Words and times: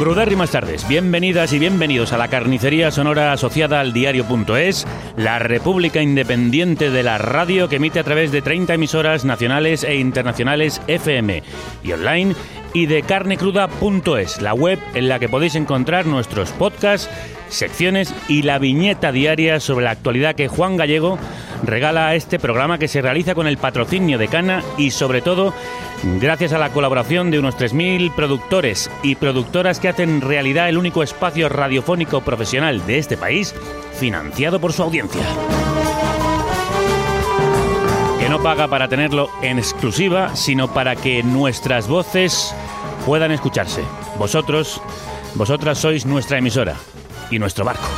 Crudérrimas 0.00 0.50
tardes, 0.50 0.88
bienvenidas 0.88 1.52
y 1.52 1.58
bienvenidos 1.58 2.14
a 2.14 2.16
la 2.16 2.28
carnicería 2.28 2.90
sonora 2.90 3.32
asociada 3.32 3.80
al 3.80 3.92
diario.es, 3.92 4.86
la 5.18 5.38
República 5.38 6.00
Independiente 6.00 6.88
de 6.88 7.02
la 7.02 7.18
Radio 7.18 7.68
que 7.68 7.76
emite 7.76 8.00
a 8.00 8.04
través 8.04 8.32
de 8.32 8.40
30 8.40 8.72
emisoras 8.72 9.26
nacionales 9.26 9.84
e 9.84 9.96
internacionales 9.96 10.80
FM 10.86 11.42
y 11.84 11.92
online 11.92 12.34
y 12.72 12.86
de 12.86 13.02
carnecruda.es, 13.02 14.40
la 14.40 14.54
web 14.54 14.78
en 14.94 15.10
la 15.10 15.18
que 15.18 15.28
podéis 15.28 15.54
encontrar 15.54 16.06
nuestros 16.06 16.50
podcasts, 16.52 17.10
secciones 17.50 18.14
y 18.28 18.42
la 18.42 18.58
viñeta 18.58 19.12
diaria 19.12 19.60
sobre 19.60 19.84
la 19.84 19.90
actualidad 19.90 20.34
que 20.34 20.48
Juan 20.48 20.76
Gallego 20.76 21.18
regala 21.62 22.08
a 22.08 22.14
este 22.14 22.38
programa 22.38 22.78
que 22.78 22.88
se 22.88 23.02
realiza 23.02 23.34
con 23.34 23.46
el 23.46 23.58
patrocinio 23.58 24.18
de 24.18 24.28
Cana 24.28 24.62
y 24.78 24.90
sobre 24.90 25.20
todo 25.20 25.52
gracias 26.20 26.52
a 26.52 26.58
la 26.58 26.70
colaboración 26.70 27.30
de 27.30 27.38
unos 27.38 27.56
3.000 27.56 28.14
productores 28.14 28.90
y 29.02 29.16
productoras 29.16 29.80
que 29.80 29.88
hacen 29.88 30.20
realidad 30.20 30.68
el 30.68 30.78
único 30.78 31.02
espacio 31.02 31.48
radiofónico 31.48 32.20
profesional 32.22 32.86
de 32.86 32.98
este 32.98 33.16
país 33.16 33.54
financiado 33.94 34.60
por 34.60 34.72
su 34.72 34.82
audiencia. 34.82 35.22
Que 38.18 38.28
no 38.28 38.42
paga 38.42 38.68
para 38.68 38.88
tenerlo 38.88 39.28
en 39.42 39.58
exclusiva, 39.58 40.34
sino 40.36 40.72
para 40.72 40.96
que 40.96 41.22
nuestras 41.22 41.88
voces 41.88 42.54
puedan 43.04 43.32
escucharse. 43.32 43.82
Vosotros, 44.18 44.80
vosotras 45.34 45.78
sois 45.78 46.06
nuestra 46.06 46.38
emisora 46.38 46.76
y 47.30 47.38
nuestro 47.38 47.64
barco. 47.64 47.88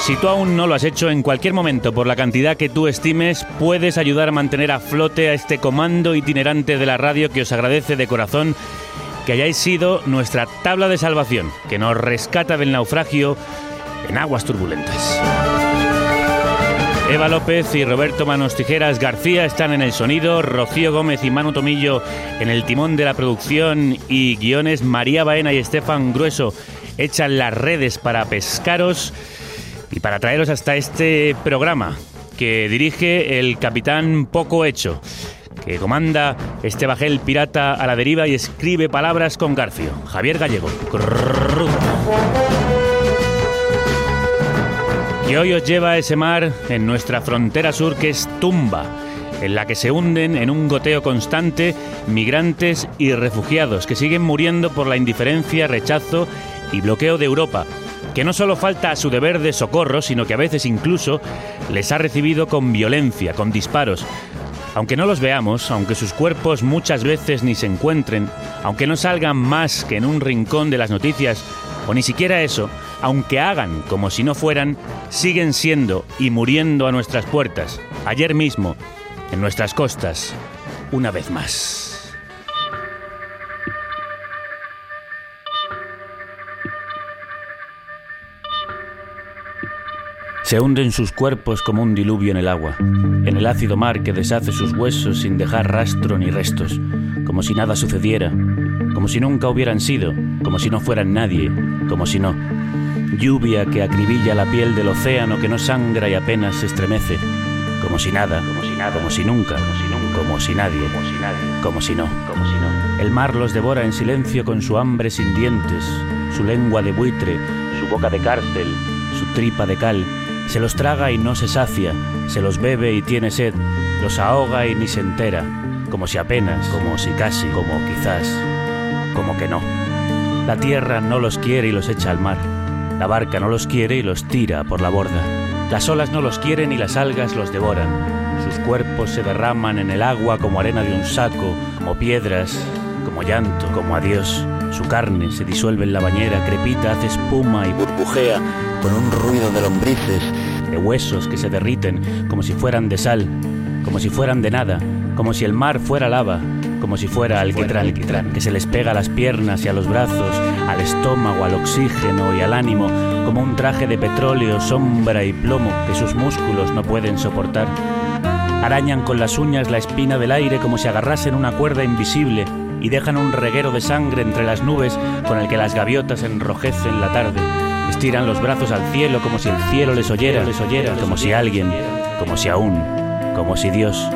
Si 0.00 0.16
tú 0.16 0.28
aún 0.28 0.56
no 0.56 0.66
lo 0.66 0.74
has 0.74 0.84
hecho, 0.84 1.10
en 1.10 1.22
cualquier 1.22 1.52
momento, 1.52 1.92
por 1.92 2.06
la 2.06 2.16
cantidad 2.16 2.56
que 2.56 2.70
tú 2.70 2.86
estimes, 2.88 3.46
puedes 3.58 3.98
ayudar 3.98 4.28
a 4.28 4.32
mantener 4.32 4.72
a 4.72 4.80
flote 4.80 5.28
a 5.28 5.34
este 5.34 5.58
comando 5.58 6.14
itinerante 6.14 6.78
de 6.78 6.86
la 6.86 6.96
radio 6.96 7.28
que 7.28 7.42
os 7.42 7.52
agradece 7.52 7.94
de 7.96 8.06
corazón 8.06 8.56
que 9.26 9.32
hayáis 9.32 9.58
sido 9.58 10.00
nuestra 10.06 10.46
tabla 10.62 10.88
de 10.88 10.96
salvación, 10.96 11.52
que 11.68 11.78
nos 11.78 11.94
rescata 11.94 12.56
del 12.56 12.72
naufragio 12.72 13.36
en 14.08 14.16
aguas 14.16 14.46
turbulentas. 14.46 15.20
Eva 17.10 17.28
López 17.28 17.74
y 17.74 17.84
Roberto 17.84 18.24
Manos 18.24 18.54
Tijeras 18.54 18.98
García 18.98 19.44
están 19.44 19.74
en 19.74 19.82
el 19.82 19.92
sonido, 19.92 20.40
Rocío 20.40 20.92
Gómez 20.92 21.24
y 21.24 21.30
Manu 21.30 21.52
Tomillo 21.52 22.02
en 22.40 22.48
el 22.48 22.64
timón 22.64 22.96
de 22.96 23.04
la 23.04 23.12
producción 23.12 23.98
y 24.08 24.36
guiones, 24.36 24.82
María 24.82 25.24
Baena 25.24 25.52
y 25.52 25.58
Estefan 25.58 26.12
Grueso 26.14 26.54
echan 26.98 27.38
las 27.38 27.54
redes 27.54 27.96
para 27.98 28.24
pescaros 28.26 29.14
y 29.90 30.00
para 30.00 30.18
traeros 30.18 30.48
hasta 30.50 30.76
este 30.76 31.34
programa 31.44 31.96
que 32.36 32.68
dirige 32.68 33.38
el 33.38 33.58
capitán 33.58 34.26
Poco 34.26 34.64
Hecho, 34.64 35.00
que 35.64 35.76
comanda 35.78 36.36
este 36.62 36.86
bajel 36.86 37.20
pirata 37.20 37.74
a 37.74 37.86
la 37.86 37.96
deriva 37.96 38.28
y 38.28 38.34
escribe 38.34 38.88
palabras 38.88 39.36
con 39.36 39.54
Garfio. 39.54 39.90
Javier 40.06 40.38
Gallego. 40.38 40.68
Y 45.28 45.36
hoy 45.36 45.52
os 45.52 45.64
lleva 45.64 45.90
a 45.90 45.98
ese 45.98 46.16
mar 46.16 46.52
en 46.68 46.86
nuestra 46.86 47.20
frontera 47.20 47.72
sur 47.72 47.96
que 47.96 48.08
es 48.10 48.28
Tumba, 48.40 48.86
en 49.42 49.54
la 49.54 49.66
que 49.66 49.74
se 49.74 49.90
hunden 49.90 50.36
en 50.36 50.48
un 50.48 50.68
goteo 50.68 51.02
constante 51.02 51.74
migrantes 52.06 52.88
y 52.96 53.12
refugiados 53.12 53.86
que 53.86 53.94
siguen 53.94 54.22
muriendo 54.22 54.70
por 54.70 54.86
la 54.86 54.96
indiferencia, 54.96 55.66
rechazo 55.66 56.26
y 56.72 56.80
bloqueo 56.80 57.18
de 57.18 57.24
Europa, 57.24 57.66
que 58.14 58.24
no 58.24 58.32
solo 58.32 58.56
falta 58.56 58.90
a 58.90 58.96
su 58.96 59.10
deber 59.10 59.38
de 59.38 59.52
socorro, 59.52 60.02
sino 60.02 60.26
que 60.26 60.34
a 60.34 60.38
veces 60.38 60.66
incluso 60.66 61.20
les 61.70 61.92
ha 61.92 61.98
recibido 61.98 62.46
con 62.46 62.72
violencia, 62.72 63.32
con 63.34 63.52
disparos. 63.52 64.04
Aunque 64.74 64.96
no 64.96 65.06
los 65.06 65.20
veamos, 65.20 65.70
aunque 65.70 65.94
sus 65.94 66.12
cuerpos 66.12 66.62
muchas 66.62 67.02
veces 67.02 67.42
ni 67.42 67.54
se 67.54 67.66
encuentren, 67.66 68.28
aunque 68.62 68.86
no 68.86 68.96
salgan 68.96 69.36
más 69.36 69.84
que 69.84 69.96
en 69.96 70.04
un 70.04 70.20
rincón 70.20 70.70
de 70.70 70.78
las 70.78 70.90
noticias, 70.90 71.42
o 71.86 71.94
ni 71.94 72.02
siquiera 72.02 72.42
eso, 72.42 72.68
aunque 73.00 73.40
hagan 73.40 73.82
como 73.88 74.10
si 74.10 74.22
no 74.22 74.34
fueran, 74.34 74.76
siguen 75.08 75.52
siendo 75.52 76.04
y 76.18 76.30
muriendo 76.30 76.86
a 76.86 76.92
nuestras 76.92 77.24
puertas, 77.24 77.80
ayer 78.04 78.34
mismo, 78.34 78.76
en 79.32 79.40
nuestras 79.40 79.74
costas, 79.74 80.34
una 80.92 81.10
vez 81.10 81.30
más. 81.30 81.87
Se 90.48 90.58
hunden 90.60 90.92
sus 90.92 91.12
cuerpos 91.12 91.60
como 91.60 91.82
un 91.82 91.94
diluvio 91.94 92.30
en 92.30 92.38
el 92.38 92.48
agua, 92.48 92.74
en 92.80 93.36
el 93.36 93.44
ácido 93.44 93.76
mar 93.76 94.02
que 94.02 94.14
deshace 94.14 94.50
sus 94.50 94.72
huesos 94.72 95.20
sin 95.20 95.36
dejar 95.36 95.70
rastro 95.70 96.16
ni 96.16 96.30
restos, 96.30 96.80
como 97.26 97.42
si 97.42 97.52
nada 97.52 97.76
sucediera, 97.76 98.32
como 98.94 99.08
si 99.08 99.20
nunca 99.20 99.50
hubieran 99.50 99.78
sido, 99.78 100.14
como 100.42 100.58
si 100.58 100.70
no 100.70 100.80
fueran 100.80 101.12
nadie, 101.12 101.52
como 101.86 102.06
si 102.06 102.18
no. 102.18 102.34
Lluvia 103.18 103.66
que 103.66 103.82
acribilla 103.82 104.34
la 104.34 104.50
piel 104.50 104.74
del 104.74 104.88
océano 104.88 105.38
que 105.38 105.50
no 105.50 105.58
sangra 105.58 106.08
y 106.08 106.14
apenas 106.14 106.54
se 106.54 106.64
estremece, 106.64 107.18
como 107.82 107.98
si 107.98 108.10
nada, 108.10 108.38
como 108.38 108.62
si 108.62 108.70
nada, 108.70 108.94
como 108.94 109.10
si 109.10 109.26
nunca, 109.26 109.54
como 109.54 109.74
si 109.74 109.82
nunca, 109.82 110.18
como 110.18 110.40
si 110.40 110.54
nadie, 110.54 110.80
como 110.80 111.06
si 111.06 111.20
nadie, 111.20 111.62
como 111.62 111.80
si 111.82 111.94
no, 111.94 112.08
como 112.26 112.46
si 112.46 112.54
no. 112.54 113.02
El 113.02 113.10
mar 113.10 113.34
los 113.34 113.52
devora 113.52 113.84
en 113.84 113.92
silencio 113.92 114.46
con 114.46 114.62
su 114.62 114.78
hambre 114.78 115.10
sin 115.10 115.34
dientes, 115.34 115.84
su 116.34 116.42
lengua 116.42 116.80
de 116.80 116.92
buitre, 116.92 117.36
su 117.78 117.86
boca 117.88 118.08
de 118.08 118.18
cárcel, 118.20 118.74
su 119.18 119.26
tripa 119.34 119.66
de 119.66 119.76
cal. 119.76 120.06
Se 120.48 120.60
los 120.60 120.74
traga 120.74 121.12
y 121.12 121.18
no 121.18 121.34
se 121.34 121.46
sacia, 121.46 121.92
se 122.26 122.40
los 122.40 122.56
bebe 122.56 122.94
y 122.94 123.02
tiene 123.02 123.30
sed, 123.30 123.52
los 124.00 124.18
ahoga 124.18 124.66
y 124.66 124.74
ni 124.74 124.88
se 124.88 125.00
entera, 125.00 125.44
como 125.90 126.06
si 126.06 126.16
apenas, 126.16 126.66
como 126.68 126.96
si 126.96 127.10
casi, 127.10 127.46
como 127.48 127.78
quizás, 127.86 128.26
como 129.14 129.36
que 129.36 129.46
no. 129.46 129.60
La 130.46 130.56
tierra 130.56 131.02
no 131.02 131.18
los 131.18 131.36
quiere 131.36 131.68
y 131.68 131.72
los 131.72 131.90
echa 131.90 132.10
al 132.10 132.18
mar. 132.18 132.38
La 132.98 133.06
barca 133.06 133.38
no 133.40 133.50
los 133.50 133.66
quiere 133.66 133.96
y 133.96 134.02
los 134.02 134.24
tira 134.24 134.64
por 134.64 134.80
la 134.80 134.88
borda. 134.88 135.22
Las 135.70 135.86
olas 135.90 136.10
no 136.12 136.22
los 136.22 136.38
quieren 136.38 136.72
y 136.72 136.78
las 136.78 136.96
algas 136.96 137.36
los 137.36 137.52
devoran. 137.52 138.42
Sus 138.42 138.58
cuerpos 138.60 139.10
se 139.10 139.22
derraman 139.22 139.78
en 139.78 139.90
el 139.90 140.02
agua 140.02 140.38
como 140.38 140.60
arena 140.60 140.82
de 140.82 140.94
un 140.94 141.04
saco, 141.04 141.54
como 141.76 141.98
piedras, 141.98 142.58
como 143.04 143.22
llanto, 143.22 143.70
como 143.72 143.94
adiós. 143.94 144.46
Su 144.70 144.84
carne 144.84 145.30
se 145.30 145.44
disuelve 145.44 145.84
en 145.84 145.92
la 145.92 146.00
bañera, 146.00 146.42
crepita, 146.46 146.92
hace 146.92 147.08
espuma 147.08 147.68
y 147.68 147.72
burbujea 147.74 148.40
con 148.82 148.94
un 148.94 149.10
ruido 149.10 149.50
de 149.50 149.60
lombrices, 149.60 150.22
de 150.70 150.78
huesos 150.78 151.28
que 151.28 151.36
se 151.36 151.50
derriten 151.50 152.26
como 152.28 152.42
si 152.42 152.52
fueran 152.52 152.88
de 152.88 152.98
sal, 152.98 153.26
como 153.84 153.98
si 153.98 154.08
fueran 154.08 154.42
de 154.42 154.50
nada, 154.50 154.78
como 155.16 155.34
si 155.34 155.44
el 155.44 155.52
mar 155.52 155.80
fuera 155.80 156.08
lava, 156.08 156.40
como 156.80 156.96
si 156.96 157.08
fuera 157.08 157.40
alquitrán, 157.40 158.32
que 158.32 158.40
se 158.40 158.50
les 158.50 158.66
pega 158.66 158.92
a 158.92 158.94
las 158.94 159.08
piernas 159.08 159.64
y 159.64 159.68
a 159.68 159.72
los 159.72 159.88
brazos, 159.88 160.36
al 160.68 160.80
estómago, 160.80 161.44
al 161.44 161.54
oxígeno 161.54 162.36
y 162.36 162.40
al 162.40 162.52
ánimo, 162.52 162.88
como 163.24 163.42
un 163.42 163.56
traje 163.56 163.86
de 163.86 163.98
petróleo, 163.98 164.60
sombra 164.60 165.24
y 165.24 165.32
plomo 165.32 165.70
que 165.86 165.94
sus 165.94 166.14
músculos 166.14 166.72
no 166.72 166.82
pueden 166.82 167.18
soportar. 167.18 167.66
Arañan 168.62 169.02
con 169.02 169.18
las 169.18 169.38
uñas 169.38 169.70
la 169.70 169.78
espina 169.78 170.18
del 170.18 170.32
aire 170.32 170.58
como 170.58 170.78
si 170.78 170.88
agarrasen 170.88 171.34
una 171.34 171.52
cuerda 171.52 171.84
invisible 171.84 172.44
y 172.80 172.88
dejan 172.90 173.16
un 173.16 173.32
reguero 173.32 173.72
de 173.72 173.80
sangre 173.80 174.22
entre 174.22 174.44
las 174.44 174.62
nubes 174.62 174.98
con 175.26 175.38
el 175.38 175.48
que 175.48 175.56
las 175.56 175.74
gaviotas 175.74 176.22
enrojecen 176.22 177.00
la 177.00 177.12
tarde. 177.12 177.67
Estiran 177.88 178.26
los 178.26 178.40
brazos 178.40 178.70
al 178.70 178.92
cielo 178.92 179.20
como 179.20 179.38
si 179.38 179.48
el 179.48 179.56
cielo 179.70 179.94
les 179.94 180.10
oyera, 180.10 180.44
les 180.44 180.60
oyera, 180.60 180.94
como 180.94 181.16
si 181.16 181.32
alguien, 181.32 181.72
como 182.18 182.36
si 182.36 182.48
aún, 182.48 182.82
como 183.34 183.56
si 183.56 183.70
Dios. 183.70 184.08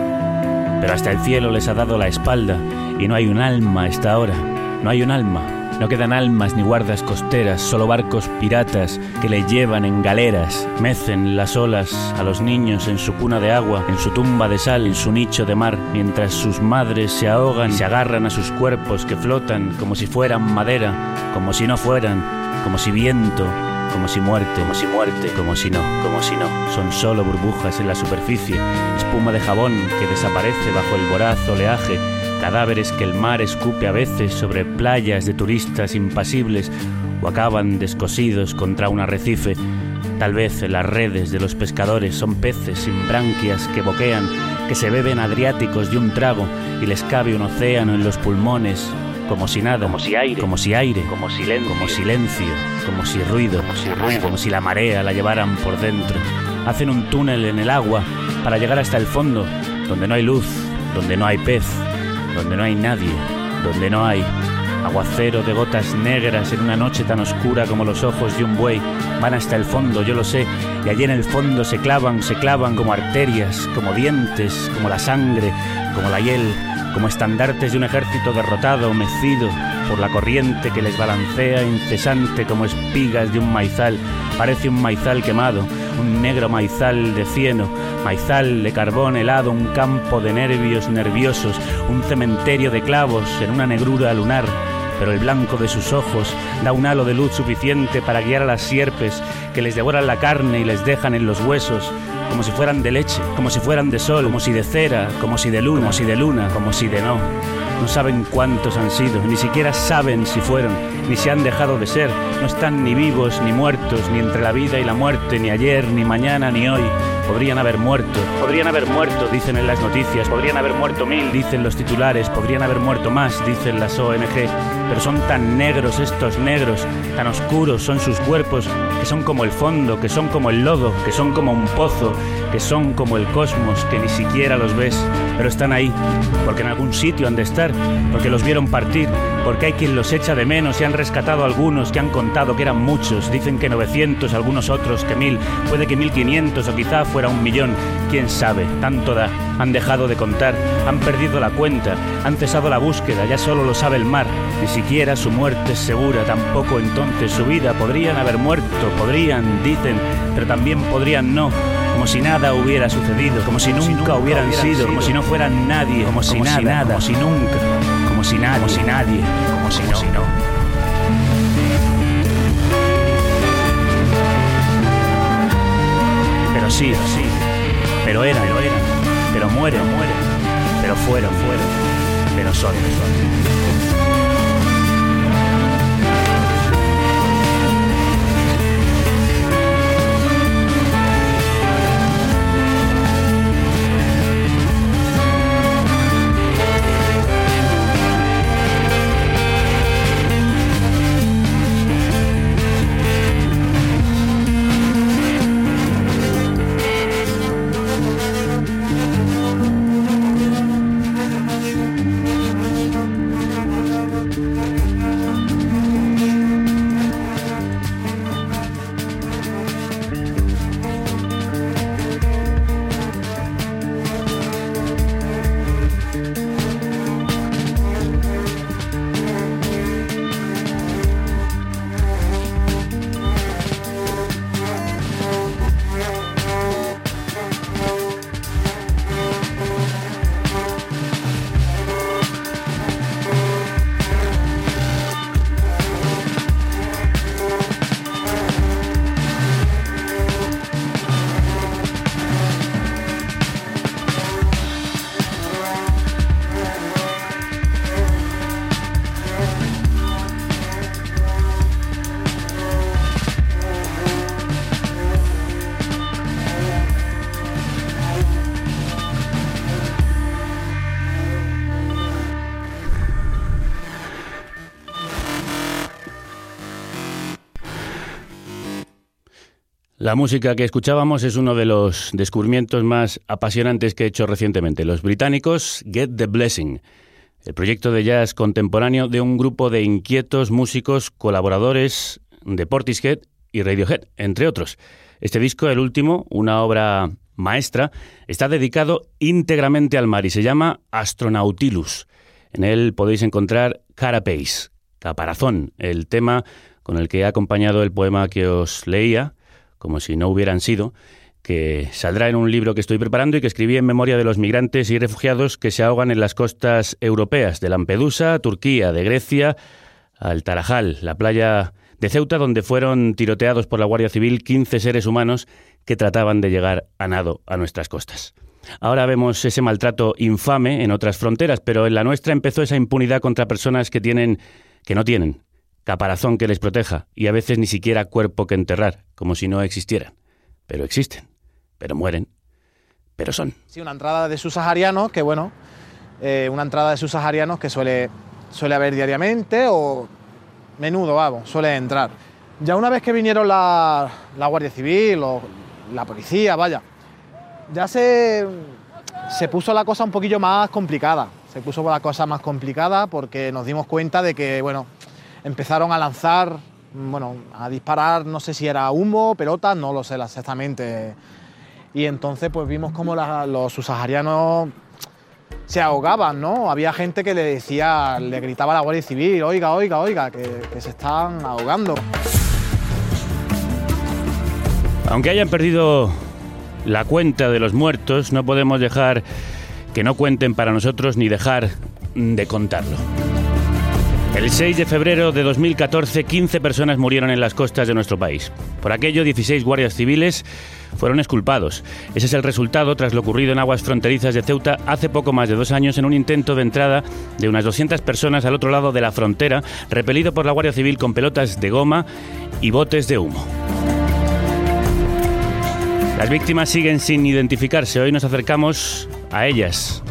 Pero 0.80 0.92
hasta 0.92 1.10
el 1.10 1.18
cielo 1.20 1.50
les 1.50 1.68
ha 1.68 1.74
dado 1.74 1.98
la 1.98 2.08
espalda 2.08 2.58
y 2.98 3.08
no 3.08 3.14
hay 3.14 3.26
un 3.26 3.38
alma 3.38 3.88
esta 3.88 4.18
hora, 4.18 4.34
no 4.82 4.90
hay 4.90 5.02
un 5.02 5.10
alma. 5.10 5.42
No 5.80 5.88
quedan 5.88 6.12
almas 6.12 6.54
ni 6.54 6.62
guardas 6.62 7.02
costeras, 7.02 7.60
solo 7.60 7.88
barcos 7.88 8.28
piratas 8.38 9.00
que 9.20 9.28
le 9.28 9.42
llevan 9.48 9.84
en 9.84 10.02
galeras. 10.02 10.68
Mecen 10.80 11.34
las 11.34 11.56
olas 11.56 11.92
a 12.16 12.22
los 12.22 12.40
niños 12.40 12.86
en 12.86 12.98
su 12.98 13.12
cuna 13.14 13.40
de 13.40 13.50
agua, 13.50 13.84
en 13.88 13.98
su 13.98 14.10
tumba 14.10 14.48
de 14.48 14.58
sal, 14.58 14.86
en 14.86 14.94
su 14.94 15.10
nicho 15.10 15.44
de 15.44 15.56
mar, 15.56 15.76
mientras 15.92 16.34
sus 16.34 16.60
madres 16.60 17.10
se 17.10 17.28
ahogan 17.28 17.70
y 17.70 17.74
se 17.74 17.84
agarran 17.84 18.26
a 18.26 18.30
sus 18.30 18.52
cuerpos 18.52 19.04
que 19.04 19.16
flotan 19.16 19.74
como 19.80 19.96
si 19.96 20.06
fueran 20.06 20.54
madera, 20.54 20.92
como 21.34 21.52
si 21.52 21.66
no 21.66 21.76
fueran, 21.76 22.41
como 22.62 22.78
si 22.78 22.90
viento, 22.90 23.46
como 23.92 24.08
si 24.08 24.20
muerte, 24.20 24.60
como 24.60 24.74
si 24.74 24.86
muerte, 24.86 25.32
como 25.36 25.56
si 25.56 25.70
no, 25.70 25.80
como 26.02 26.22
si 26.22 26.34
no. 26.36 26.46
Son 26.74 26.92
solo 26.92 27.24
burbujas 27.24 27.80
en 27.80 27.88
la 27.88 27.94
superficie, 27.94 28.56
espuma 28.96 29.32
de 29.32 29.40
jabón 29.40 29.72
que 29.98 30.06
desaparece 30.06 30.70
bajo 30.72 30.96
el 30.96 31.10
voraz 31.10 31.48
oleaje 31.48 31.98
cadáveres 32.42 32.90
que 32.90 33.04
el 33.04 33.14
mar 33.14 33.40
escupe 33.40 33.86
a 33.86 33.92
veces 33.92 34.34
sobre 34.34 34.64
playas 34.64 35.26
de 35.26 35.32
turistas 35.32 35.94
impasibles 35.94 36.72
o 37.20 37.28
acaban 37.28 37.78
descosidos 37.78 38.52
contra 38.52 38.88
un 38.88 38.98
arrecife. 38.98 39.54
Tal 40.18 40.34
vez 40.34 40.60
las 40.68 40.84
redes 40.84 41.30
de 41.30 41.38
los 41.38 41.54
pescadores 41.54 42.16
son 42.16 42.34
peces 42.34 42.80
sin 42.80 43.06
branquias 43.06 43.68
que 43.68 43.80
boquean, 43.80 44.28
que 44.66 44.74
se 44.74 44.90
beben 44.90 45.20
adriáticos 45.20 45.92
de 45.92 45.98
un 45.98 46.12
trago 46.14 46.44
y 46.82 46.86
les 46.86 47.04
cabe 47.04 47.36
un 47.36 47.42
océano 47.42 47.94
en 47.94 48.02
los 48.02 48.18
pulmones, 48.18 48.90
como 49.32 49.48
si 49.48 49.62
nada, 49.62 49.86
como 49.86 49.98
si 49.98 50.14
aire, 50.14 50.42
como 50.42 50.58
si 50.58 50.74
aire, 50.74 51.02
como 51.08 51.30
silencio, 51.30 51.66
como 51.70 51.88
silencio, 51.88 52.46
como 52.84 53.06
si 53.06 53.18
ruido, 53.22 53.62
como 53.62 53.74
si 53.74 53.88
ruido, 53.88 54.20
como 54.20 54.36
si 54.36 54.50
la 54.50 54.60
marea 54.60 55.02
la 55.02 55.14
llevaran 55.14 55.56
por 55.56 55.78
dentro. 55.78 56.20
Hacen 56.66 56.90
un 56.90 57.08
túnel 57.08 57.46
en 57.46 57.58
el 57.58 57.70
agua 57.70 58.04
para 58.44 58.58
llegar 58.58 58.78
hasta 58.78 58.98
el 58.98 59.06
fondo, 59.06 59.46
donde 59.88 60.06
no 60.06 60.16
hay 60.16 60.22
luz, 60.22 60.44
donde 60.94 61.16
no 61.16 61.24
hay 61.24 61.38
pez, 61.38 61.64
donde 62.34 62.58
no 62.58 62.62
hay 62.62 62.74
nadie, 62.74 63.10
donde 63.64 63.88
no 63.88 64.04
hay 64.04 64.22
aguacero 64.84 65.42
de 65.42 65.54
gotas 65.54 65.94
negras 65.94 66.52
en 66.52 66.60
una 66.60 66.76
noche 66.76 67.02
tan 67.02 67.20
oscura 67.20 67.64
como 67.64 67.86
los 67.86 68.04
ojos 68.04 68.36
de 68.36 68.44
un 68.44 68.54
buey, 68.54 68.82
van 69.22 69.32
hasta 69.32 69.56
el 69.56 69.64
fondo, 69.64 70.02
yo 70.02 70.12
lo 70.12 70.24
sé, 70.24 70.46
y 70.84 70.90
allí 70.90 71.04
en 71.04 71.10
el 71.10 71.24
fondo 71.24 71.64
se 71.64 71.78
clavan, 71.78 72.22
se 72.22 72.34
clavan 72.34 72.76
como 72.76 72.92
arterias, 72.92 73.66
como 73.74 73.94
dientes, 73.94 74.70
como 74.74 74.90
la 74.90 74.98
sangre, 74.98 75.54
como 75.94 76.10
la 76.10 76.20
hiel, 76.20 76.52
como 76.92 77.08
estandartes 77.08 77.72
de 77.72 77.78
un 77.78 77.84
ejército 77.84 78.32
derrotado, 78.32 78.92
mecido 78.94 79.48
por 79.88 79.98
la 79.98 80.08
corriente 80.08 80.70
que 80.70 80.82
les 80.82 80.96
balancea 80.96 81.62
incesante 81.62 82.44
como 82.44 82.64
espigas 82.64 83.32
de 83.32 83.38
un 83.38 83.52
maizal, 83.52 83.98
parece 84.38 84.68
un 84.68 84.80
maizal 84.80 85.22
quemado, 85.22 85.66
un 86.00 86.22
negro 86.22 86.48
maizal 86.48 87.14
de 87.14 87.24
cieno, 87.24 87.68
maizal 88.04 88.62
de 88.62 88.72
carbón 88.72 89.16
helado, 89.16 89.50
un 89.50 89.66
campo 89.74 90.20
de 90.20 90.32
nervios 90.32 90.88
nerviosos, 90.88 91.56
un 91.88 92.02
cementerio 92.02 92.70
de 92.70 92.82
clavos 92.82 93.28
en 93.40 93.50
una 93.50 93.66
negrura 93.66 94.14
lunar, 94.14 94.44
pero 94.98 95.12
el 95.12 95.18
blanco 95.18 95.56
de 95.56 95.68
sus 95.68 95.92
ojos 95.92 96.34
da 96.62 96.72
un 96.72 96.86
halo 96.86 97.04
de 97.04 97.14
luz 97.14 97.32
suficiente 97.32 98.00
para 98.02 98.20
guiar 98.20 98.42
a 98.42 98.46
las 98.46 98.62
sierpes 98.62 99.22
que 99.54 99.62
les 99.62 99.74
devoran 99.74 100.06
la 100.06 100.16
carne 100.16 100.60
y 100.60 100.64
les 100.64 100.84
dejan 100.84 101.14
en 101.14 101.26
los 101.26 101.40
huesos, 101.40 101.90
como 102.42 102.50
si 102.50 102.56
fueran 102.56 102.82
de 102.82 102.90
leche, 102.90 103.22
como 103.36 103.50
si 103.50 103.60
fueran 103.60 103.88
de 103.88 104.00
sol, 104.00 104.24
como 104.24 104.40
si 104.40 104.50
de 104.50 104.64
cera, 104.64 105.08
como 105.20 105.38
si 105.38 105.48
de 105.48 105.62
luna, 105.62 105.82
como 105.82 105.92
si 105.92 106.04
de 106.04 106.16
luna, 106.16 106.48
como 106.48 106.72
si 106.72 106.88
de 106.88 107.00
no. 107.00 107.16
No 107.80 107.86
saben 107.86 108.26
cuántos 108.28 108.76
han 108.76 108.90
sido, 108.90 109.22
ni 109.22 109.36
siquiera 109.36 109.72
saben 109.72 110.26
si 110.26 110.40
fueron, 110.40 110.72
ni 111.08 111.14
si 111.16 111.28
han 111.28 111.44
dejado 111.44 111.78
de 111.78 111.86
ser. 111.86 112.10
No 112.40 112.48
están 112.48 112.82
ni 112.82 112.96
vivos 112.96 113.40
ni 113.44 113.52
muertos, 113.52 114.00
ni 114.10 114.18
entre 114.18 114.42
la 114.42 114.50
vida 114.50 114.80
y 114.80 114.84
la 114.84 114.92
muerte, 114.92 115.38
ni 115.38 115.50
ayer, 115.50 115.86
ni 115.86 116.04
mañana, 116.04 116.50
ni 116.50 116.68
hoy. 116.68 116.82
Podrían 117.26 117.58
haber 117.58 117.78
muerto, 117.78 118.20
podrían 118.40 118.66
haber 118.66 118.86
muerto, 118.86 119.28
dicen 119.28 119.56
en 119.56 119.66
las 119.66 119.80
noticias, 119.80 120.28
podrían 120.28 120.56
haber 120.56 120.74
muerto 120.74 121.06
mil, 121.06 121.32
dicen 121.32 121.62
los 121.62 121.76
titulares, 121.76 122.28
podrían 122.28 122.62
haber 122.62 122.78
muerto 122.78 123.10
más, 123.10 123.44
dicen 123.46 123.80
las 123.80 123.98
ONG, 123.98 124.48
pero 124.88 125.00
son 125.00 125.18
tan 125.28 125.56
negros 125.56 125.98
estos 125.98 126.38
negros, 126.38 126.86
tan 127.16 127.26
oscuros 127.26 127.82
son 127.82 128.00
sus 128.00 128.18
cuerpos, 128.20 128.68
que 129.00 129.06
son 129.06 129.22
como 129.22 129.44
el 129.44 129.50
fondo, 129.50 129.98
que 130.00 130.08
son 130.08 130.28
como 130.28 130.50
el 130.50 130.64
lodo, 130.64 130.92
que 131.04 131.12
son 131.12 131.32
como 131.32 131.52
un 131.52 131.66
pozo, 131.66 132.12
que 132.50 132.60
son 132.60 132.92
como 132.92 133.16
el 133.16 133.26
cosmos, 133.28 133.84
que 133.86 133.98
ni 133.98 134.08
siquiera 134.08 134.58
los 134.58 134.76
ves, 134.76 135.02
pero 135.36 135.48
están 135.48 135.72
ahí, 135.72 135.90
porque 136.44 136.62
en 136.62 136.68
algún 136.68 136.92
sitio 136.92 137.26
han 137.26 137.36
de 137.36 137.42
estar, 137.42 137.72
porque 138.10 138.28
los 138.28 138.44
vieron 138.44 138.66
partir, 138.66 139.08
porque 139.44 139.66
hay 139.66 139.72
quien 139.72 139.96
los 139.96 140.12
echa 140.12 140.34
de 140.34 140.44
menos 140.44 140.80
y 140.80 140.84
han 140.84 140.92
rescatado 140.92 141.44
algunos 141.44 141.90
que 141.90 141.98
han 141.98 142.10
contado 142.10 142.54
que 142.54 142.62
eran 142.62 142.76
muchos, 142.76 143.30
dicen 143.32 143.58
que 143.58 143.68
900, 143.68 144.34
algunos 144.34 144.68
otros 144.68 145.04
que 145.04 145.14
mil, 145.14 145.38
puede 145.70 145.86
que 145.86 145.96
1500 145.96 146.68
o 146.68 146.76
quizá 146.76 147.04
fuera 147.12 147.28
un 147.28 147.42
millón, 147.42 147.74
quién 148.10 148.28
sabe, 148.30 148.66
tanto 148.80 149.14
da. 149.14 149.28
Han 149.58 149.72
dejado 149.72 150.08
de 150.08 150.16
contar, 150.16 150.54
han 150.88 150.98
perdido 150.98 151.38
la 151.38 151.50
cuenta, 151.50 151.94
han 152.24 152.36
cesado 152.36 152.70
la 152.70 152.78
búsqueda, 152.78 153.26
ya 153.26 153.36
solo 153.36 153.64
lo 153.64 153.74
sabe 153.74 153.96
el 153.96 154.04
mar, 154.04 154.26
ni 154.60 154.66
siquiera 154.66 155.14
su 155.14 155.30
muerte 155.30 155.72
es 155.72 155.78
segura, 155.78 156.24
tampoco 156.24 156.80
entonces 156.80 157.30
su 157.30 157.44
vida. 157.44 157.74
Podrían 157.74 158.16
haber 158.16 158.38
muerto, 158.38 158.88
podrían, 158.98 159.62
dicen, 159.62 160.00
pero 160.34 160.46
también 160.46 160.80
podrían 160.84 161.34
no 161.34 161.50
como 161.92 162.06
si 162.06 162.20
nada 162.20 162.54
hubiera 162.54 162.88
sucedido, 162.88 163.44
como 163.44 163.60
si 163.60 163.72
nunca, 163.72 164.16
hubieran, 164.16 164.52
sido, 164.52 164.86
como 164.86 165.02
si 165.02 165.12
no 165.12 165.22
fueran 165.22 165.68
nadie, 165.68 166.04
como, 166.04 166.22
si, 166.22 166.40
nada, 166.40 166.84
como 166.84 167.00
si 167.00 167.12
nunca, 167.12 167.58
como 168.08 168.24
si 168.24 168.38
nada, 168.38 168.56
como 168.56 168.68
si 168.68 168.82
nadie, 168.82 169.20
como 169.52 169.70
si 169.70 169.82
no. 169.84 169.96
Si 169.96 170.06
no. 170.06 170.51
Pero 176.78 176.94
sí, 176.94 176.94
sí, 177.14 177.24
pero 178.06 178.24
eran, 178.24 178.42
pero 178.42 178.58
eran, 178.58 178.80
pero 179.34 179.50
mueren, 179.50 179.82
mueren, 179.94 180.16
pero 180.80 180.96
fueron, 180.96 181.30
fueron, 181.34 181.66
pero 182.34 182.54
son, 182.54 182.72
son. 182.72 184.31
La 280.02 280.16
música 280.16 280.56
que 280.56 280.64
escuchábamos 280.64 281.22
es 281.22 281.36
uno 281.36 281.54
de 281.54 281.64
los 281.64 282.10
descubrimientos 282.12 282.82
más 282.82 283.20
apasionantes 283.28 283.94
que 283.94 284.02
he 284.02 284.08
hecho 284.08 284.26
recientemente. 284.26 284.84
Los 284.84 285.00
británicos 285.00 285.84
Get 285.88 286.16
the 286.16 286.26
Blessing, 286.26 286.82
el 287.44 287.54
proyecto 287.54 287.92
de 287.92 288.02
jazz 288.02 288.34
contemporáneo 288.34 289.06
de 289.06 289.20
un 289.20 289.38
grupo 289.38 289.70
de 289.70 289.82
inquietos 289.82 290.50
músicos 290.50 291.12
colaboradores 291.12 292.20
de 292.44 292.66
Portishead 292.66 293.20
y 293.52 293.62
Radiohead, 293.62 294.08
entre 294.16 294.48
otros. 294.48 294.76
Este 295.20 295.38
disco, 295.38 295.68
el 295.68 295.78
último, 295.78 296.26
una 296.30 296.62
obra 296.62 297.08
maestra, 297.36 297.92
está 298.26 298.48
dedicado 298.48 299.02
íntegramente 299.20 299.98
al 299.98 300.08
mar 300.08 300.26
y 300.26 300.30
se 300.30 300.42
llama 300.42 300.80
Astronautilus. 300.90 302.08
En 302.52 302.64
él 302.64 302.92
podéis 302.92 303.22
encontrar 303.22 303.82
Carapace, 303.94 304.70
Caparazón, 304.98 305.74
el 305.78 306.08
tema 306.08 306.42
con 306.82 306.98
el 306.98 307.06
que 307.06 307.20
he 307.20 307.24
acompañado 307.24 307.84
el 307.84 307.92
poema 307.92 308.26
que 308.26 308.48
os 308.48 308.88
leía, 308.88 309.36
como 309.82 309.98
si 309.98 310.16
no 310.16 310.28
hubieran 310.28 310.60
sido, 310.60 310.94
que 311.42 311.88
saldrá 311.90 312.28
en 312.28 312.36
un 312.36 312.52
libro 312.52 312.72
que 312.72 312.80
estoy 312.80 312.98
preparando 312.98 313.36
y 313.36 313.40
que 313.40 313.48
escribí 313.48 313.76
en 313.76 313.84
memoria 313.84 314.16
de 314.16 314.22
los 314.22 314.38
migrantes 314.38 314.92
y 314.92 314.98
refugiados 315.00 315.58
que 315.58 315.72
se 315.72 315.82
ahogan 315.82 316.12
en 316.12 316.20
las 316.20 316.36
costas 316.36 316.96
europeas, 317.00 317.58
de 317.58 317.68
Lampedusa, 317.68 318.38
Turquía, 318.38 318.92
de 318.92 319.02
Grecia, 319.02 319.56
al 320.16 320.44
Tarajal, 320.44 320.98
la 321.02 321.16
playa 321.16 321.72
de 321.98 322.08
Ceuta, 322.10 322.38
donde 322.38 322.62
fueron 322.62 323.14
tiroteados 323.14 323.66
por 323.66 323.80
la 323.80 323.86
Guardia 323.86 324.08
Civil 324.08 324.44
15 324.44 324.78
seres 324.78 325.04
humanos 325.04 325.48
que 325.84 325.96
trataban 325.96 326.40
de 326.40 326.50
llegar 326.50 326.86
a 326.98 327.08
nado 327.08 327.40
a 327.46 327.56
nuestras 327.56 327.88
costas. 327.88 328.34
Ahora 328.78 329.04
vemos 329.06 329.44
ese 329.44 329.62
maltrato 329.62 330.14
infame 330.16 330.84
en 330.84 330.92
otras 330.92 331.16
fronteras, 331.16 331.58
pero 331.58 331.88
en 331.88 331.94
la 331.96 332.04
nuestra 332.04 332.32
empezó 332.32 332.62
esa 332.62 332.76
impunidad 332.76 333.20
contra 333.20 333.48
personas 333.48 333.90
que 333.90 334.00
tienen 334.00 334.38
que 334.84 334.94
no 334.94 335.02
tienen 335.02 335.42
caparazón 335.84 336.38
que 336.38 336.48
les 336.48 336.58
proteja 336.58 337.06
y 337.14 337.26
a 337.26 337.32
veces 337.32 337.58
ni 337.58 337.66
siquiera 337.66 338.04
cuerpo 338.04 338.46
que 338.46 338.54
enterrar, 338.54 339.04
como 339.14 339.34
si 339.34 339.48
no 339.48 339.62
existieran. 339.62 340.14
Pero 340.66 340.84
existen 340.84 341.32
pero 341.82 341.96
mueren, 341.96 342.28
pero 343.16 343.32
son. 343.32 343.52
Sí, 343.66 343.80
una 343.80 343.90
entrada 343.90 344.28
de 344.28 344.38
subsaharianos 344.38 345.10
que, 345.10 345.20
bueno, 345.20 345.50
eh, 346.20 346.48
una 346.48 346.62
entrada 346.62 346.92
de 346.92 346.96
subsaharianos 346.96 347.58
que 347.58 347.68
suele, 347.68 348.08
suele 348.52 348.76
haber 348.76 348.94
diariamente 348.94 349.66
o 349.68 350.06
menudo, 350.78 351.16
vamos, 351.16 351.50
suele 351.50 351.74
entrar. 351.74 352.10
Ya 352.60 352.76
una 352.76 352.88
vez 352.88 353.02
que 353.02 353.10
vinieron 353.10 353.48
la, 353.48 354.08
la 354.38 354.46
Guardia 354.46 354.70
Civil 354.70 355.24
o 355.24 355.42
la 355.92 356.04
policía, 356.04 356.54
vaya, 356.54 356.80
ya 357.74 357.88
se, 357.88 358.46
se 359.36 359.48
puso 359.48 359.74
la 359.74 359.84
cosa 359.84 360.04
un 360.04 360.12
poquillo 360.12 360.38
más 360.38 360.70
complicada. 360.70 361.26
Se 361.52 361.62
puso 361.62 361.82
la 361.82 361.98
cosa 361.98 362.26
más 362.26 362.40
complicada 362.40 363.08
porque 363.08 363.50
nos 363.50 363.66
dimos 363.66 363.88
cuenta 363.88 364.22
de 364.22 364.34
que, 364.34 364.62
bueno, 364.62 364.86
empezaron 365.44 365.92
a 365.92 365.98
lanzar, 365.98 366.58
bueno, 366.94 367.36
a 367.54 367.68
disparar, 367.68 368.26
no 368.26 368.40
sé 368.40 368.54
si 368.54 368.66
era 368.66 368.90
humo, 368.90 369.34
pelotas, 369.34 369.76
no 369.76 369.92
lo 369.92 370.04
sé 370.04 370.16
exactamente 370.16 371.14
y 371.94 372.06
entonces 372.06 372.50
pues 372.50 372.66
vimos 372.66 372.92
como 372.92 373.14
los 373.14 373.72
subsaharianos 373.72 374.70
se 375.66 375.80
ahogaban, 375.80 376.40
¿no? 376.40 376.70
Había 376.70 376.92
gente 376.92 377.22
que 377.22 377.34
le 377.34 377.42
decía, 377.42 378.18
le 378.18 378.40
gritaba 378.40 378.72
a 378.72 378.76
la 378.76 378.80
Guardia 378.80 379.02
Civil, 379.02 379.42
oiga, 379.42 379.72
oiga, 379.72 380.00
oiga, 380.00 380.30
que, 380.30 380.62
que 380.72 380.80
se 380.80 380.90
están 380.90 381.44
ahogando. 381.44 381.94
Aunque 385.10 385.30
hayan 385.30 385.48
perdido 385.48 386.10
la 386.86 387.04
cuenta 387.04 387.50
de 387.50 387.60
los 387.60 387.74
muertos, 387.74 388.32
no 388.32 388.44
podemos 388.44 388.80
dejar 388.80 389.22
que 389.92 390.02
no 390.02 390.14
cuenten 390.14 390.54
para 390.54 390.72
nosotros 390.72 391.16
ni 391.16 391.28
dejar 391.28 391.68
de 392.14 392.46
contarlo. 392.46 392.96
El 394.34 394.50
6 394.50 394.78
de 394.78 394.86
febrero 394.86 395.30
de 395.30 395.42
2014, 395.42 396.24
15 396.24 396.60
personas 396.60 396.96
murieron 396.96 397.30
en 397.30 397.38
las 397.38 397.52
costas 397.52 397.86
de 397.86 397.92
nuestro 397.92 398.18
país. 398.18 398.50
Por 398.80 398.90
aquello, 398.90 399.24
16 399.24 399.62
guardias 399.62 399.94
civiles 399.94 400.44
fueron 400.96 401.20
esculpados. 401.20 401.84
Ese 402.14 402.26
es 402.26 402.32
el 402.32 402.42
resultado 402.42 402.96
tras 402.96 403.12
lo 403.12 403.20
ocurrido 403.20 403.52
en 403.52 403.58
aguas 403.58 403.82
fronterizas 403.82 404.34
de 404.34 404.42
Ceuta 404.42 404.78
hace 404.86 405.10
poco 405.10 405.34
más 405.34 405.50
de 405.50 405.54
dos 405.54 405.70
años 405.70 405.98
en 405.98 406.06
un 406.06 406.14
intento 406.14 406.54
de 406.54 406.62
entrada 406.62 407.04
de 407.38 407.48
unas 407.48 407.64
200 407.64 408.00
personas 408.00 408.46
al 408.46 408.54
otro 408.54 408.70
lado 408.70 408.90
de 408.90 409.02
la 409.02 409.12
frontera, 409.12 409.62
repelido 409.90 410.32
por 410.32 410.46
la 410.46 410.52
Guardia 410.52 410.72
Civil 410.72 410.96
con 410.96 411.12
pelotas 411.12 411.60
de 411.60 411.68
goma 411.70 412.06
y 412.62 412.70
botes 412.70 413.08
de 413.08 413.18
humo. 413.18 413.44
Las 416.16 416.30
víctimas 416.30 416.70
siguen 416.70 417.00
sin 417.00 417.26
identificarse. 417.26 418.00
Hoy 418.00 418.12
nos 418.12 418.24
acercamos 418.24 419.08
a 419.30 419.46
ellas 419.46 420.01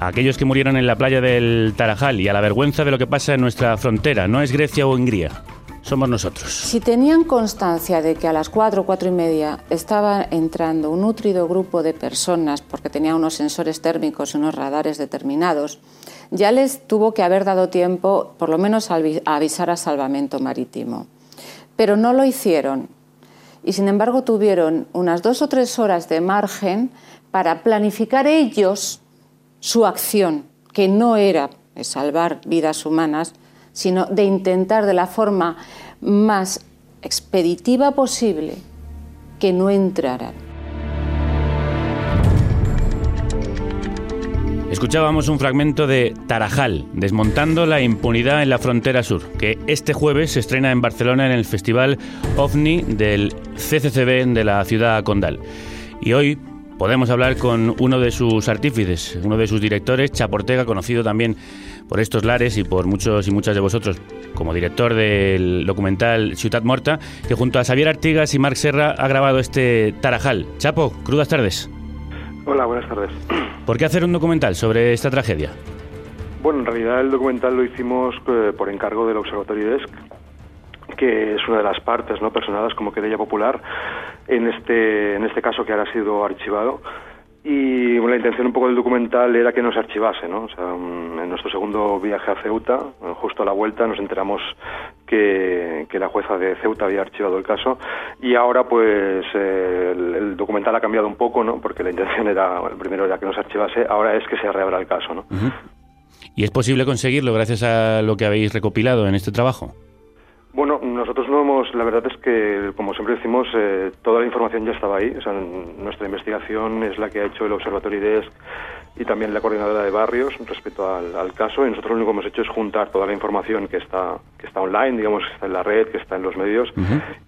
a 0.00 0.06
aquellos 0.06 0.38
que 0.38 0.46
murieron 0.46 0.78
en 0.78 0.86
la 0.86 0.96
playa 0.96 1.20
del 1.20 1.74
Tarajal 1.76 2.20
y 2.20 2.28
a 2.28 2.32
la 2.32 2.40
vergüenza 2.40 2.86
de 2.86 2.90
lo 2.90 2.96
que 2.96 3.06
pasa 3.06 3.34
en 3.34 3.42
nuestra 3.42 3.76
frontera. 3.76 4.26
No 4.26 4.40
es 4.40 4.50
Grecia 4.50 4.86
o 4.86 4.94
Hungría, 4.94 5.42
somos 5.82 6.08
nosotros. 6.08 6.50
Si 6.50 6.80
tenían 6.80 7.24
constancia 7.24 8.00
de 8.00 8.14
que 8.14 8.26
a 8.26 8.32
las 8.32 8.48
cuatro, 8.48 8.86
cuatro 8.86 9.10
y 9.10 9.12
media 9.12 9.58
estaba 9.68 10.26
entrando 10.30 10.90
un 10.90 11.02
nutrido 11.02 11.46
grupo 11.46 11.82
de 11.82 11.92
personas, 11.92 12.62
porque 12.62 12.88
tenía 12.88 13.14
unos 13.14 13.34
sensores 13.34 13.82
térmicos 13.82 14.32
y 14.32 14.38
unos 14.38 14.54
radares 14.54 14.96
determinados, 14.96 15.80
ya 16.30 16.50
les 16.50 16.86
tuvo 16.88 17.12
que 17.12 17.22
haber 17.22 17.44
dado 17.44 17.68
tiempo, 17.68 18.34
por 18.38 18.48
lo 18.48 18.56
menos, 18.56 18.90
a 18.90 19.02
avisar 19.26 19.68
a 19.68 19.76
salvamento 19.76 20.38
marítimo. 20.38 21.08
Pero 21.76 21.98
no 21.98 22.14
lo 22.14 22.24
hicieron. 22.24 22.88
Y 23.62 23.74
sin 23.74 23.86
embargo 23.86 24.24
tuvieron 24.24 24.86
unas 24.94 25.20
dos 25.20 25.42
o 25.42 25.48
tres 25.50 25.78
horas 25.78 26.08
de 26.08 26.22
margen 26.22 26.90
para 27.30 27.62
planificar 27.62 28.26
ellos 28.26 28.99
su 29.60 29.86
acción, 29.86 30.44
que 30.72 30.88
no 30.88 31.16
era 31.16 31.50
salvar 31.82 32.40
vidas 32.46 32.84
humanas, 32.84 33.34
sino 33.72 34.06
de 34.06 34.24
intentar 34.24 34.86
de 34.86 34.94
la 34.94 35.06
forma 35.06 35.56
más 36.00 36.64
expeditiva 37.02 37.92
posible 37.92 38.56
que 39.38 39.52
no 39.52 39.70
entraran. 39.70 40.34
Escuchábamos 44.70 45.28
un 45.28 45.40
fragmento 45.40 45.88
de 45.88 46.14
Tarajal, 46.28 46.86
desmontando 46.92 47.66
la 47.66 47.80
impunidad 47.80 48.40
en 48.42 48.50
la 48.50 48.58
frontera 48.58 49.02
sur, 49.02 49.32
que 49.32 49.58
este 49.66 49.92
jueves 49.92 50.32
se 50.32 50.40
estrena 50.40 50.70
en 50.70 50.80
Barcelona 50.80 51.26
en 51.26 51.32
el 51.32 51.44
Festival 51.44 51.98
OVNI 52.36 52.82
del 52.82 53.34
CCCB 53.56 54.32
de 54.32 54.44
la 54.44 54.64
ciudad 54.64 55.02
condal. 55.02 55.40
Y 56.00 56.12
hoy 56.12 56.38
podemos 56.80 57.10
hablar 57.10 57.36
con 57.36 57.74
uno 57.78 58.00
de 58.00 58.10
sus 58.10 58.48
artífices, 58.48 59.20
uno 59.22 59.36
de 59.36 59.46
sus 59.46 59.60
directores, 59.60 60.12
Chaportega, 60.12 60.64
conocido 60.64 61.04
también 61.04 61.36
por 61.86 62.00
estos 62.00 62.24
lares 62.24 62.56
y 62.56 62.64
por 62.64 62.86
muchos 62.86 63.28
y 63.28 63.30
muchas 63.30 63.54
de 63.54 63.60
vosotros 63.60 64.00
como 64.34 64.54
director 64.54 64.94
del 64.94 65.66
documental 65.66 66.36
Ciudad 66.36 66.62
Morta, 66.62 66.98
que 67.28 67.34
junto 67.34 67.58
a 67.58 67.64
Xavier 67.64 67.88
Artigas 67.88 68.32
y 68.32 68.38
Marc 68.38 68.56
Serra 68.56 68.92
ha 68.92 69.08
grabado 69.08 69.40
este 69.40 69.92
Tarajal. 70.00 70.46
Chapo, 70.56 70.94
crudas 71.04 71.28
tardes. 71.28 71.70
Hola, 72.46 72.64
buenas 72.64 72.88
tardes. 72.88 73.10
¿Por 73.66 73.76
qué 73.76 73.84
hacer 73.84 74.02
un 74.02 74.12
documental 74.12 74.54
sobre 74.54 74.94
esta 74.94 75.10
tragedia? 75.10 75.50
Bueno, 76.42 76.60
en 76.60 76.64
realidad 76.64 77.02
el 77.02 77.10
documental 77.10 77.58
lo 77.58 77.62
hicimos 77.62 78.14
eh, 78.26 78.54
por 78.56 78.70
encargo 78.70 79.06
del 79.06 79.18
Observatorio 79.18 79.72
DESC, 79.72 79.90
que 81.00 81.34
es 81.34 81.48
una 81.48 81.56
de 81.56 81.64
las 81.64 81.80
partes 81.80 82.20
no 82.20 82.30
personadas 82.30 82.74
como 82.74 82.92
querella 82.92 83.16
popular 83.16 83.58
en 84.28 84.48
este, 84.48 85.16
en 85.16 85.24
este 85.24 85.40
caso 85.40 85.64
que 85.64 85.72
ahora 85.72 85.88
ha 85.88 85.92
sido 85.94 86.22
archivado. 86.22 86.82
Y 87.42 87.98
la 87.98 88.16
intención 88.16 88.48
un 88.48 88.52
poco 88.52 88.66
del 88.66 88.76
documental 88.76 89.34
era 89.34 89.50
que 89.50 89.62
no 89.62 89.72
se 89.72 89.78
archivase, 89.78 90.28
¿no? 90.28 90.42
O 90.42 90.48
sea, 90.50 90.66
mm, 90.66 91.20
en 91.20 91.28
nuestro 91.30 91.50
segundo 91.50 91.98
viaje 91.98 92.30
a 92.30 92.42
Ceuta, 92.42 92.78
justo 93.14 93.42
a 93.42 93.46
la 93.46 93.52
vuelta, 93.52 93.86
nos 93.86 93.98
enteramos 93.98 94.42
que, 95.06 95.86
que 95.88 95.98
la 95.98 96.08
jueza 96.08 96.36
de 96.36 96.56
Ceuta 96.56 96.84
había 96.84 97.00
archivado 97.00 97.38
el 97.38 97.44
caso 97.44 97.78
y 98.20 98.34
ahora 98.34 98.64
pues 98.64 99.24
eh, 99.32 99.94
el, 99.96 100.36
documental 100.36 100.76
ha 100.76 100.80
cambiado 100.80 101.06
un 101.06 101.16
poco, 101.16 101.42
¿no? 101.42 101.62
Porque 101.62 101.82
la 101.82 101.90
intención 101.90 102.28
era, 102.28 102.60
el 102.70 102.76
primero 102.76 103.06
era 103.06 103.16
que 103.16 103.24
no 103.24 103.32
se 103.32 103.40
archivase, 103.40 103.86
ahora 103.88 104.16
es 104.16 104.28
que 104.28 104.36
se 104.36 104.52
reabra 104.52 104.78
el 104.78 104.86
caso, 104.86 105.14
¿no? 105.14 105.24
¿Y 106.36 106.44
es 106.44 106.50
posible 106.50 106.84
conseguirlo 106.84 107.32
gracias 107.32 107.62
a 107.62 108.02
lo 108.02 108.18
que 108.18 108.26
habéis 108.26 108.52
recopilado 108.52 109.08
en 109.08 109.14
este 109.14 109.32
trabajo? 109.32 109.72
Bueno, 110.52 110.80
la 111.74 111.84
verdad 111.84 112.04
es 112.06 112.16
que, 112.18 112.72
como 112.76 112.94
siempre 112.94 113.16
decimos, 113.16 113.48
eh, 113.54 113.92
toda 114.02 114.20
la 114.20 114.26
información 114.26 114.64
ya 114.64 114.72
estaba 114.72 114.98
ahí. 114.98 115.14
O 115.16 115.22
sea, 115.22 115.32
nuestra 115.32 116.06
investigación 116.06 116.82
es 116.82 116.98
la 116.98 117.08
que 117.08 117.20
ha 117.20 117.26
hecho 117.26 117.46
el 117.46 117.52
Observatorio 117.52 117.98
IDESC 117.98 118.30
y 118.96 119.04
también 119.04 119.32
la 119.32 119.40
coordinadora 119.40 119.82
de 119.84 119.90
barrios 119.90 120.34
respecto 120.46 120.94
al, 120.94 121.32
caso. 121.34 121.66
Y 121.66 121.70
nosotros 121.70 121.92
lo 121.92 121.96
único 121.96 122.10
que 122.10 122.18
hemos 122.18 122.26
hecho 122.26 122.42
es 122.42 122.48
juntar 122.48 122.90
toda 122.90 123.06
la 123.06 123.12
información 123.12 123.68
que 123.68 123.78
está, 123.78 124.18
que 124.38 124.46
está 124.46 124.60
online, 124.60 124.96
digamos, 124.98 125.24
que 125.24 125.34
está 125.34 125.46
en 125.46 125.52
la 125.52 125.62
red, 125.62 125.88
que 125.88 125.98
está 125.98 126.16
en 126.16 126.22
los 126.22 126.36
medios, 126.36 126.72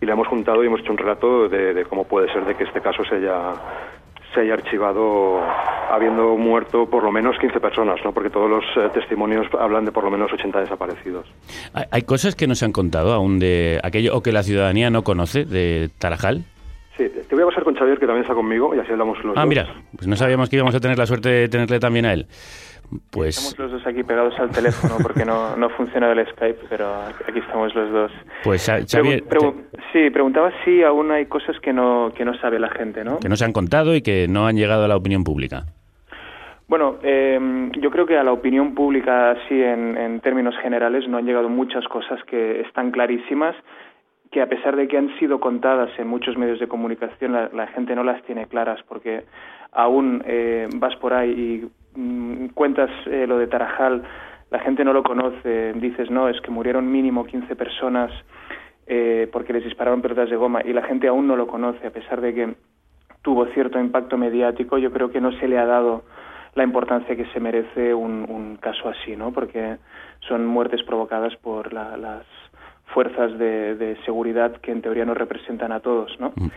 y 0.00 0.06
la 0.06 0.12
hemos 0.12 0.28
juntado 0.28 0.62
y 0.62 0.66
hemos 0.66 0.80
hecho 0.80 0.92
un 0.92 0.98
relato 0.98 1.48
de, 1.48 1.74
de 1.74 1.84
cómo 1.84 2.04
puede 2.04 2.32
ser 2.32 2.44
de 2.44 2.54
que 2.54 2.64
este 2.64 2.80
caso 2.80 3.04
se 3.04 3.16
haya 3.16 3.54
se 4.34 4.40
haya 4.40 4.54
archivado 4.54 5.40
habiendo 5.90 6.36
muerto 6.36 6.86
por 6.86 7.02
lo 7.02 7.12
menos 7.12 7.36
15 7.38 7.60
personas, 7.60 8.00
¿no? 8.04 8.12
porque 8.12 8.30
todos 8.30 8.48
los 8.48 8.64
eh, 8.76 8.88
testimonios 8.94 9.46
hablan 9.58 9.84
de 9.84 9.92
por 9.92 10.04
lo 10.04 10.10
menos 10.10 10.32
80 10.32 10.60
desaparecidos. 10.60 11.26
¿Hay 11.90 12.02
cosas 12.02 12.34
que 12.34 12.46
no 12.46 12.54
se 12.54 12.64
han 12.64 12.72
contado 12.72 13.12
aún 13.12 13.38
de 13.38 13.80
aquello 13.82 14.16
o 14.16 14.22
que 14.22 14.32
la 14.32 14.42
ciudadanía 14.42 14.90
no 14.90 15.02
conoce 15.02 15.44
de 15.44 15.90
Tarajal? 15.98 16.44
Sí, 16.96 17.08
te 17.08 17.34
voy 17.34 17.44
a 17.44 17.46
pasar 17.46 17.64
con 17.64 17.74
Xavier, 17.74 17.98
que 17.98 18.06
también 18.06 18.22
está 18.22 18.34
conmigo, 18.34 18.74
y 18.74 18.78
así 18.78 18.92
hablamos 18.92 19.22
los 19.24 19.36
Ah, 19.36 19.46
mira, 19.46 19.66
pues 19.96 20.06
no 20.06 20.14
sabíamos 20.14 20.50
que 20.50 20.56
íbamos 20.56 20.74
a 20.74 20.80
tener 20.80 20.98
la 20.98 21.06
suerte 21.06 21.30
de 21.30 21.48
tenerle 21.48 21.80
también 21.80 22.04
a 22.04 22.12
él. 22.12 22.26
Pues... 23.10 23.38
Estamos 23.38 23.58
los 23.58 23.80
dos 23.80 23.86
aquí 23.86 24.02
pegados 24.02 24.38
al 24.38 24.50
teléfono 24.50 24.96
porque 25.02 25.24
no, 25.24 25.56
no 25.56 25.70
funciona 25.70 26.10
el 26.12 26.26
Skype, 26.28 26.66
pero 26.68 26.94
aquí 27.28 27.38
estamos 27.38 27.74
los 27.74 27.90
dos. 27.90 28.12
Pues 28.44 28.64
Xavier... 28.66 29.24
Sí, 29.92 30.10
preguntaba 30.10 30.52
si 30.64 30.82
aún 30.82 31.10
hay 31.10 31.26
cosas 31.26 31.58
que 31.60 31.72
no, 31.72 32.12
que 32.14 32.24
no 32.24 32.34
sabe 32.38 32.58
la 32.58 32.70
gente, 32.70 33.04
¿no? 33.04 33.18
Que 33.18 33.28
no 33.28 33.36
se 33.36 33.44
han 33.44 33.52
contado 33.52 33.94
y 33.94 34.02
que 34.02 34.26
no 34.28 34.46
han 34.46 34.56
llegado 34.56 34.84
a 34.84 34.88
la 34.88 34.96
opinión 34.96 35.24
pública. 35.24 35.64
Bueno, 36.68 36.96
eh, 37.02 37.70
yo 37.80 37.90
creo 37.90 38.06
que 38.06 38.16
a 38.16 38.24
la 38.24 38.32
opinión 38.32 38.74
pública, 38.74 39.36
sí, 39.48 39.60
en, 39.60 39.96
en 39.96 40.20
términos 40.20 40.54
generales, 40.62 41.06
no 41.08 41.18
han 41.18 41.26
llegado 41.26 41.48
muchas 41.48 41.86
cosas 41.88 42.18
que 42.24 42.62
están 42.62 42.90
clarísimas 42.90 43.54
que 44.32 44.40
a 44.40 44.48
pesar 44.48 44.74
de 44.76 44.88
que 44.88 44.96
han 44.96 45.16
sido 45.18 45.38
contadas 45.38 45.90
en 45.98 46.08
muchos 46.08 46.36
medios 46.38 46.58
de 46.58 46.66
comunicación, 46.66 47.32
la, 47.32 47.66
gente 47.68 47.94
no 47.94 48.02
las 48.02 48.22
tiene 48.24 48.46
claras 48.46 48.80
porque 48.88 49.24
aún 49.72 50.22
eh, 50.26 50.68
vas 50.74 50.96
por 50.96 51.12
ahí 51.12 51.30
y 51.30 51.81
cuentas 52.54 52.90
eh, 53.06 53.26
lo 53.26 53.38
de 53.38 53.46
Tarajal, 53.46 54.02
la 54.50 54.58
gente 54.60 54.84
no 54.84 54.92
lo 54.92 55.02
conoce, 55.02 55.72
dices, 55.74 56.10
no, 56.10 56.28
es 56.28 56.40
que 56.40 56.50
murieron 56.50 56.90
mínimo 56.90 57.24
15 57.24 57.56
personas 57.56 58.10
eh, 58.86 59.28
porque 59.32 59.52
les 59.52 59.64
dispararon 59.64 60.02
pelotas 60.02 60.28
de 60.28 60.36
goma 60.36 60.60
y 60.64 60.72
la 60.72 60.82
gente 60.82 61.08
aún 61.08 61.26
no 61.26 61.36
lo 61.36 61.46
conoce, 61.46 61.86
a 61.86 61.90
pesar 61.90 62.20
de 62.20 62.34
que 62.34 62.54
tuvo 63.22 63.46
cierto 63.46 63.78
impacto 63.78 64.18
mediático, 64.18 64.78
yo 64.78 64.90
creo 64.92 65.10
que 65.10 65.20
no 65.20 65.32
se 65.38 65.48
le 65.48 65.58
ha 65.58 65.64
dado 65.64 66.02
la 66.54 66.64
importancia 66.64 67.16
que 67.16 67.26
se 67.26 67.40
merece 67.40 67.94
un, 67.94 68.58
caso 68.60 68.88
así, 68.88 69.16
¿no? 69.16 69.32
Porque 69.32 69.78
son 70.28 70.46
muertes 70.46 70.82
provocadas 70.82 71.34
por 71.36 71.72
las 71.72 72.26
fuerzas 72.92 73.38
de, 73.38 73.96
seguridad 74.04 74.52
que 74.60 74.72
en 74.72 74.82
teoría 74.82 75.04
nos 75.04 75.16
representan 75.16 75.72
a 75.72 75.80
todos, 75.80 76.18
¿no? 76.20 76.32
Mm. 76.36 76.48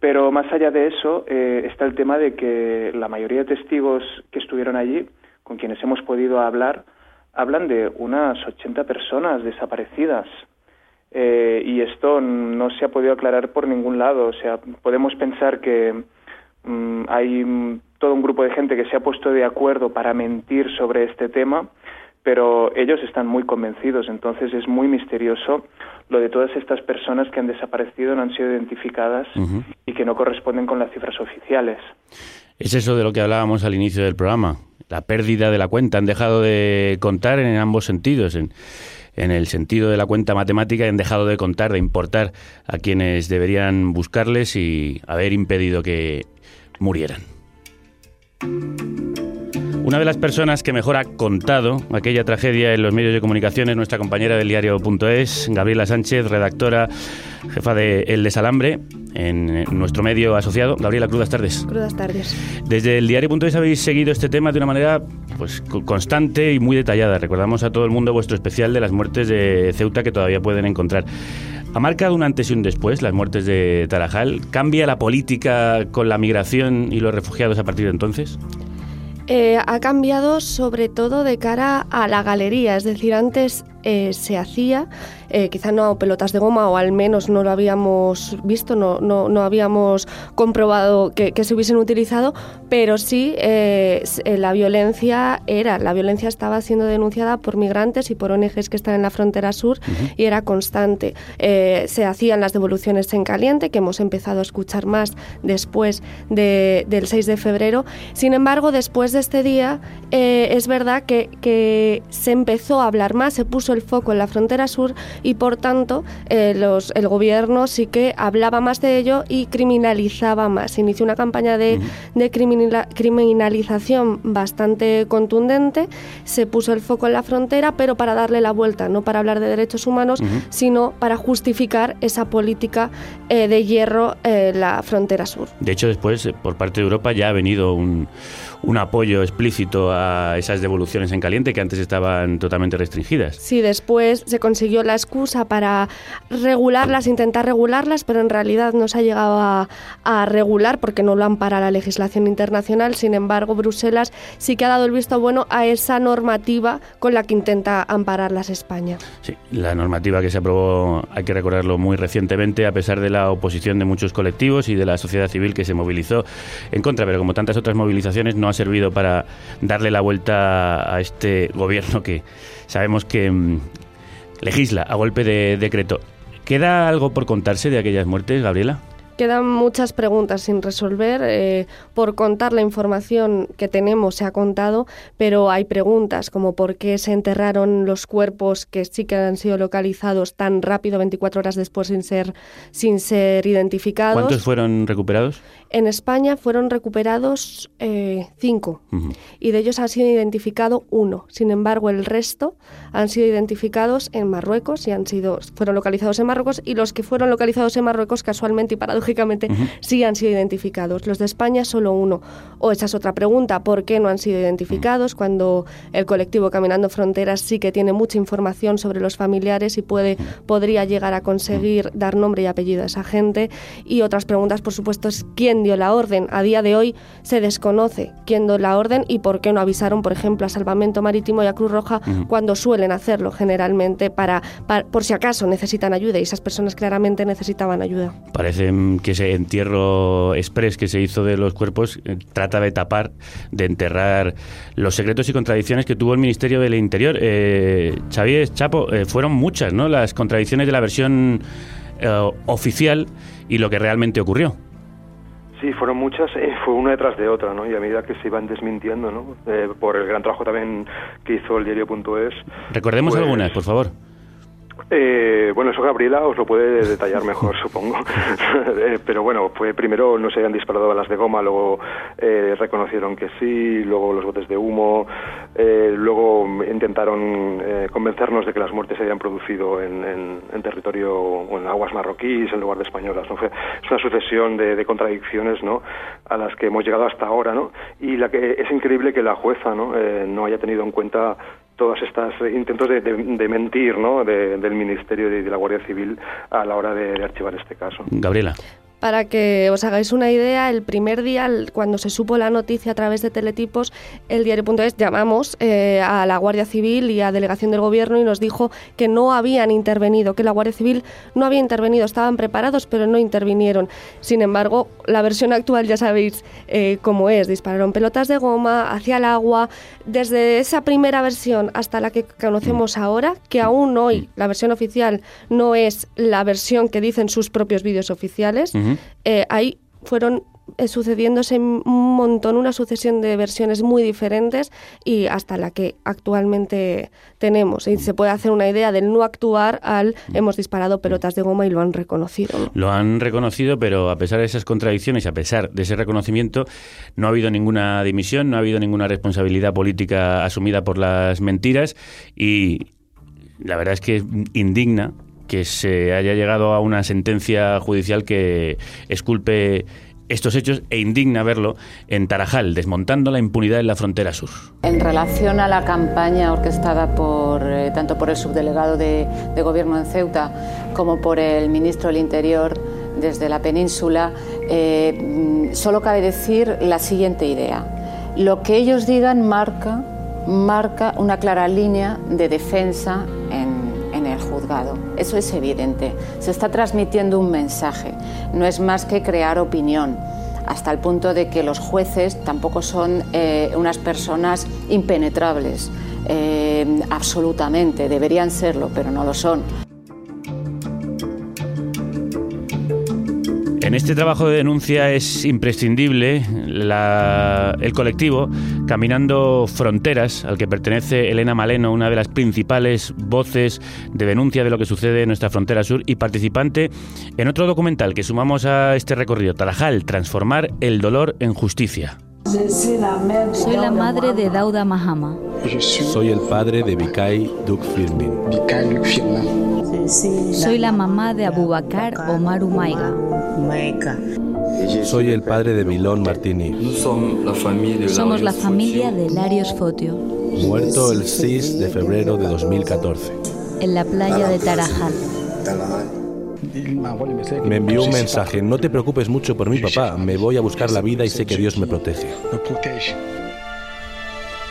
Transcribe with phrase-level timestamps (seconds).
[0.00, 4.02] Pero más allá de eso eh, está el tema de que la mayoría de testigos
[4.30, 5.08] que estuvieron allí,
[5.42, 6.84] con quienes hemos podido hablar,
[7.32, 10.26] hablan de unas 80 personas desaparecidas.
[11.10, 14.26] Eh, y esto no se ha podido aclarar por ningún lado.
[14.26, 16.04] O sea, podemos pensar que
[16.64, 20.70] mm, hay todo un grupo de gente que se ha puesto de acuerdo para mentir
[20.76, 21.68] sobre este tema,
[22.24, 25.66] pero ellos están muy convencidos, entonces es muy misterioso
[26.08, 29.28] lo de todas estas personas que han desaparecido, no han sido identificadas
[29.86, 31.78] y que no corresponden con las cifras oficiales.
[32.58, 34.56] Es eso de lo que hablábamos al inicio del programa,
[34.88, 35.98] la pérdida de la cuenta.
[35.98, 38.52] Han dejado de contar en ambos sentidos, en,
[39.16, 42.32] en el sentido de la cuenta matemática, han dejado de contar, de importar
[42.66, 46.22] a quienes deberían buscarles y haber impedido que
[46.78, 47.20] murieran.
[49.84, 53.68] Una de las personas que mejor ha contado aquella tragedia en los medios de comunicación
[53.68, 56.88] es nuestra compañera del diario.es, Gabriela Sánchez, redactora,
[57.50, 58.80] jefa de El Desalambre,
[59.12, 60.76] en nuestro medio asociado.
[60.76, 61.66] Gabriela, crudas tardes.
[61.68, 62.34] Crudas tardes.
[62.66, 65.02] Desde el diario.es habéis seguido este tema de una manera
[65.36, 67.18] pues, constante y muy detallada.
[67.18, 70.64] Recordamos a todo el mundo vuestro especial de las muertes de Ceuta que todavía pueden
[70.64, 71.04] encontrar.
[71.74, 74.40] ¿Ha marcado un antes y un después las muertes de Tarajal?
[74.50, 78.38] ¿Cambia la política con la migración y los refugiados a partir de entonces?
[79.26, 84.36] Eh, ha cambiado sobre todo de cara a la galería, es decir, antes eh, se
[84.36, 84.86] hacía
[85.36, 89.28] eh, quizá no pelotas de goma o al menos no lo habíamos visto, no, no,
[89.28, 92.34] no habíamos comprobado que, se hubiesen utilizado,
[92.68, 98.14] pero sí eh, eh, la violencia era, la violencia estaba siendo denunciada por migrantes y
[98.14, 99.80] por ONGs que están en la frontera sur
[100.16, 101.14] y era constante.
[101.40, 107.26] se hacían las devoluciones en caliente, que hemos empezado a escuchar más después del 6
[107.26, 107.84] de febrero.
[108.12, 109.80] Sin embargo, después de este día,
[110.12, 114.28] es verdad que, que se empezó a hablar más, se puso el foco en la
[114.28, 114.94] frontera sur
[115.24, 120.48] y por tanto eh, los, el gobierno sí que hablaba más de ello y criminalizaba
[120.48, 120.78] más.
[120.78, 121.80] Inició una campaña de,
[122.14, 125.88] de criminalización bastante contundente,
[126.22, 129.40] se puso el foco en la frontera, pero para darle la vuelta, no para hablar
[129.40, 132.90] de derechos humanos, sino para justificar esa política
[133.28, 135.48] eh, de hierro en la frontera sur.
[135.60, 138.06] De hecho, después, eh, por parte de Europa ya ha venido un
[138.66, 143.36] un apoyo explícito a esas devoluciones en caliente que antes estaban totalmente restringidas.
[143.36, 145.88] Sí, después se consiguió la excusa para
[146.30, 149.68] regularlas, intentar regularlas, pero en realidad no se ha llegado a,
[150.26, 152.94] regular porque no lo ampara la legislación internacional.
[152.94, 157.24] Sin embargo, Bruselas sí que ha dado el visto bueno a esa normativa con la
[157.24, 158.98] que intenta ampararlas España.
[159.22, 163.30] Sí, la normativa que se aprobó, hay que recordarlo muy recientemente, a pesar de la
[163.30, 166.24] oposición de muchos colectivos y de la sociedad civil que se movilizó
[166.72, 169.26] en contra, pero como tantas otras movilizaciones no ha servido para
[169.60, 172.22] darle la vuelta a este gobierno que
[172.66, 173.60] sabemos que mm,
[174.40, 176.00] legisla a golpe de decreto.
[176.44, 178.80] ¿Queda algo por contarse de aquellas muertes, Gabriela?
[179.16, 181.20] Quedan muchas preguntas sin resolver.
[181.22, 186.76] Eh, por contar la información que tenemos se ha contado, pero hay preguntas como por
[186.76, 191.54] qué se enterraron los cuerpos que sí que han sido localizados tan rápido, 24 horas
[191.54, 192.34] después, sin ser,
[192.70, 194.22] sin ser identificados.
[194.22, 195.40] ¿Cuántos fueron recuperados?
[195.70, 198.82] En España fueron recuperados eh, cinco
[199.40, 201.26] y de ellos ha sido identificado uno.
[201.28, 202.54] Sin embargo, el resto
[202.92, 207.02] han sido identificados en Marruecos y han sido, fueron localizados en Marruecos y los que
[207.02, 209.48] fueron localizados en Marruecos casualmente y paradójicamente
[209.80, 211.06] sí han sido identificados.
[211.06, 212.20] Los de España solo uno.
[212.58, 216.88] O esa es otra pregunta, ¿por qué no han sido identificados cuando el colectivo Caminando
[216.88, 221.90] Fronteras sí que tiene mucha información sobre los familiares y puede, podría llegar a conseguir
[221.92, 223.50] dar nombre y apellido a esa gente?
[223.84, 226.26] Y otras preguntas, por supuesto, es quién dio la orden.
[226.30, 230.00] A día de hoy se desconoce quién dio la orden y por qué no avisaron,
[230.00, 234.42] por ejemplo, a Salvamento Marítimo y a Cruz Roja cuando suelen hacerlo generalmente para,
[234.90, 238.14] por si acaso necesitan ayuda y esas personas claramente necesitaban ayuda.
[238.32, 242.72] Parece mm, que ese entierro express que se hizo de los cuerpos eh, trata de
[242.72, 243.10] tapar,
[243.50, 244.34] de enterrar
[244.76, 247.16] los secretos y contradicciones que tuvo el Ministerio del Interior.
[247.20, 249.88] Eh, Xavier Chapo, eh, fueron muchas, ¿no?
[249.88, 251.40] Las contradicciones de la versión
[252.00, 253.06] eh, oficial
[253.48, 254.56] y lo que realmente ocurrió.
[255.60, 257.66] Sí, fueron muchas, eh, fue una detrás de otra, ¿no?
[257.66, 259.36] Y a medida que se iban desmintiendo, ¿no?
[259.46, 260.86] Eh, por el gran trabajo también
[261.24, 262.34] que hizo el diario.es.
[262.72, 263.86] Recordemos pues algunas, por favor.
[264.90, 267.96] Eh, bueno, eso Gabriela os lo puede detallar mejor, supongo.
[268.76, 271.78] Eh, pero bueno, fue primero no se habían disparado balas de goma, luego
[272.18, 275.06] eh, reconocieron que sí, luego los botes de humo,
[275.56, 281.92] luego intentaron convencernos de que las muertes se habían producido en, territorio o en aguas
[281.92, 283.28] marroquíes en lugar de españolas.
[283.28, 283.36] ¿no?
[283.36, 285.82] Fue, es una sucesión de, contradicciones ¿no?
[286.28, 287.54] a las que hemos llegado hasta ahora.
[287.54, 287.70] ¿no?
[288.00, 289.92] Y la que es increíble que la jueza no,
[290.26, 291.36] no haya tenido en cuenta
[291.76, 294.24] todos estos intentos de, mentir ¿no?
[294.24, 296.18] del Ministerio y de, la Guardia Civil
[296.50, 298.04] a la hora de archivar este caso.
[298.10, 298.54] Gabriela.
[299.04, 302.94] Para que os hagáis una idea, el primer día, cuando se supo la noticia a
[302.94, 303.92] través de teletipos,
[304.30, 308.40] el diario.es llamamos eh, a la Guardia Civil y a Delegación del Gobierno y nos
[308.40, 313.06] dijo que no habían intervenido, que la Guardia Civil no había intervenido, estaban preparados pero
[313.06, 313.90] no intervinieron.
[314.22, 319.18] Sin embargo, la versión actual ya sabéis eh, cómo es, dispararon pelotas de goma hacia
[319.18, 319.68] el agua.
[320.06, 325.20] Desde esa primera versión hasta la que conocemos ahora, que aún hoy la versión oficial
[325.50, 328.72] no es la versión que dicen sus propios vídeos oficiales,
[329.24, 330.42] eh, ahí fueron
[330.78, 334.72] eh, sucediéndose un montón, una sucesión de versiones muy diferentes
[335.04, 337.86] y hasta la que actualmente tenemos.
[337.86, 341.66] Y se puede hacer una idea del no actuar al hemos disparado pelotas de goma
[341.66, 342.70] y lo han reconocido.
[342.72, 346.64] Lo han reconocido, pero a pesar de esas contradicciones, a pesar de ese reconocimiento,
[347.14, 351.94] no ha habido ninguna dimisión, no ha habido ninguna responsabilidad política asumida por las mentiras
[352.34, 352.86] y
[353.62, 355.12] la verdad es que indigna
[355.46, 358.78] que se haya llegado a una sentencia judicial que
[359.08, 359.84] esculpe
[360.28, 361.76] estos hechos e indigna verlo
[362.08, 364.48] en Tarajal, desmontando la impunidad en la frontera sur.
[364.82, 369.26] En relación a la campaña orquestada por, eh, tanto por el subdelegado de,
[369.62, 372.78] Gobierno en Ceuta como por el ministro del Interior
[373.18, 374.32] desde la península,
[374.68, 378.32] eh, solo cabe decir la siguiente idea.
[378.36, 380.04] Lo que ellos digan marca,
[380.46, 383.63] marca una clara línea de defensa en
[384.40, 384.96] juzgado.
[385.16, 386.14] Eso es evidente.
[386.40, 388.12] Se está transmitiendo un mensaje.
[388.52, 390.16] No es más que crear opinión
[390.66, 395.90] hasta el punto de que los jueces tampoco son eh, unas personas impenetrables.
[396.26, 399.83] Eh, absolutamente, deberían serlo, pero no lo son.
[403.94, 408.48] En este trabajo de denuncia es imprescindible el colectivo
[408.88, 413.80] Caminando Fronteras, al que pertenece Elena Maleno, una de las principales voces
[414.12, 416.90] de denuncia de lo que sucede en nuestra frontera sur y participante
[417.36, 422.18] en otro documental que sumamos a este recorrido, Tarajal, Transformar el dolor en justicia.
[422.46, 425.36] Soy la madre de Dauda Mahama.
[425.78, 428.32] Soy el padre de Vikai Duk Firmin.
[430.52, 433.14] Soy la mamá de Abubakar Omar Umaiga.
[435.02, 436.94] Soy el padre de Milón Martini.
[436.96, 440.14] Somos la familia de Larios Fotio.
[440.14, 443.32] Muerto el 6 de febrero de 2014.
[443.80, 445.12] En la playa de Tarajal.
[447.64, 450.90] Me envió un mensaje, no te preocupes mucho por mi papá, me voy a buscar
[450.90, 452.28] la vida y sé que Dios me protege.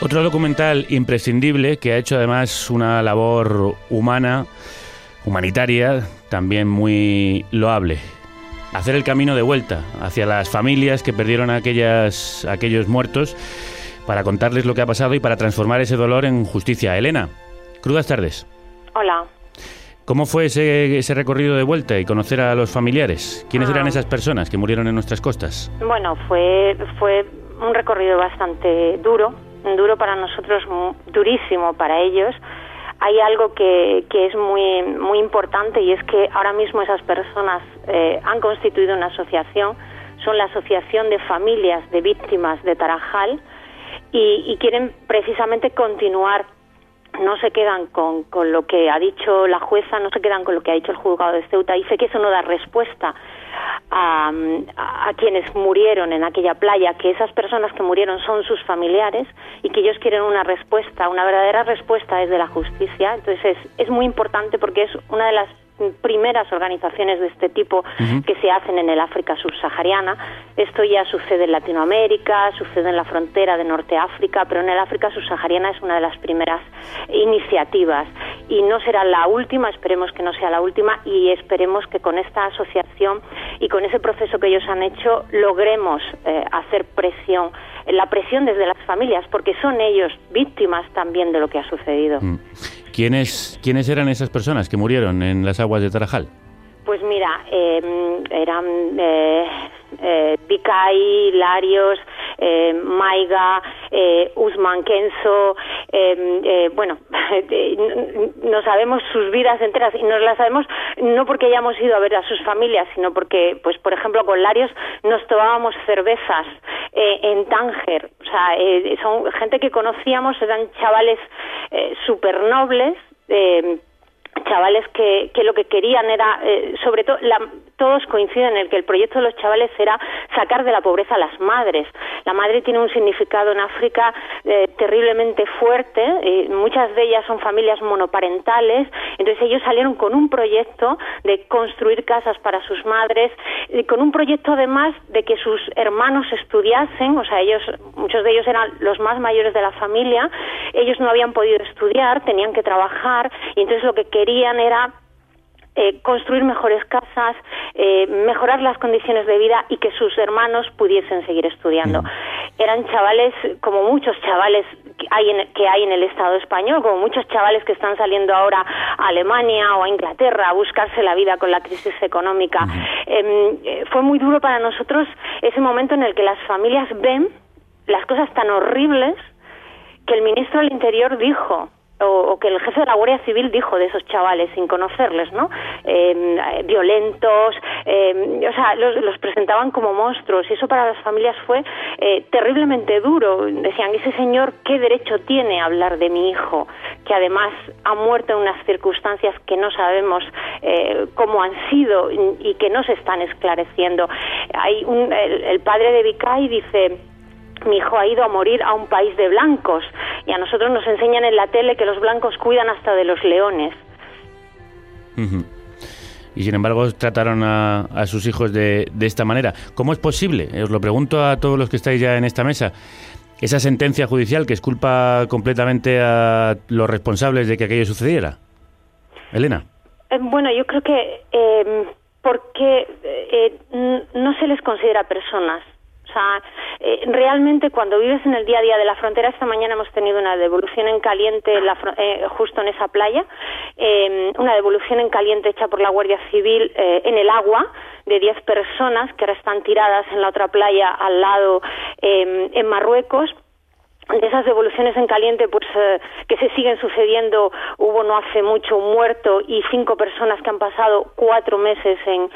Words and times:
Otro 0.01 0.23
documental 0.23 0.85
imprescindible 0.89 1.77
que 1.77 1.93
ha 1.93 1.97
hecho 1.97 2.17
además 2.17 2.69
una 2.69 3.01
labor 3.01 3.75
humana, 3.89 4.45
humanitaria, 5.25 6.03
también 6.29 6.67
muy 6.67 7.45
loable. 7.51 7.99
Hacer 8.73 8.95
el 8.95 9.03
camino 9.03 9.35
de 9.35 9.41
vuelta 9.41 9.81
hacia 10.01 10.25
las 10.25 10.49
familias 10.49 11.03
que 11.03 11.13
perdieron 11.13 11.49
a 11.49 11.57
aquellas, 11.57 12.45
aquellos 12.45 12.87
muertos 12.87 13.35
para 14.07 14.23
contarles 14.23 14.65
lo 14.65 14.73
que 14.73 14.81
ha 14.81 14.85
pasado 14.85 15.13
y 15.13 15.19
para 15.19 15.37
transformar 15.37 15.81
ese 15.81 15.95
dolor 15.95 16.25
en 16.25 16.45
justicia. 16.45 16.97
Elena, 16.97 17.29
crudas 17.81 18.07
tardes. 18.07 18.47
Hola. 18.95 19.25
¿Cómo 20.05 20.25
fue 20.25 20.45
ese, 20.45 20.97
ese, 20.97 21.13
recorrido 21.13 21.55
de 21.55 21.63
vuelta 21.63 21.97
y 21.97 22.03
conocer 22.03 22.41
a 22.41 22.55
los 22.55 22.69
familiares? 22.69 23.47
¿Quiénes 23.49 23.69
eran 23.69 23.85
ah. 23.85 23.89
esas 23.89 24.05
personas 24.05 24.49
que 24.49 24.57
murieron 24.57 24.87
en 24.87 24.95
nuestras 24.95 25.21
costas? 25.21 25.71
Bueno, 25.79 26.17
fue, 26.27 26.75
fue 26.99 27.25
un 27.61 27.73
recorrido 27.73 28.17
bastante 28.17 28.97
duro, 28.97 29.33
duro 29.77 29.95
para 29.95 30.17
nosotros, 30.17 30.63
durísimo 31.13 31.73
para 31.73 32.01
ellos. 32.01 32.35
Hay 33.05 33.19
algo 33.19 33.53
que, 33.53 34.05
es 34.09 34.33
muy, 34.33 34.81
muy 34.97 35.19
importante 35.19 35.81
y 35.81 35.91
es 35.91 36.01
que 36.05 36.29
ahora 36.31 36.53
mismo 36.53 36.81
esas 36.81 37.01
personas 37.01 37.61
eh, 37.87 38.17
han 38.23 38.39
constituido 38.39 38.95
una 38.95 39.07
asociación, 39.07 39.75
son 40.23 40.37
la 40.37 40.45
Asociación 40.45 41.09
de 41.09 41.19
Familias 41.19 41.83
de 41.91 41.99
Víctimas 41.99 42.63
de 42.63 42.77
Tarajal 42.77 43.41
y 44.13 44.55
quieren 44.57 44.93
precisamente 45.07 45.71
continuar 45.71 46.45
no 47.19 47.37
se 47.37 47.51
quedan 47.51 47.87
con, 47.87 48.23
con, 48.23 48.51
lo 48.51 48.65
que 48.65 48.89
ha 48.89 48.99
dicho 48.99 49.47
la 49.47 49.59
jueza, 49.59 49.99
no 49.99 50.09
se 50.09 50.21
quedan 50.21 50.43
con 50.43 50.55
lo 50.55 50.61
que 50.61 50.71
ha 50.71 50.75
dicho 50.75 50.91
el 50.91 50.97
juzgado 50.97 51.33
de 51.33 51.47
Ceuta. 51.47 51.73
Dice 51.73 51.97
que 51.97 52.05
eso 52.05 52.19
no 52.19 52.29
da 52.29 52.41
respuesta 52.41 53.13
a, 53.91 54.31
a, 54.77 55.13
quienes 55.15 55.53
murieron 55.55 56.11
en 56.13 56.23
aquella 56.23 56.55
playa, 56.55 56.95
que 56.95 57.11
esas 57.11 57.31
personas 57.33 57.71
que 57.73 57.83
murieron 57.83 58.19
son 58.21 58.43
sus 58.43 58.61
familiares 58.63 59.27
y 59.61 59.69
que 59.69 59.81
ellos 59.81 59.97
quieren 59.99 60.23
una 60.23 60.43
respuesta, 60.43 61.09
una 61.09 61.25
verdadera 61.25 61.63
respuesta 61.63 62.17
desde 62.17 62.37
la 62.37 62.47
justicia. 62.47 63.13
Entonces 63.13 63.57
es, 63.57 63.57
es 63.77 63.89
muy 63.89 64.05
importante 64.05 64.57
porque 64.57 64.83
es 64.83 64.91
una 65.09 65.27
de 65.27 65.33
las 65.33 65.62
primeras 66.01 66.51
organizaciones 66.51 67.19
de 67.19 67.27
este 67.27 67.49
tipo 67.49 67.83
que 68.25 68.35
se 68.35 68.51
hacen 68.51 68.77
en 68.77 68.89
el 68.89 68.99
África 68.99 69.35
subsahariana. 69.37 70.17
Esto 70.55 70.83
ya 70.83 71.03
sucede 71.05 71.45
en 71.45 71.51
Latinoamérica, 71.51 72.51
sucede 72.57 72.89
en 72.89 72.95
la 72.95 73.03
frontera 73.03 73.57
de 73.57 73.63
Norte 73.63 73.97
África, 73.97 74.45
pero 74.45 74.61
en 74.61 74.69
el 74.69 74.77
África 74.77 75.09
subsahariana 75.11 75.71
es 75.71 75.81
una 75.81 75.95
de 75.95 76.01
las 76.01 76.17
primeras 76.19 76.61
iniciativas 77.09 78.07
y 78.49 78.61
no 78.61 78.79
será 78.81 79.03
la 79.03 79.27
última, 79.27 79.69
esperemos 79.69 80.11
que 80.11 80.23
no 80.23 80.33
sea 80.33 80.49
la 80.49 80.61
última 80.61 80.99
y 81.05 81.31
esperemos 81.31 81.85
que 81.87 81.99
con 81.99 82.17
esta 82.17 82.45
asociación 82.45 83.21
y 83.59 83.67
con 83.67 83.83
ese 83.83 83.99
proceso 83.99 84.39
que 84.39 84.47
ellos 84.47 84.63
han 84.67 84.83
hecho 84.83 85.25
logremos 85.31 86.01
eh, 86.25 86.45
hacer 86.51 86.85
presión 86.85 87.51
la 87.87 88.05
presión 88.09 88.45
desde 88.45 88.65
las 88.65 88.77
familias, 88.85 89.25
porque 89.29 89.53
son 89.61 89.81
ellos 89.81 90.11
víctimas 90.31 90.89
también 90.93 91.31
de 91.31 91.39
lo 91.39 91.49
que 91.49 91.59
ha 91.59 91.69
sucedido. 91.69 92.19
Mm. 92.21 92.39
¿Quiénes, 92.93 93.59
¿Quiénes 93.63 93.89
eran 93.89 94.07
esas 94.07 94.29
personas 94.29 94.69
que 94.69 94.77
murieron 94.77 95.23
en 95.23 95.43
las 95.43 95.59
aguas 95.59 95.81
de 95.81 95.89
Tarajal? 95.89 96.29
Pues 96.85 97.01
mira, 97.01 97.45
em, 97.49 98.23
eran 98.29 98.65
eh, 98.99 99.47
eh, 100.01 100.37
Larios, 101.33 101.99
eh, 102.37 102.73
Maiga, 102.73 103.61
eh, 103.89 104.31
Usman 104.35 104.83
Kenzo, 104.83 105.55
em, 105.91 106.41
eh, 106.43 106.69
bueno, 106.73 106.97
no 108.43 108.61
sabemos 108.63 109.01
sus 109.13 109.31
vidas 109.31 109.61
enteras 109.61 109.95
y 109.95 110.03
nos 110.03 110.21
las 110.21 110.35
sabemos 110.37 110.65
no 110.97 111.25
porque 111.25 111.45
hayamos 111.45 111.79
ido 111.79 111.95
a 111.95 111.99
ver 111.99 112.15
a 112.15 112.27
sus 112.27 112.41
familias, 112.43 112.87
sino 112.95 113.13
porque, 113.13 113.57
pues, 113.63 113.77
por 113.77 113.93
ejemplo, 113.93 114.25
con 114.25 114.41
Larios 114.43 114.71
nos 115.03 115.25
tomábamos 115.27 115.75
cervezas 115.85 116.45
en 116.91 117.45
Tánger. 117.45 118.11
O 118.21 118.23
sea, 118.25 118.57
son 119.01 119.31
gente 119.31 119.59
que 119.59 119.71
conocíamos, 119.71 120.39
eran 120.41 120.69
chavales 120.73 121.19
súper 122.05 122.43
nobles. 122.43 122.95
Eh, 123.29 123.79
chavales 124.43 124.87
que, 124.89 125.31
que 125.33 125.43
lo 125.43 125.53
que 125.53 125.65
querían 125.65 126.09
era, 126.09 126.39
eh, 126.43 126.75
sobre 126.83 127.03
todo, 127.03 127.17
todos 127.77 128.05
coinciden 128.07 128.57
en 128.57 128.69
que 128.69 128.77
el 128.77 128.83
proyecto 128.83 129.19
de 129.19 129.25
los 129.25 129.35
chavales 129.37 129.71
era 129.77 129.99
sacar 130.35 130.63
de 130.63 130.71
la 130.71 130.81
pobreza 130.81 131.15
a 131.15 131.17
las 131.17 131.39
madres. 131.39 131.87
La 132.25 132.33
madre 132.33 132.61
tiene 132.61 132.79
un 132.79 132.89
significado 132.89 133.51
en 133.51 133.59
África 133.59 134.13
eh, 134.43 134.67
terriblemente 134.77 135.45
fuerte, 135.59 136.47
muchas 136.49 136.93
de 136.95 137.03
ellas 137.03 137.25
son 137.25 137.39
familias 137.39 137.81
monoparentales, 137.81 138.87
entonces 139.17 139.43
ellos 139.43 139.61
salieron 139.63 139.95
con 139.95 140.13
un 140.13 140.29
proyecto 140.29 140.97
de 141.23 141.45
construir 141.47 142.05
casas 142.05 142.37
para 142.39 142.61
sus 142.67 142.85
madres, 142.85 143.31
y 143.69 143.83
con 143.85 144.01
un 144.01 144.11
proyecto 144.11 144.53
además 144.53 144.95
de 145.09 145.23
que 145.23 145.37
sus 145.37 145.61
hermanos 145.75 146.25
estudiasen, 146.31 147.17
o 147.17 147.25
sea, 147.25 147.41
ellos, 147.41 147.61
muchos 147.95 148.23
de 148.23 148.31
ellos 148.31 148.47
eran 148.47 148.71
los 148.79 148.99
más 148.99 149.19
mayores 149.19 149.53
de 149.53 149.61
la 149.61 149.71
familia, 149.73 150.29
ellos 150.73 150.99
no 150.99 151.09
habían 151.09 151.33
podido 151.33 151.57
estudiar, 151.63 152.23
tenían 152.25 152.53
que 152.53 152.63
trabajar, 152.63 153.31
y 153.55 153.61
entonces 153.61 153.83
lo 153.83 153.93
que 153.93 154.05
querían 154.05 154.59
era 154.59 154.91
eh, 155.75 156.01
construir 156.03 156.43
mejores 156.43 156.85
casas, 156.85 157.35
eh, 157.73 158.05
mejorar 158.07 158.61
las 158.61 158.77
condiciones 158.77 159.25
de 159.25 159.37
vida 159.39 159.65
y 159.69 159.77
que 159.77 159.91
sus 159.91 160.15
hermanos 160.17 160.67
pudiesen 160.77 161.25
seguir 161.25 161.45
estudiando. 161.47 162.03
Eran 162.59 162.85
chavales, 162.85 163.33
como 163.61 163.83
muchos 163.89 164.15
chavales 164.21 164.65
que 164.97 165.07
hay, 165.09 165.29
en, 165.31 165.47
que 165.53 165.67
hay 165.67 165.83
en 165.83 165.91
el 165.91 166.03
Estado 166.03 166.35
español, 166.35 166.83
como 166.83 166.97
muchos 166.97 167.27
chavales 167.29 167.63
que 167.63 167.71
están 167.71 167.97
saliendo 167.97 168.35
ahora 168.35 168.63
a 168.97 169.07
Alemania 169.07 169.75
o 169.75 169.83
a 169.83 169.89
Inglaterra 169.89 170.49
a 170.49 170.53
buscarse 170.53 171.01
la 171.01 171.15
vida 171.15 171.37
con 171.37 171.49
la 171.49 171.61
crisis 171.61 171.95
económica. 172.01 172.67
Em, 173.07 173.57
eh, 173.63 173.83
fue 173.91 174.03
muy 174.03 174.19
duro 174.19 174.39
para 174.39 174.59
nosotros 174.59 175.07
ese 175.41 175.59
momento 175.59 175.95
en 175.95 176.03
el 176.03 176.13
que 176.13 176.23
las 176.23 176.39
familias 176.47 176.87
ven 177.01 177.29
las 177.87 178.05
cosas 178.05 178.31
tan 178.33 178.49
horribles 178.49 179.15
que 180.05 180.13
el 180.13 180.21
ministro 180.21 180.59
del 180.59 180.71
Interior 180.71 181.17
dijo 181.17 181.69
o, 182.03 182.37
que 182.39 182.47
el 182.47 182.59
jefe 182.59 182.79
de 182.79 182.85
la 182.85 182.95
Guardia 182.95 183.19
Civil 183.19 183.51
dijo 183.51 183.77
de 183.77 183.85
esos 183.85 184.05
chavales 184.05 184.49
sin 184.53 184.67
conocerles, 184.67 185.31
¿no? 185.33 185.49
Em, 185.83 186.37
eh, 186.37 186.63
violentos, 186.65 187.55
eh, 187.85 188.47
o 188.49 188.53
sea, 188.53 188.75
los, 188.75 188.95
los, 188.97 189.17
presentaban 189.19 189.71
como 189.71 189.93
monstruos 189.93 190.45
y 190.49 190.53
eso 190.53 190.67
para 190.67 190.93
las 190.93 190.97
familias 191.03 191.35
fue 191.45 191.63
eh, 191.99 192.25
terriblemente 192.31 192.99
duro. 192.99 193.45
Decían, 193.45 193.93
ese 193.95 194.11
señor, 194.13 194.53
¿qué 194.65 194.79
derecho 194.79 195.19
tiene 195.19 195.61
a 195.61 195.65
hablar 195.65 195.97
de 195.97 196.09
mi 196.09 196.29
hijo? 196.29 196.67
Que 197.05 197.13
además 197.13 197.51
ha 197.83 197.95
muerto 197.95 198.33
en 198.33 198.39
unas 198.39 198.65
circunstancias 198.65 199.35
que 199.45 199.57
no 199.57 199.71
sabemos 199.71 200.23
eh, 200.61 201.07
cómo 201.15 201.41
han 201.41 201.53
sido 201.69 202.11
y, 202.11 202.55
que 202.59 202.69
no 202.69 202.83
se 202.83 202.93
están 202.93 203.21
esclareciendo. 203.21 204.07
Hay 204.53 204.83
un, 204.85 205.11
el, 205.11 205.43
el 205.43 205.59
padre 205.61 205.91
de 205.91 206.03
Vicay 206.03 206.47
dice, 206.47 206.97
mi 207.65 207.77
hijo 207.77 207.97
ha 207.97 208.07
ido 208.07 208.23
a 208.23 208.27
morir 208.27 208.61
a 208.63 208.73
un 208.73 208.87
país 208.87 209.15
de 209.17 209.29
blancos 209.29 209.83
y 210.25 210.31
a 210.31 210.37
nosotros 210.37 210.71
nos 210.71 210.85
enseñan 210.87 211.25
en 211.25 211.35
la 211.35 211.47
tele 211.47 211.75
que 211.75 211.85
los 211.85 211.99
blancos 211.99 212.37
cuidan 212.37 212.69
hasta 212.69 212.93
de 212.95 213.03
los 213.03 213.23
leones. 213.23 213.73
Y 216.35 216.43
sin 216.43 216.55
embargo 216.55 216.91
trataron 216.91 217.43
a, 217.43 218.05
sus 218.05 218.25
hijos 218.25 218.51
de, 218.51 218.87
de, 218.91 219.05
esta 219.05 219.25
manera. 219.25 219.53
¿Cómo 219.75 219.93
es 219.93 219.99
posible? 219.99 220.49
Os 220.63 220.69
lo 220.69 220.81
pregunto 220.81 221.23
a 221.23 221.37
todos 221.37 221.59
los 221.59 221.69
que 221.69 221.75
estáis 221.75 222.01
ya 222.01 222.17
en 222.17 222.25
esta 222.25 222.43
mesa. 222.43 222.71
Esa 223.41 223.59
sentencia 223.59 224.07
judicial 224.07 224.45
que 224.45 224.53
es 224.53 224.61
culpa 224.61 225.25
completamente 225.29 225.99
a 226.01 226.55
los 226.69 226.89
responsables 226.89 227.47
de 227.47 227.57
que 227.57 227.65
aquello 227.65 227.85
sucediera. 227.85 228.37
Elena. 229.33 229.65
Eh, 230.09 230.17
bueno, 230.21 230.49
yo 230.55 230.65
creo 230.65 230.81
que 230.81 231.21
eh, 231.31 231.85
porque 232.21 232.87
eh, 233.03 233.59
no 234.13 234.33
se 234.39 234.47
les 234.47 234.61
considera 234.61 235.03
personas 235.03 235.61
eh, 236.79 237.03
realmente 237.07 237.69
cuando 237.71 237.99
vives 237.99 238.25
en 238.25 238.33
el 238.33 238.45
día 238.45 238.59
a 238.59 238.61
día 238.61 238.77
de 238.77 238.85
la 238.85 238.95
frontera, 238.95 239.29
esta 239.29 239.45
mañana 239.45 239.73
hemos 239.73 239.91
tenido 239.91 240.19
una 240.19 240.37
devolución 240.37 240.87
en 240.87 240.99
caliente 240.99 241.51
eh, 241.97 242.25
justo 242.37 242.61
en 242.61 242.67
esa 242.67 242.87
playa, 242.87 243.25
eh, 243.77 244.31
una 244.37 244.55
devolución 244.55 244.99
en 244.99 245.09
caliente 245.09 245.49
hecha 245.49 245.67
por 245.67 245.81
la 245.81 245.89
Guardia 245.89 246.19
Civil 246.31 246.71
en 246.75 247.17
el 247.17 247.29
agua 247.29 247.71
de 248.05 248.19
10 248.19 248.41
personas 248.41 249.13
que 249.15 249.23
ahora 249.23 249.33
están 249.33 249.63
tiradas 249.63 250.05
en 250.11 250.21
la 250.21 250.29
otra 250.29 250.47
playa 250.49 250.89
al 250.89 251.21
lado 251.21 251.61
en 252.01 252.67
Marruecos 252.67 253.33
de 254.09 254.27
esas 254.27 254.45
devoluciones 254.45 254.95
en 254.97 255.07
caliente 255.07 255.47
pues 255.47 255.65
eh, 255.75 255.99
que 256.27 256.37
se 256.37 256.49
siguen 256.51 256.79
sucediendo. 256.79 257.51
Hubo 257.77 258.03
no 258.03 258.17
hace 258.17 258.43
mucho 258.43 258.77
un 258.77 258.93
muerto 258.93 259.41
y 259.47 259.63
cinco 259.71 259.95
personas 259.95 260.41
que 260.41 260.49
han 260.49 260.59
pasado 260.59 261.11
cuatro 261.15 261.57
meses 261.57 261.97
en, 262.05 262.29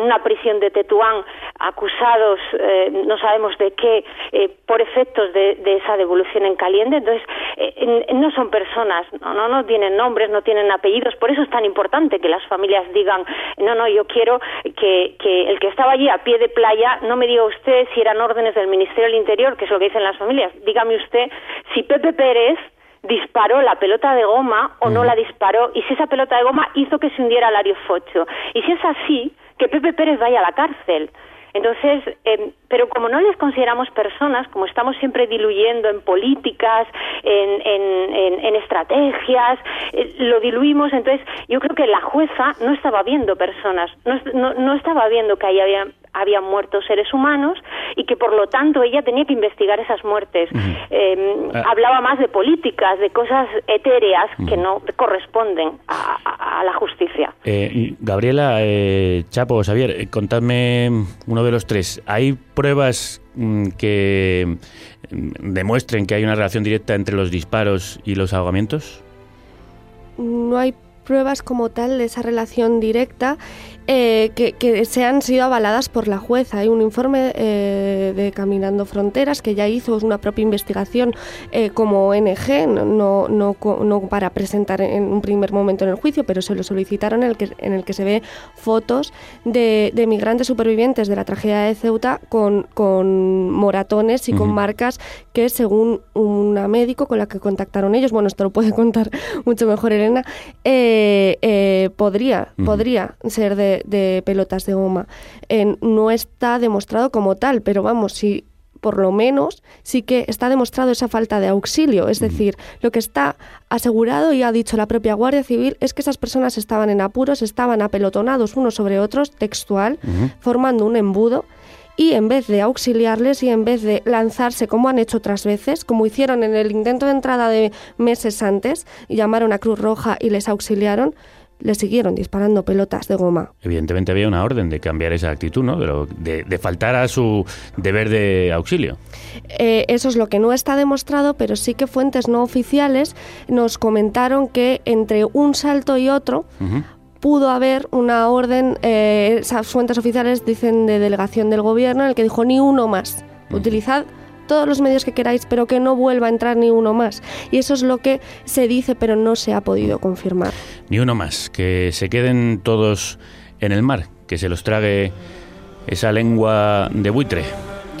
una 0.00 0.22
prisión 0.22 0.60
de 0.60 0.70
Tetuán 0.70 1.24
acusados 1.58 2.38
eh, 2.58 2.90
no 3.06 3.18
sabemos 3.18 3.56
de 3.58 3.72
qué 3.72 4.04
eh, 4.32 4.50
por 4.66 4.80
efectos 4.80 5.32
de, 5.32 5.56
de, 5.56 5.76
esa 5.76 5.96
devolución 5.96 6.46
en 6.46 6.56
caliente. 6.56 6.96
Entonces 6.96 7.22
no 8.12 8.30
son 8.32 8.50
personas 8.50 9.06
no, 9.20 9.34
no 9.34 9.48
no 9.48 9.64
tienen 9.66 9.96
nombres 9.96 10.30
no 10.30 10.42
tienen 10.42 10.70
apellidos. 10.70 11.14
Por 11.16 11.30
eso 11.30 11.42
es 11.42 11.50
tan 11.50 11.64
importante 11.64 12.18
que 12.18 12.28
las 12.28 12.44
familias 12.46 12.90
digan 12.92 13.24
no 13.58 13.74
no 13.74 13.88
yo 13.88 14.06
quiero 14.06 14.40
que, 14.62 15.16
que 15.18 15.50
el 15.50 15.58
que 15.60 15.68
estaba 15.68 15.92
allí 15.92 16.08
a 16.08 16.18
pie 16.18 16.38
de 16.38 16.48
playa 16.48 16.98
no 17.02 17.16
me 17.16 17.26
diga 17.26 17.44
usted 17.44 17.88
si 17.94 18.00
eran 18.00 18.20
órdenes 18.20 18.54
del 18.54 18.68
Ministerio 18.68 19.04
del 19.04 19.14
Interior 19.14 19.56
que 19.56 19.64
es 19.66 19.70
lo 19.70 19.78
que 19.78 19.86
dicen 19.86 20.02
las 20.02 20.16
familias. 20.16 20.52
Dígame 20.64 20.96
usted 20.96 21.19
si 21.74 21.82
Pepe 21.82 22.12
Pérez 22.12 22.58
disparó 23.02 23.62
la 23.62 23.76
pelota 23.76 24.14
de 24.14 24.24
goma 24.24 24.76
o 24.80 24.90
no 24.90 25.04
la 25.04 25.14
disparó 25.14 25.70
y 25.74 25.82
si 25.82 25.94
esa 25.94 26.06
pelota 26.06 26.36
de 26.36 26.44
goma 26.44 26.68
hizo 26.74 26.98
que 26.98 27.10
se 27.10 27.22
hundiera 27.22 27.50
Lario 27.50 27.74
Focho. 27.86 28.26
Y 28.54 28.62
si 28.62 28.72
es 28.72 28.84
así, 28.84 29.32
que 29.58 29.68
Pepe 29.68 29.92
Pérez 29.92 30.18
vaya 30.18 30.40
a 30.40 30.42
la 30.42 30.52
cárcel. 30.52 31.10
Entonces, 31.52 32.16
eh, 32.24 32.52
pero 32.68 32.88
como 32.88 33.08
no 33.08 33.20
les 33.20 33.36
consideramos 33.36 33.90
personas, 33.90 34.46
como 34.48 34.66
estamos 34.66 34.96
siempre 34.98 35.26
diluyendo 35.26 35.88
en 35.88 36.00
políticas, 36.00 36.86
en, 37.24 37.60
en, 37.66 38.44
en, 38.44 38.56
estrategias, 38.56 39.58
eh, 39.92 40.14
lo 40.18 40.38
diluimos, 40.40 40.92
entonces 40.92 41.26
yo 41.48 41.58
creo 41.58 41.74
que 41.74 41.86
la 41.86 42.00
jueza 42.02 42.52
no 42.60 42.72
estaba 42.72 43.02
viendo 43.02 43.34
personas, 43.34 43.90
no, 44.04 44.20
no, 44.32 44.54
no 44.54 44.74
estaba 44.74 45.08
viendo 45.08 45.36
que 45.36 45.46
ahí 45.46 45.58
había 45.58 45.88
habían 46.12 46.44
muerto 46.44 46.80
seres 46.82 47.12
humanos 47.12 47.58
y 47.96 48.04
que 48.04 48.16
por 48.16 48.32
lo 48.32 48.46
tanto 48.48 48.82
ella 48.82 49.02
tenía 49.02 49.24
que 49.24 49.32
investigar 49.32 49.78
esas 49.80 50.04
muertes. 50.04 50.48
eh, 50.90 51.50
ah. 51.54 51.64
Hablaba 51.70 52.00
más 52.00 52.18
de 52.18 52.28
políticas, 52.28 52.98
de 52.98 53.10
cosas 53.10 53.48
etéreas 53.66 54.26
que 54.48 54.56
no 54.56 54.82
corresponden 54.96 55.72
a, 55.88 56.18
a, 56.24 56.60
a 56.60 56.64
la 56.64 56.74
justicia. 56.74 57.34
Eh, 57.44 57.94
Gabriela, 58.00 58.58
eh, 58.60 59.24
Chapo, 59.30 59.62
Xavier, 59.62 59.90
eh, 59.90 60.08
contadme 60.08 60.90
uno 61.26 61.44
de 61.44 61.50
los 61.50 61.66
tres. 61.66 62.02
¿Hay 62.06 62.32
pruebas 62.32 63.22
mm, 63.34 63.68
que 63.78 64.56
mm, 65.10 65.52
demuestren 65.52 66.06
que 66.06 66.14
hay 66.14 66.24
una 66.24 66.34
relación 66.34 66.64
directa 66.64 66.94
entre 66.94 67.14
los 67.14 67.30
disparos 67.30 68.00
y 68.04 68.14
los 68.14 68.32
ahogamientos? 68.32 69.02
No 70.18 70.58
hay 70.58 70.74
pruebas 71.04 71.42
como 71.42 71.70
tal 71.70 71.98
de 71.98 72.04
esa 72.04 72.22
relación 72.22 72.78
directa 72.78 73.36
eh, 73.86 74.30
que, 74.34 74.52
que, 74.52 74.84
se 74.84 75.04
han 75.04 75.20
sido 75.22 75.44
avaladas 75.44 75.88
por 75.88 76.06
la 76.06 76.18
jueza. 76.18 76.58
Hay 76.58 76.68
un 76.68 76.80
informe 76.80 77.32
eh, 77.34 78.12
de 78.14 78.30
Caminando 78.30 78.84
Fronteras 78.84 79.42
que 79.42 79.54
ya 79.54 79.66
hizo 79.66 79.98
una 80.02 80.18
propia 80.18 80.42
investigación 80.42 81.14
eh, 81.50 81.70
como 81.70 82.08
ONG, 82.08 82.68
no, 82.68 82.84
no, 82.84 83.26
no, 83.28 83.56
no, 83.82 84.00
para 84.02 84.30
presentar 84.30 84.80
en 84.80 85.04
un 85.04 85.20
primer 85.20 85.52
momento 85.52 85.84
en 85.84 85.90
el 85.90 85.96
juicio, 85.96 86.24
pero 86.24 86.40
se 86.42 86.54
lo 86.54 86.62
solicitaron 86.62 87.22
en 87.22 87.30
el 87.30 87.36
que, 87.36 87.50
en 87.58 87.72
el 87.72 87.84
que 87.84 87.92
se 87.92 88.04
ve 88.04 88.22
fotos 88.54 89.12
de, 89.44 89.90
de 89.94 90.06
migrantes 90.06 90.46
supervivientes 90.46 91.08
de 91.08 91.16
la 91.16 91.24
tragedia 91.24 91.62
de 91.62 91.74
Ceuta 91.74 92.20
con, 92.28 92.68
con 92.74 93.50
moratones 93.50 94.28
y 94.28 94.32
uh 94.32 94.34
-huh. 94.34 94.38
con 94.38 94.52
marcas 94.52 95.00
que 95.32 95.48
según 95.48 96.02
una 96.14 96.68
médico 96.68 97.06
con 97.06 97.18
la 97.18 97.26
que 97.26 97.40
contactaron 97.40 97.94
ellos, 97.94 98.12
bueno, 98.12 98.28
esto 98.28 98.44
lo 98.44 98.50
puede 98.50 98.72
contar 98.72 99.10
mucho 99.44 99.66
mejor 99.66 99.92
Elena, 99.92 100.22
podría, 101.96 102.48
uh 102.56 102.62
-huh. 102.62 102.64
podría 102.64 103.16
ser 103.26 103.56
de 103.56 103.69
de, 103.84 104.22
pelotas 104.24 104.66
de 104.66 104.74
goma. 104.74 105.06
Eh, 105.48 105.76
no 105.80 106.10
está 106.10 106.58
demostrado 106.58 107.10
como 107.10 107.36
tal, 107.36 107.62
pero 107.62 107.82
vamos, 107.82 108.12
si 108.12 108.44
por 108.80 108.98
lo 108.98 109.12
menos 109.12 109.62
sí 109.82 110.02
que 110.02 110.24
está 110.28 110.48
demostrado 110.48 110.90
esa 110.90 111.08
falta 111.08 111.40
de 111.40 111.48
auxilio. 111.48 112.08
Es 112.08 112.18
decir, 112.20 112.56
lo 112.80 112.90
que 112.90 112.98
está 112.98 113.36
asegurado 113.68 114.32
y 114.32 114.42
ha 114.42 114.52
dicho 114.52 114.76
la 114.76 114.86
propia 114.86 115.14
Guardia 115.14 115.44
Civil 115.44 115.76
es 115.80 115.94
que 115.94 116.02
esas 116.02 116.18
personas 116.18 116.58
estaban 116.58 116.90
en 116.90 117.00
apuros, 117.00 117.42
estaban 117.42 117.82
apelotonados 117.82 118.56
unos 118.56 118.74
sobre 118.74 118.98
otros, 118.98 119.30
textual, 119.30 119.98
uh 120.02 120.06
-huh. 120.06 120.32
formando 120.40 120.84
un 120.84 120.96
embudo. 120.96 121.44
Y 121.96 122.14
en 122.14 122.28
vez 122.28 122.46
de 122.46 122.62
auxiliarles 122.62 123.42
y 123.42 123.50
en 123.50 123.66
vez 123.66 123.82
de 123.82 124.00
lanzarse 124.06 124.66
como 124.66 124.88
han 124.88 124.98
hecho 124.98 125.18
otras 125.18 125.44
veces, 125.44 125.84
como 125.84 126.06
hicieron 126.06 126.42
en 126.42 126.54
el 126.54 126.72
intento 126.72 127.04
de 127.04 127.12
entrada 127.12 127.50
de 127.50 127.72
meses 127.98 128.42
antes, 128.42 128.86
llamaron 129.10 129.52
a 129.52 129.58
Cruz 129.58 129.78
Roja 129.78 130.16
y 130.18 130.30
les 130.30 130.48
auxiliaron, 130.48 131.14
le 131.60 131.74
siguieron 131.74 132.14
disparando 132.14 132.64
pelotas 132.64 133.08
de 133.08 133.16
goma. 133.16 133.52
Evidentemente 133.62 134.12
había 134.12 134.28
una 134.28 134.42
orden 134.44 134.70
de 134.70 134.80
cambiar 134.80 135.12
esa 135.12 135.30
actitud, 135.30 135.62
¿no? 135.62 136.06
De, 136.06 136.44
de, 136.44 136.58
faltar 136.58 136.94
a 136.94 137.08
su 137.08 137.44
deber 137.76 138.08
de 138.08 138.52
auxilio. 138.52 138.96
Eh, 139.48 139.84
eso 139.88 140.08
es 140.08 140.16
lo 140.16 140.28
que 140.28 140.38
no 140.38 140.52
está 140.52 140.76
demostrado, 140.76 141.34
pero 141.34 141.56
sí 141.56 141.74
que 141.74 141.86
fuentes 141.86 142.28
no 142.28 142.42
oficiales 142.42 143.16
nos 143.48 143.78
comentaron 143.78 144.48
que 144.48 144.82
entre 144.84 145.24
un 145.24 145.54
salto 145.54 145.96
y 145.96 146.08
otro 146.08 146.44
pudo 147.20 147.50
haber 147.50 147.86
una 147.90 148.28
orden, 148.28 148.78
eh, 148.82 149.38
esas 149.40 149.66
fuentes 149.66 149.98
oficiales 149.98 150.44
dicen 150.44 150.86
de 150.86 150.98
delegación 150.98 151.50
del 151.50 151.62
gobierno, 151.62 152.02
en 152.02 152.08
el 152.08 152.14
que 152.14 152.22
dijo 152.22 152.44
ni 152.44 152.60
uno 152.60 152.88
más. 152.88 153.24
Utilizad 153.52 154.06
todos 154.50 154.66
los 154.66 154.80
medios 154.80 155.04
que 155.04 155.12
queráis, 155.12 155.46
pero 155.46 155.66
que 155.66 155.78
no 155.78 155.94
vuelva 155.94 156.26
a 156.26 156.28
entrar 156.28 156.56
ni 156.56 156.70
uno 156.70 156.92
más. 156.92 157.22
Y 157.52 157.58
eso 157.58 157.72
es 157.72 157.84
lo 157.84 157.98
que 157.98 158.20
se 158.44 158.66
dice, 158.66 158.96
pero 158.96 159.14
no 159.14 159.36
se 159.36 159.54
ha 159.54 159.60
podido 159.60 160.00
confirmar. 160.00 160.52
Ni 160.88 160.98
uno 160.98 161.14
más, 161.14 161.50
que 161.50 161.90
se 161.92 162.08
queden 162.08 162.58
todos 162.60 163.20
en 163.60 163.70
el 163.70 163.84
mar, 163.84 164.08
que 164.26 164.38
se 164.38 164.48
los 164.48 164.64
trague 164.64 165.12
esa 165.86 166.10
lengua 166.10 166.90
de 166.92 167.10
buitre, 167.10 167.44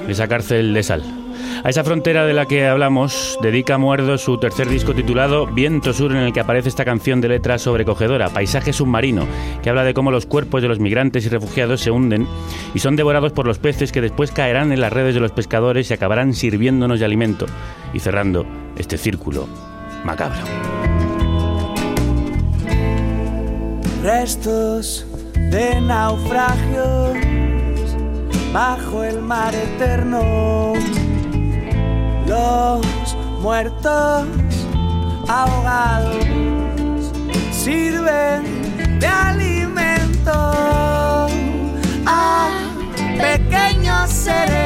esa 0.08 0.26
cárcel 0.26 0.74
de 0.74 0.82
sal. 0.82 1.19
A 1.62 1.68
esa 1.68 1.84
frontera 1.84 2.24
de 2.24 2.32
la 2.32 2.46
que 2.46 2.66
hablamos 2.66 3.38
dedica 3.42 3.76
Muerdo 3.76 4.16
su 4.18 4.38
tercer 4.38 4.68
disco 4.68 4.94
titulado 4.94 5.46
Viento 5.46 5.92
Sur 5.92 6.12
en 6.12 6.18
el 6.18 6.32
que 6.32 6.40
aparece 6.40 6.68
esta 6.68 6.84
canción 6.84 7.20
de 7.20 7.28
letra 7.28 7.58
sobrecogedora, 7.58 8.30
Paisaje 8.30 8.72
Submarino, 8.72 9.26
que 9.62 9.68
habla 9.68 9.84
de 9.84 9.92
cómo 9.92 10.10
los 10.10 10.26
cuerpos 10.26 10.62
de 10.62 10.68
los 10.68 10.80
migrantes 10.80 11.26
y 11.26 11.28
refugiados 11.28 11.80
se 11.80 11.90
hunden 11.90 12.26
y 12.74 12.78
son 12.78 12.96
devorados 12.96 13.32
por 13.32 13.46
los 13.46 13.58
peces 13.58 13.92
que 13.92 14.00
después 14.00 14.30
caerán 14.30 14.72
en 14.72 14.80
las 14.80 14.92
redes 14.92 15.14
de 15.14 15.20
los 15.20 15.32
pescadores 15.32 15.90
y 15.90 15.94
acabarán 15.94 16.32
sirviéndonos 16.32 16.98
de 16.98 17.04
alimento 17.04 17.46
y 17.92 18.00
cerrando 18.00 18.46
este 18.76 18.96
círculo 18.96 19.46
macabro. 20.04 20.40
Restos 24.02 25.06
de 25.34 25.80
naufragios 25.82 27.18
bajo 28.52 29.04
el 29.04 29.20
mar 29.20 29.54
eterno 29.54 30.72
los 32.30 32.80
muertos 33.42 34.24
ahogados 35.26 36.24
sirven 37.50 39.00
de 39.00 39.06
alimento 39.06 40.30
a 42.06 42.50
pequeños 43.18 44.08
seres 44.10 44.56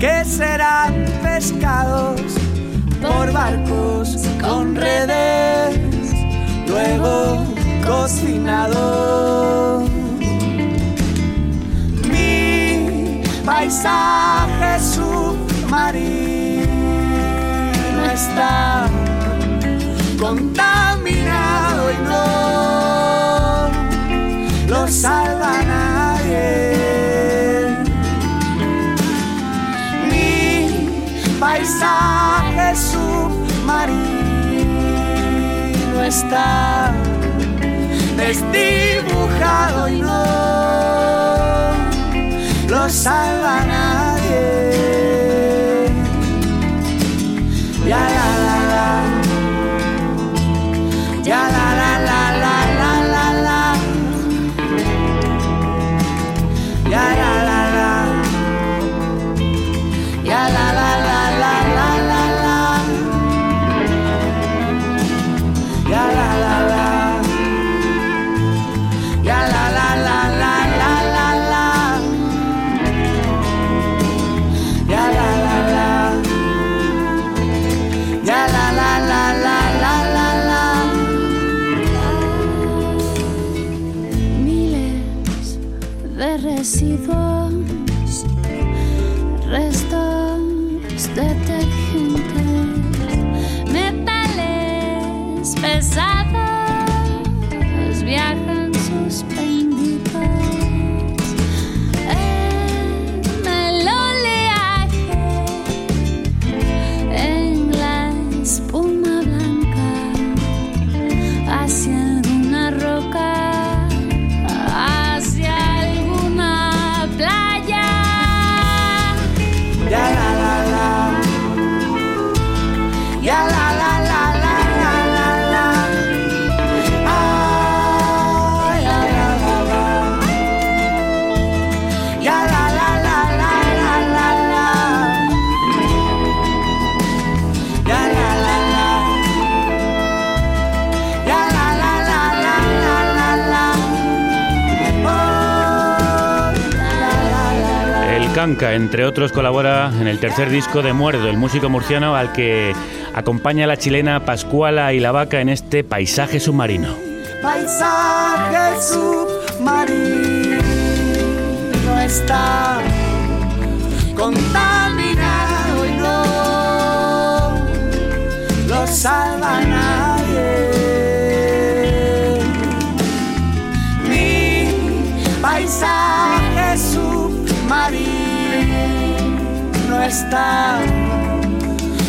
que 0.00 0.24
serán 0.24 1.04
pescados 1.22 2.20
por 3.00 3.32
barcos 3.32 4.16
con 4.40 4.74
redes, 4.74 5.78
luego 6.66 7.44
cocinados. 7.86 9.88
Mi 12.10 13.22
paisaje 13.44 14.80
su 15.70 15.76
marino 15.76 16.66
está 18.12 18.88
contaminado 20.18 21.92
y 21.92 21.96
no 22.08 23.70
lo 24.66 24.88
salva 24.88 25.62
nadie. 25.62 26.48
Mi 30.10 31.38
paisaje 31.38 32.74
submarino 32.74 34.00
está 36.04 36.92
desdibujado 38.16 39.88
y 39.88 40.00
no 40.00 40.24
lo 42.68 42.88
salva 42.88 43.64
nadie. 43.66 45.29
La 47.90 47.98
la 47.98 48.28
la 48.46 48.84
la 51.24 51.40
la 51.54 51.69
residuos, 86.60 87.54
restos 89.48 91.08
detergentes, 91.14 91.49
entre 148.58 149.04
otros, 149.04 149.30
colabora 149.32 149.92
en 150.00 150.08
el 150.08 150.18
tercer 150.18 150.50
disco 150.50 150.82
de 150.82 150.92
Muerdo, 150.92 151.28
el 151.28 151.36
músico 151.36 151.68
murciano 151.68 152.16
al 152.16 152.32
que 152.32 152.74
acompaña 153.14 153.66
la 153.66 153.76
chilena 153.76 154.24
Pascuala 154.24 154.92
y 154.92 154.98
la 154.98 155.12
Vaca 155.12 155.40
en 155.40 155.48
este 155.48 155.84
paisaje 155.84 156.40
submarino. 156.40 156.96
paisaje 157.42 158.80
submarino 158.82 160.60
está 162.04 162.80
contaminado 164.16 165.86
y 165.86 165.92
no 165.92 167.54
lo 168.66 168.86
salva 168.86 169.60
nadie. 169.60 170.50
Mi 174.08 174.74
paisaje 175.40 176.19
está 180.02 180.80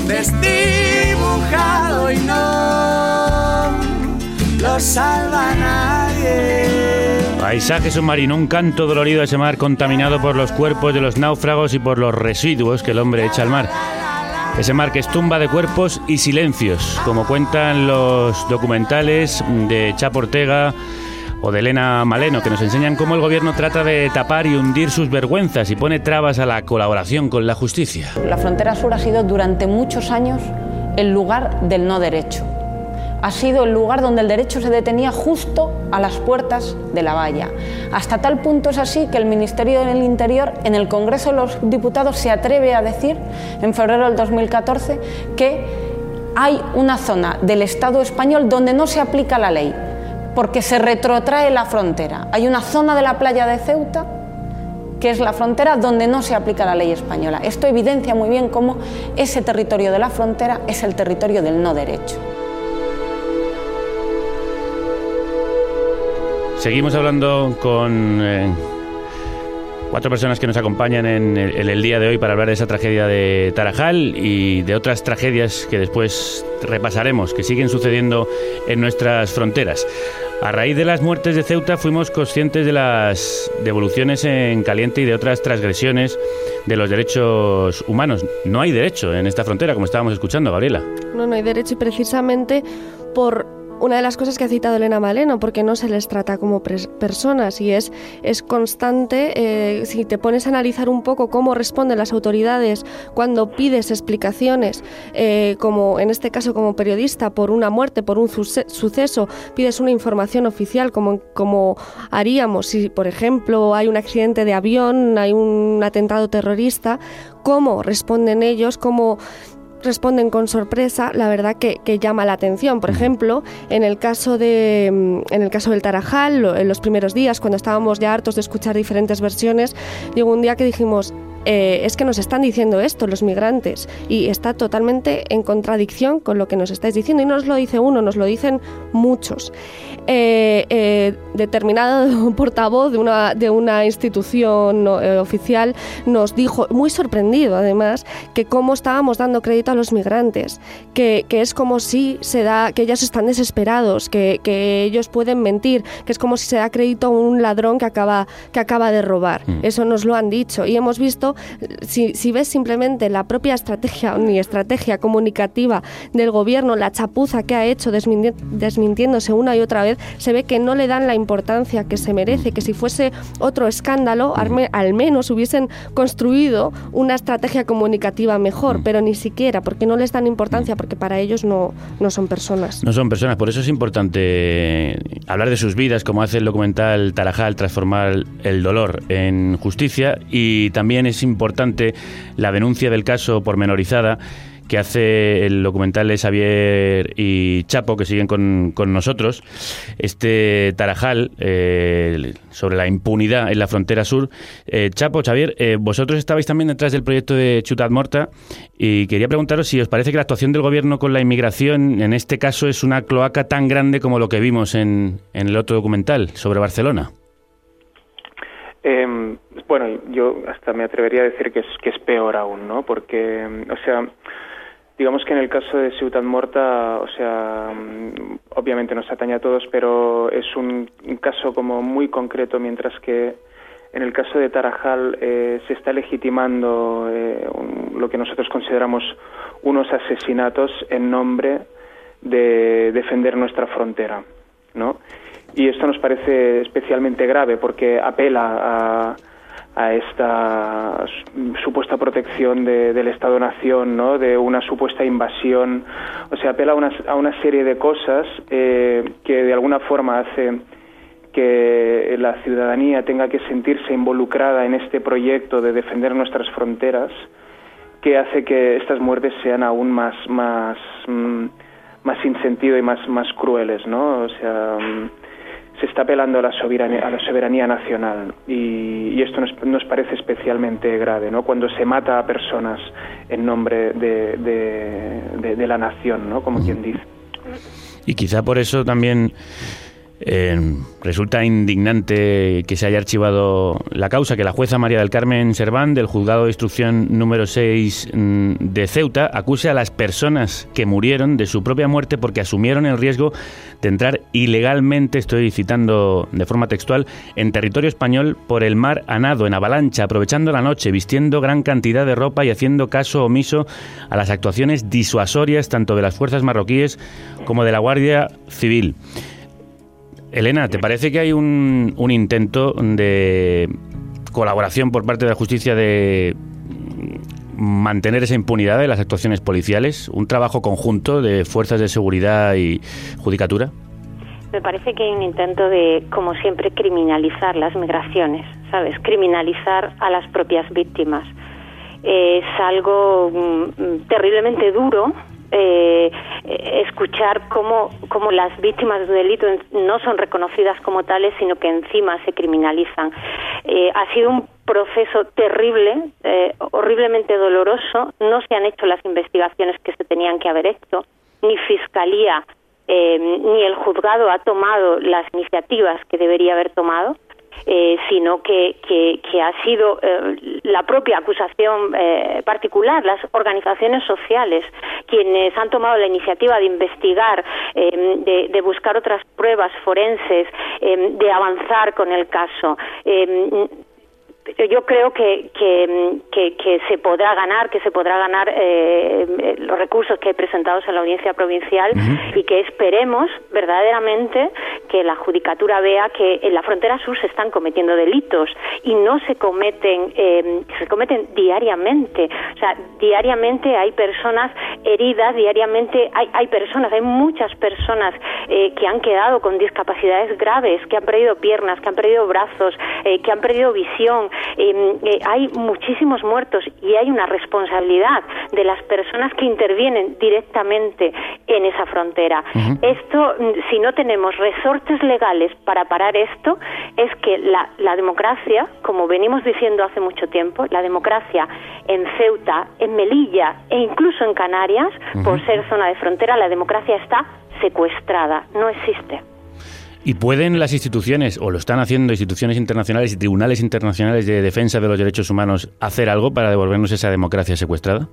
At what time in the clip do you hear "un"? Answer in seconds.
8.35-8.48, 100.88-101.02, 108.19-108.29, 113.88-113.98, 115.34-115.82, 130.32-130.42, 157.10-157.42, 230.56-230.90, 321.34-321.94, 330.08-330.27, 335.12-335.21, 349.08-349.13, 354.29-354.47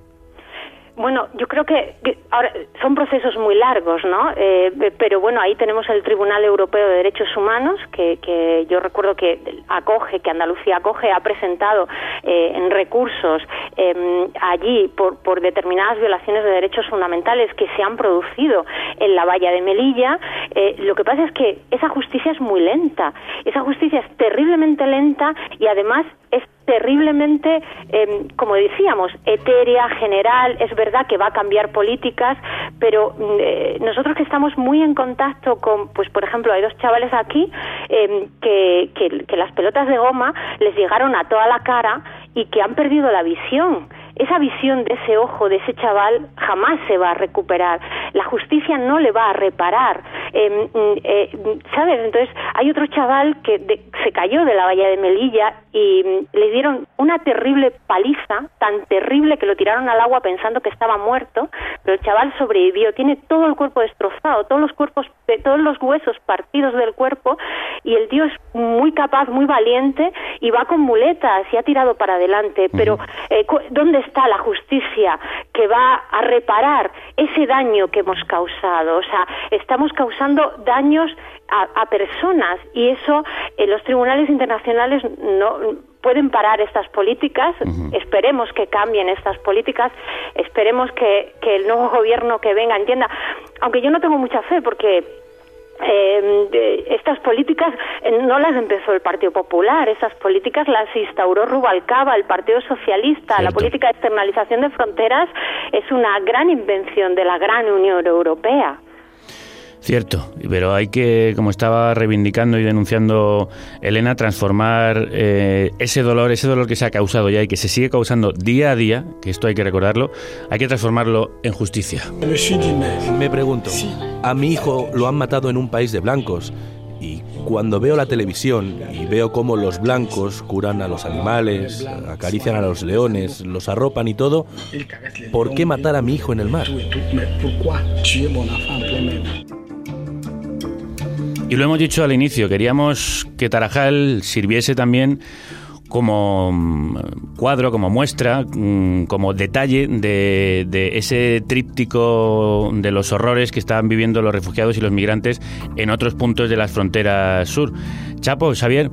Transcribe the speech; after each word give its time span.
Bueno, 0.99 1.29
yo 1.35 1.47
creo 1.47 1.63
que, 1.63 1.95
ahora 2.29 2.51
son 2.81 2.93
procesos 2.93 3.37
muy 3.37 3.55
largos, 3.55 4.03
¿no? 4.03 4.31
Eh, 4.35 4.91
pero 4.97 5.21
bueno, 5.21 5.39
ahí 5.39 5.55
tenemos 5.55 5.87
el 5.87 6.03
Tribunal 6.03 6.43
Europeo 6.43 6.85
de 6.89 6.95
Derechos 6.95 7.29
Humanos, 7.37 7.79
que, 7.93 8.67
yo 8.69 8.81
recuerdo 8.81 9.15
que 9.15 9.39
acoge, 9.69 10.19
que 10.19 10.29
Andalucía 10.29 10.75
acoge, 10.75 11.09
ha 11.09 11.21
presentado 11.21 11.87
eh, 12.23 12.51
en 12.53 12.69
recursos 12.69 13.41
em, 13.77 14.27
allí 14.41 14.89
por, 14.89 15.23
por 15.23 15.39
determinadas 15.39 15.99
violaciones 15.99 16.43
de 16.43 16.49
derechos 16.49 16.85
fundamentales 16.89 17.53
que 17.53 17.69
se 17.77 17.81
han 17.81 17.95
producido 17.95 18.65
en 18.97 19.15
la 19.15 19.23
valla 19.23 19.51
de 19.51 19.61
Melilla. 19.61 20.19
Eh, 20.53 20.75
lo 20.79 20.95
que 20.95 21.05
pasa 21.05 21.23
es 21.23 21.31
que 21.31 21.59
esa 21.71 21.87
justicia 21.87 22.33
es 22.33 22.41
muy 22.41 22.59
lenta, 22.59 23.13
esa 23.45 23.61
justicia 23.61 24.01
es 24.01 24.17
terriblemente 24.17 24.85
lenta 24.85 25.33
y 25.59 25.67
además 25.67 26.05
es 26.31 26.43
terriblemente, 26.69 27.63
em, 27.91 28.27
como 28.35 28.53
decíamos, 28.53 29.11
etérea, 29.25 29.89
general, 29.89 30.55
es 30.59 30.73
verdad 30.75 31.07
que 31.07 31.17
va 31.17 31.27
a 31.27 31.31
cambiar 31.31 31.71
políticas, 31.71 32.37
pero 32.79 33.15
mm, 33.17 33.37
eh, 33.39 33.77
nosotros 33.81 34.15
que 34.15 34.21
estamos 34.21 34.55
muy 34.55 34.83
en 34.83 34.93
contacto 34.93 35.55
con, 35.55 35.87
pues 35.93 36.07
por 36.11 36.23
ejemplo, 36.23 36.53
hay 36.53 36.61
dos 36.61 36.77
chavales 36.77 37.11
aquí 37.11 37.51
em, 37.89 38.27
que, 38.39 38.91
que 39.27 39.35
las 39.35 39.51
pelotas 39.53 39.87
de 39.87 39.97
goma 39.97 40.31
les 40.59 40.75
llegaron 40.75 41.15
a 41.15 41.27
toda 41.27 41.47
la 41.47 41.59
cara 41.63 42.01
y 42.35 42.45
que 42.45 42.61
han 42.61 42.75
perdido 42.75 43.11
la 43.11 43.23
visión 43.23 43.89
esa 44.19 44.37
visión 44.37 44.83
de 44.83 44.93
ese 44.93 45.17
ojo, 45.17 45.49
de 45.49 45.55
ese 45.55 45.73
chaval, 45.75 46.27
jamás 46.35 46.79
se 46.87 46.97
va 46.97 47.11
a 47.11 47.13
recuperar. 47.13 47.79
La 48.13 48.25
justicia 48.25 48.77
no 48.77 48.99
le 48.99 49.11
va 49.11 49.29
a 49.29 49.33
reparar. 49.33 50.01
Em, 50.33 50.69
mm, 50.73 50.99
eh, 51.03 51.29
¿Sabes? 51.73 51.99
Entonces, 52.03 52.29
hay 52.53 52.69
otro 52.69 52.85
chaval 52.87 53.41
que 53.43 53.81
se 54.03 54.11
cayó 54.11 54.43
de 54.45 54.53
la 54.53 54.65
valla 54.65 54.89
de 54.89 54.97
Melilla 54.97 55.53
y 55.71 56.03
mm, 56.03 56.37
le 56.37 56.51
dieron 56.51 56.87
una 56.97 57.19
terrible 57.19 57.71
paliza, 57.87 58.49
tan 58.59 58.85
terrible 58.87 59.37
que 59.37 59.45
lo 59.45 59.55
tiraron 59.55 59.87
al 59.87 59.99
agua 60.01 60.19
pensando 60.19 60.59
que 60.59 60.69
estaba 60.69 60.97
muerto, 60.97 61.49
pero 61.83 61.95
el 61.95 62.03
chaval 62.03 62.33
sobrevivió. 62.37 62.93
Tiene 62.93 63.15
todo 63.15 63.45
el 63.47 63.55
cuerpo 63.55 63.79
destrozado, 63.79 64.43
todos 64.43 64.61
los 64.61 64.73
cuerpos, 64.73 65.07
todos 65.43 65.59
los 65.59 65.81
huesos 65.81 66.17
partidos 66.25 66.73
del 66.73 66.93
cuerpo 66.93 67.37
y 67.83 67.95
el 67.95 68.09
tío 68.09 68.25
es 68.25 68.33
muy 68.53 68.91
capaz, 68.91 69.29
muy 69.29 69.45
valiente 69.45 70.11
y 70.41 70.51
va 70.51 70.65
con 70.65 70.81
muletas 70.81 71.47
y 71.53 71.57
ha 71.57 71.63
tirado 71.63 71.95
para 71.95 72.15
adelante. 72.15 72.69
Pero, 72.75 72.97
eh, 73.29 73.45
¿dónde 73.69 73.99
está 74.09 74.27
la 74.27 74.39
justicia 74.39 75.19
que 75.53 75.67
va 75.67 75.95
a 76.11 76.21
reparar 76.21 76.91
ese 77.15 77.45
daño 77.45 77.87
que 77.89 77.99
hemos 77.99 78.21
causado. 78.25 78.97
O 78.97 79.03
sea, 79.03 79.27
estamos 79.51 79.91
causando 79.93 80.53
daños 80.65 81.11
a, 81.51 81.85
personas 81.89 82.59
y 82.73 82.89
eso 82.89 83.23
en 83.57 83.69
eh, 83.69 83.71
los 83.71 83.83
tribunales 83.83 84.29
internacionales 84.29 85.03
no 85.19 85.57
pueden 86.01 86.29
parar 86.29 86.61
estas 86.61 86.87
políticas. 86.89 87.55
Esperemos 87.93 88.51
que 88.53 88.67
cambien 88.67 89.09
estas 89.09 89.37
políticas. 89.39 89.91
Esperemos 90.35 90.91
que, 90.91 91.33
que 91.41 91.55
el 91.55 91.67
nuevo 91.67 91.89
gobierno 91.89 92.39
que 92.39 92.53
venga 92.53 92.77
entienda. 92.77 93.09
Aunque 93.61 93.81
yo 93.81 93.89
no 93.89 93.99
tengo 93.99 94.17
mucha 94.17 94.41
fe 94.43 94.61
porque 94.61 95.03
eh, 95.81 96.85
estas 96.89 97.19
políticas 97.19 97.73
eh, 98.01 98.19
no 98.21 98.39
las 98.39 98.55
empezó 98.55 98.93
el 98.93 99.01
Partido 99.01 99.31
Popular, 99.31 99.87
esas 99.89 100.13
políticas 100.15 100.67
las 100.67 100.93
instauró 100.95 101.45
Rubalcaba, 101.45 102.15
el 102.15 102.25
Partido 102.25 102.61
Socialista. 102.61 103.41
La 103.41 103.51
política 103.51 103.87
de 103.87 103.91
externalización 103.91 104.61
de 104.61 104.69
fronteras 104.71 105.29
es 105.71 105.89
una 105.91 106.19
gran 106.19 106.49
invención 106.49 107.15
de 107.15 107.25
la 107.25 107.37
gran 107.37 107.69
Unión 107.69 108.05
Europea. 108.05 108.79
Cierto, 109.81 110.31
pero 110.49 110.73
hay 110.73 110.89
que, 110.89 111.33
como 111.35 111.49
estaba 111.49 111.93
reivindicando 111.93 112.59
y 112.59 112.63
denunciando 112.63 113.49
Elena, 113.81 114.15
transformar 114.15 115.07
eh, 115.11 115.71
ese 115.79 116.01
dolor, 116.01 116.31
ese 116.31 116.47
dolor 116.47 116.67
que 116.67 116.75
se 116.75 116.85
ha 116.85 116.91
causado 116.91 117.29
ya 117.29 117.41
y 117.41 117.47
que 117.47 117.55
se 117.55 117.69
sigue 117.69 117.89
causando 117.89 118.33
día 118.33 118.71
a 118.71 118.75
día, 118.75 119.05
que 119.21 119.29
esto 119.29 119.47
hay 119.47 119.55
que 119.55 119.63
recordarlo, 119.63 120.11
hay 120.49 120.59
que 120.59 120.67
transformarlo 120.67 121.31
en 121.43 121.53
justicia. 121.53 122.03
Me 123.17 123.29
pregunto, 123.29 123.71
a 124.21 124.33
mi 124.33 124.51
hijo 124.51 124.89
lo 124.93 125.07
han 125.07 125.15
matado 125.15 125.49
en 125.49 125.55
un 125.55 125.69
país 125.69 125.93
de 125.93 126.01
blancos 126.01 126.53
y 126.99 127.21
cuando 127.45 127.79
veo 127.79 127.95
la 127.95 128.05
televisión 128.05 128.81
y 128.91 129.05
veo 129.05 129.31
cómo 129.31 129.55
los 129.55 129.79
blancos 129.79 130.43
curan 130.43 130.81
a 130.81 130.87
los 130.89 131.05
animales, 131.05 131.85
acarician 132.07 132.55
a 132.55 132.61
los 132.61 132.83
leones, 132.83 133.41
los 133.41 133.69
arropan 133.69 134.09
y 134.09 134.13
todo, 134.13 134.45
¿por 135.31 135.53
qué 135.53 135.65
matar 135.65 135.95
a 135.95 136.01
mi 136.01 136.15
hijo 136.15 136.33
en 136.33 136.41
el 136.41 136.49
mar? 136.49 136.67
Y 141.49 141.55
lo 141.55 141.63
hemos 141.63 141.79
dicho 141.79 142.03
al 142.03 142.11
inicio, 142.11 142.47
queríamos 142.47 143.27
que 143.35 143.49
Tarajal 143.49 144.19
sirviese 144.21 144.75
también 144.75 145.19
como 145.87 146.51
mm, 146.53 147.35
cuadro, 147.37 147.71
como 147.71 147.89
muestra, 147.89 148.43
mm, 148.43 149.05
como 149.05 149.33
detalle 149.33 149.87
de, 149.87 150.91
ese 150.93 151.43
tríptico 151.47 152.69
de 152.71 152.91
los 152.91 153.11
horrores 153.11 153.51
que 153.51 153.57
estaban 153.57 153.89
viviendo 153.89 154.21
los 154.21 154.31
refugiados 154.31 154.77
y 154.77 154.81
los 154.81 154.91
migrantes 154.91 155.41
en 155.75 155.89
otros 155.89 156.13
puntos 156.13 156.51
de 156.51 156.55
las 156.55 156.71
fronteras 156.71 157.49
sur. 157.49 157.73
Chapo, 158.19 158.53
Xavier, 158.53 158.91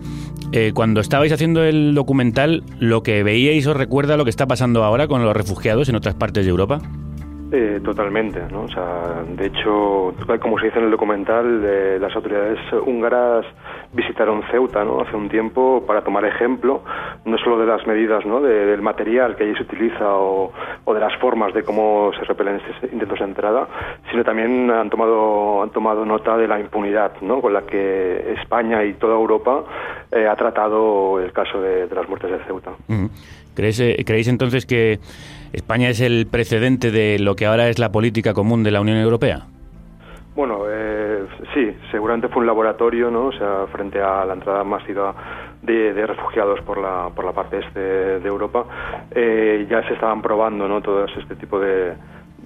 eh, 0.53 0.73
cuando 0.75 1.03
estabais 1.03 1.33
haciendo 1.33 1.63
el 1.63 1.95
documental, 1.95 2.65
¿lo 2.79 3.03
que 3.03 3.23
veíais 3.23 3.67
os 3.67 3.77
recuerda 3.77 4.17
lo 4.17 4.25
que 4.25 4.31
está 4.31 4.47
pasando 4.47 4.83
ahora 4.83 5.09
con 5.09 5.23
los 5.23 5.37
refugiados 5.37 5.91
en 5.91 5.97
otras 5.97 6.15
partes 6.15 6.47
de 6.47 6.51
Europa? 6.51 6.81
Eh, 7.53 7.81
totalmente, 7.85 8.41
¿no? 8.51 8.63
O 8.63 8.69
sea, 8.69 9.23
de 9.29 9.47
hecho, 9.47 10.13
como 10.41 10.59
se 10.59 10.67
dice 10.67 10.81
en 10.81 10.87
el 10.87 10.91
documental, 10.91 11.63
eh, 11.65 11.97
las 12.01 12.15
autoridades 12.17 12.59
húngaras 12.85 13.47
visitaron 13.93 14.43
Ceuta, 14.51 14.85
¿no? 14.85 15.01
Hace 15.01 15.15
un 15.15 15.29
tiempo 15.29 15.85
para 15.87 16.03
tomar 16.03 16.25
ejemplo, 16.25 16.83
no 17.25 17.39
solo 17.39 17.57
de 17.59 17.67
las 17.67 17.87
medidas, 17.87 18.27
¿no? 18.27 18.41
del 18.41 18.83
material 18.83 19.37
que 19.37 19.45
allí 19.45 19.55
se 19.55 19.63
utiliza 19.63 20.17
o, 20.17 20.53
de 20.93 20.99
las 20.99 21.17
formas 21.19 21.55
de 21.55 21.63
cómo 21.63 22.11
se 22.19 22.25
repelen 22.25 22.57
estos 22.57 22.93
intentos 22.93 23.21
de 23.21 23.25
entrada, 23.25 23.69
sino 24.11 24.25
también 24.25 24.69
han 24.71 24.91
tomado 24.91 25.63
han 25.63 25.71
tomado 25.71 26.05
nota 26.05 26.37
de 26.37 26.49
la 26.49 26.59
impunidad, 26.59 27.13
¿no? 27.21 27.41
Con 27.41 27.53
la 27.53 27.63
que 27.63 28.35
España 28.41 28.83
y 28.85 28.95
toda 28.95 29.15
Europa 29.15 29.63
eh, 30.11 30.27
ha 30.27 30.35
tratado 30.35 31.21
el 31.21 31.33
caso 31.33 31.61
de, 31.61 31.87
las 31.95 32.09
muertes 32.09 32.31
de 32.31 32.39
Ceuta. 32.45 32.73
¿Creéis, 33.55 33.81
¿Creéis 34.05 34.29
entonces 34.29 34.67
que 34.67 34.99
¿España 35.53 35.89
es 35.89 36.01
el 36.01 36.27
precedente 36.27 36.91
de 36.91 37.19
lo 37.19 37.37
que 37.37 37.47
ahora 37.47 37.69
es 37.69 37.79
la 37.79 37.93
política 37.93 38.35
común 38.35 38.63
de 38.63 38.71
la 38.71 38.81
Unión 38.81 38.99
Europea? 38.99 39.47
Bueno, 40.35 40.65
eh, 40.69 41.25
sí, 41.55 41.75
seguramente 41.91 42.29
fue 42.29 42.41
un 42.41 42.47
laboratorio, 42.47 43.11
¿no? 43.11 43.27
O 43.27 43.33
sea, 43.33 43.67
frente 43.73 44.01
a 44.03 44.25
la 44.25 44.35
entrada 44.35 44.65
masiva 44.65 45.15
de, 45.63 46.07
refugiados 46.07 46.61
por 46.61 46.79
la, 46.79 47.09
por 47.15 47.25
la 47.25 47.33
parte 47.33 47.59
este 47.59 47.81
de 48.21 48.29
Europa, 48.29 48.67
eh, 49.11 49.67
ya 49.71 49.83
se 49.89 49.95
estaban 49.95 50.21
probando, 50.21 50.69
¿no? 50.69 50.83
Todo 50.83 51.07
este 51.07 51.37
tipo 51.37 51.59
de, 51.59 51.95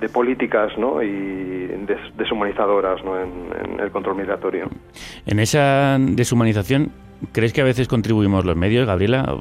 de 0.01 0.09
políticas 0.09 0.73
¿no? 0.79 1.03
y 1.03 1.69
deshumanizadoras 2.17 3.05
¿no? 3.05 3.21
en, 3.21 3.79
el 3.79 3.91
control 3.91 4.17
migratorio. 4.17 4.69
En 5.27 5.39
esa 5.39 5.99
deshumanización, 6.01 6.91
¿Crees 7.33 7.53
que 7.53 7.61
a 7.61 7.65
veces 7.65 7.89
contribuimos 7.89 8.45
los 8.45 8.57
medios, 8.57 8.87
Gabriela? 8.87 9.39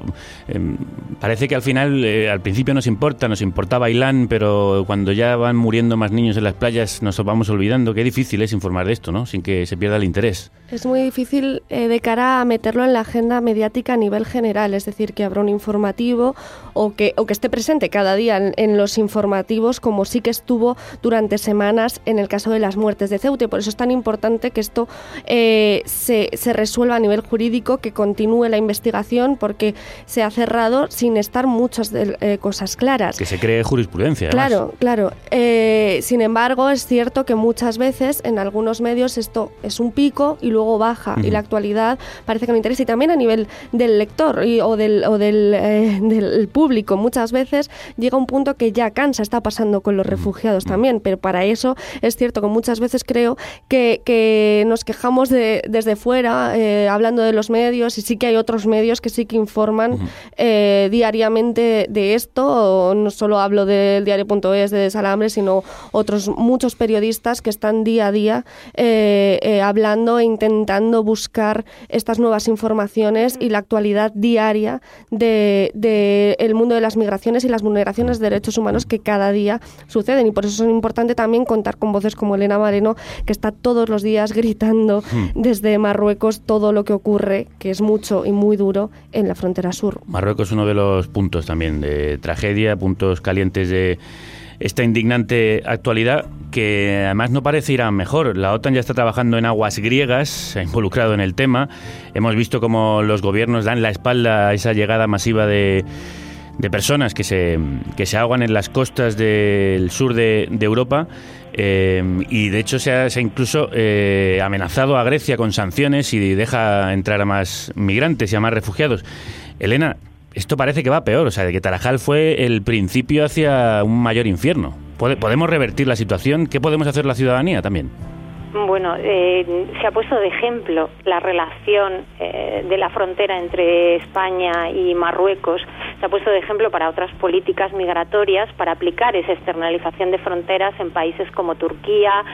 Em, 0.48 0.76
parece 1.20 1.48
que 1.48 1.54
al 1.54 1.62
final, 1.62 2.04
eh, 2.04 2.30
al 2.30 2.40
principio 2.40 2.74
nos 2.74 2.86
importa, 2.86 3.28
nos 3.28 3.40
importa 3.42 3.78
Bailán, 3.78 4.26
pero 4.28 4.84
cuando 4.86 5.12
ya 5.12 5.36
van 5.36 5.56
muriendo 5.56 5.96
más 5.96 6.12
niños 6.12 6.36
en 6.36 6.44
las 6.44 6.54
playas 6.54 7.02
nos 7.02 7.22
vamos 7.24 7.48
olvidando. 7.48 7.94
Qué 7.94 8.04
difícil 8.04 8.42
es 8.42 8.52
informar 8.52 8.86
de 8.86 8.92
esto, 8.92 9.12
¿no? 9.12 9.26
Sin 9.26 9.42
que 9.42 9.66
se 9.66 9.76
pierda 9.76 9.96
el 9.96 10.04
interés. 10.04 10.50
Es 10.70 10.86
muy 10.86 11.02
difícil 11.02 11.62
eh, 11.68 11.88
de 11.88 12.00
cara 12.00 12.40
a 12.40 12.44
meterlo 12.44 12.84
en 12.84 12.92
la 12.92 13.00
agenda 13.00 13.40
mediática 13.40 13.94
a 13.94 13.96
nivel 13.96 14.24
general, 14.24 14.74
es 14.74 14.84
decir, 14.84 15.14
que 15.14 15.24
habrá 15.24 15.40
un 15.40 15.48
informativo 15.48 16.36
o 16.74 16.94
que, 16.94 17.14
o 17.16 17.26
que 17.26 17.32
esté 17.32 17.50
presente 17.50 17.90
cada 17.90 18.14
día 18.14 18.52
en, 18.56 18.76
los 18.76 18.98
informativos, 18.98 19.80
como 19.80 20.04
sí 20.04 20.20
que 20.20 20.30
estuvo 20.30 20.76
durante 21.02 21.38
semanas 21.38 22.00
en 22.06 22.18
el 22.18 22.28
caso 22.28 22.50
de 22.50 22.60
las 22.60 22.76
muertes 22.76 23.10
de 23.10 23.18
Ceuta. 23.18 23.48
Por 23.48 23.60
eso 23.60 23.70
es 23.70 23.76
tan 23.76 23.90
importante 23.90 24.50
que 24.52 24.60
esto 24.60 24.88
eh, 25.26 25.82
se, 25.86 26.30
se 26.34 26.52
resuelva 26.52 26.96
a 26.96 27.00
nivel 27.00 27.20
jurídico 27.20 27.69
que 27.78 27.92
continúe 27.92 28.48
la 28.48 28.56
investigación 28.56 29.36
porque 29.36 29.74
se 30.06 30.22
ha 30.22 30.30
cerrado 30.30 30.90
sin 30.90 31.16
estar 31.16 31.46
muchas 31.46 31.92
eh, 31.94 32.38
cosas 32.40 32.76
claras. 32.76 33.16
Que 33.16 33.26
se 33.26 33.38
cree 33.38 33.62
jurisprudencia. 33.62 34.30
Claro, 34.30 34.74
claro. 34.78 35.12
Eh, 35.30 36.00
sin 36.02 36.20
embargo, 36.20 36.70
es 36.70 36.86
cierto 36.86 37.24
que 37.24 37.34
muchas 37.34 37.78
veces 37.78 38.20
en 38.24 38.38
algunos 38.38 38.80
medios 38.80 39.18
esto 39.18 39.52
es 39.62 39.80
un 39.80 39.92
pico 39.92 40.38
y 40.40 40.50
luego 40.50 40.78
baja 40.78 41.16
y 41.22 41.30
la 41.30 41.38
actualidad 41.38 41.98
parece 42.24 42.46
que 42.46 42.52
no 42.52 42.56
interesa 42.56 42.82
y 42.82 42.86
también 42.86 43.10
a 43.10 43.16
nivel 43.16 43.48
del 43.72 43.98
lector 43.98 44.44
y, 44.44 44.60
o, 44.60 44.76
del, 44.76 45.04
o 45.04 45.18
del, 45.18 45.54
eh, 45.54 45.98
del, 46.02 46.48
público. 46.48 46.96
Muchas 46.96 47.32
veces 47.32 47.70
llega 47.96 48.16
un 48.16 48.26
punto 48.26 48.56
que 48.56 48.72
ya 48.72 48.90
cansa, 48.90 49.22
está 49.22 49.40
pasando 49.42 49.80
con 49.80 49.96
los 49.96 50.06
refugiados 50.06 50.64
también, 50.64 51.00
pero 51.00 51.18
para 51.18 51.44
eso 51.44 51.76
es 52.02 52.16
cierto 52.16 52.40
que 52.40 52.48
muchas 52.48 52.80
veces 52.80 53.04
creo 53.04 53.36
que, 53.68 54.02
que 54.04 54.64
nos 54.66 54.84
quejamos 54.84 55.28
de, 55.28 55.62
desde 55.68 55.96
fuera, 55.96 56.54
hablando 56.92 57.22
de 57.22 57.32
los 57.32 57.50
medios, 57.50 57.59
medios 57.60 57.98
y 57.98 58.02
sí 58.02 58.16
que 58.16 58.26
hay 58.28 58.36
otros 58.36 58.66
medios 58.66 59.00
que 59.00 59.10
sí 59.10 59.26
que 59.26 59.36
informan 59.36 59.98
eh, 60.36 60.88
diariamente 60.90 61.86
de 61.88 62.14
esto. 62.14 62.94
No 62.94 63.10
solo 63.10 63.38
hablo 63.38 63.66
del 63.66 64.04
diario.es 64.04 64.70
de 64.70 64.90
Salambre, 64.90 65.28
sino 65.30 65.62
otros 65.92 66.28
muchos 66.28 66.74
periodistas 66.74 67.42
que 67.42 67.50
están 67.50 67.84
día 67.84 68.06
a 68.08 68.12
día 68.12 68.44
eh, 68.74 69.38
eh, 69.42 69.60
hablando 69.60 70.18
e 70.18 70.24
intentando 70.24 71.02
buscar 71.02 71.64
estas 71.88 72.18
nuevas 72.18 72.48
informaciones 72.48 73.36
y 73.40 73.48
la 73.50 73.58
actualidad 73.58 74.12
diaria 74.14 74.80
del 75.10 75.70
de, 75.74 76.36
el 76.38 76.54
mundo 76.54 76.74
de 76.74 76.80
las 76.80 76.96
migraciones 76.96 77.44
y 77.44 77.48
las 77.48 77.62
vulneraciones 77.62 78.18
de 78.18 78.30
derechos 78.30 78.56
humanos 78.58 78.86
que 78.86 78.98
cada 78.98 79.32
día 79.32 79.60
suceden. 79.86 80.26
Y 80.26 80.30
por 80.30 80.46
eso 80.46 80.64
es 80.64 80.70
importante 80.70 81.14
también 81.14 81.44
contar 81.44 81.76
con 81.76 81.92
voces 81.92 82.14
como 82.14 82.34
Elena 82.34 82.58
Mareno, 82.58 82.96
que 83.26 83.32
está 83.32 83.52
todos 83.52 83.88
los 83.88 84.02
días 84.02 84.32
gritando 84.32 85.02
desde 85.34 85.78
Marruecos 85.78 86.40
todo 86.40 86.72
lo 86.72 86.84
que 86.84 86.92
ocurre 86.92 87.48
que 87.58 87.70
es 87.70 87.80
mucho 87.80 88.24
y 88.24 88.32
muy 88.32 88.56
duro 88.56 88.90
en 89.12 89.28
la 89.28 89.34
frontera 89.34 89.72
sur. 89.72 90.00
Marruecos 90.06 90.48
es 90.48 90.52
uno 90.52 90.66
de 90.66 90.74
los 90.74 91.08
puntos 91.08 91.46
también 91.46 91.80
de 91.80 92.18
tragedia, 92.18 92.76
puntos 92.76 93.20
calientes 93.20 93.68
de 93.68 93.98
esta 94.60 94.84
indignante 94.84 95.62
actualidad 95.64 96.26
que 96.50 97.02
además 97.06 97.30
no 97.30 97.42
parece 97.42 97.72
ir 97.72 97.82
a 97.82 97.90
mejor. 97.90 98.36
La 98.36 98.52
OTAN 98.52 98.74
ya 98.74 98.80
está 98.80 98.92
trabajando 98.94 99.38
en 99.38 99.46
aguas 99.46 99.78
griegas, 99.78 100.28
se 100.28 100.60
ha 100.60 100.62
involucrado 100.62 101.14
en 101.14 101.20
el 101.20 101.34
tema. 101.34 101.68
Hemos 102.14 102.36
visto 102.36 102.60
cómo 102.60 103.02
los 103.02 103.22
gobiernos 103.22 103.64
dan 103.64 103.82
la 103.82 103.90
espalda 103.90 104.48
a 104.48 104.54
esa 104.54 104.72
llegada 104.72 105.06
masiva 105.06 105.46
de, 105.46 105.84
de 106.58 106.70
personas 106.70 107.14
que 107.14 107.24
se, 107.24 107.58
que 107.96 108.04
se 108.04 108.18
ahogan 108.18 108.42
en 108.42 108.52
las 108.52 108.68
costas 108.68 109.16
del 109.16 109.90
sur 109.90 110.12
de, 110.12 110.48
de 110.50 110.66
Europa. 110.66 111.08
Eh, 111.52 112.24
y 112.28 112.48
de 112.48 112.58
hecho 112.58 112.78
se 112.78 112.92
ha, 112.92 113.08
incluso 113.20 113.68
eh, 113.72 114.40
amenazado 114.42 114.96
a 114.96 115.04
Grecia 115.04 115.36
con 115.36 115.52
sanciones 115.52 116.12
y 116.14 116.34
deja 116.34 116.92
entrar 116.92 117.20
a 117.20 117.24
más 117.24 117.72
migrantes 117.74 118.32
y 118.32 118.36
a 118.36 118.40
más 118.40 118.52
refugiados. 118.52 119.04
Elena, 119.58 119.96
esto 120.34 120.56
parece 120.56 120.82
que 120.82 120.90
va 120.90 121.04
peor, 121.04 121.26
o 121.26 121.30
sea, 121.30 121.44
de 121.44 121.52
que 121.52 121.60
Tarajal 121.60 121.98
fue 121.98 122.44
el 122.44 122.62
principio 122.62 123.24
hacia 123.24 123.82
un 123.84 124.02
mayor 124.02 124.26
infierno. 124.26 124.76
¿Podemos 124.98 125.48
revertir 125.48 125.86
la 125.86 125.96
situación? 125.96 126.46
¿Qué 126.46 126.60
podemos 126.60 126.86
hacer 126.86 127.06
la 127.06 127.14
ciudadanía 127.14 127.62
también? 127.62 127.90
Bueno, 128.52 128.96
eh, 128.98 129.66
se 129.80 129.86
ha 129.86 129.92
puesto 129.92 130.16
de 130.16 130.26
ejemplo 130.26 130.90
la 131.04 131.20
relación 131.20 132.04
eh, 132.18 132.64
de 132.68 132.76
la 132.78 132.90
frontera 132.90 133.38
entre 133.38 133.96
España 133.96 134.70
y 134.70 134.92
Marruecos. 134.94 135.62
Se 136.00 136.06
ha 136.06 136.08
puesto 136.08 136.30
de 136.30 136.38
ejemplo 136.38 136.68
para 136.70 136.88
otras 136.88 137.12
políticas 137.20 137.72
migratorias 137.72 138.52
para 138.54 138.72
aplicar 138.72 139.14
esa 139.14 139.32
externalización 139.32 140.10
de 140.10 140.18
fronteras 140.18 140.74
en 140.80 140.90
países 140.90 141.30
como 141.30 141.54
Turquía. 141.54 142.24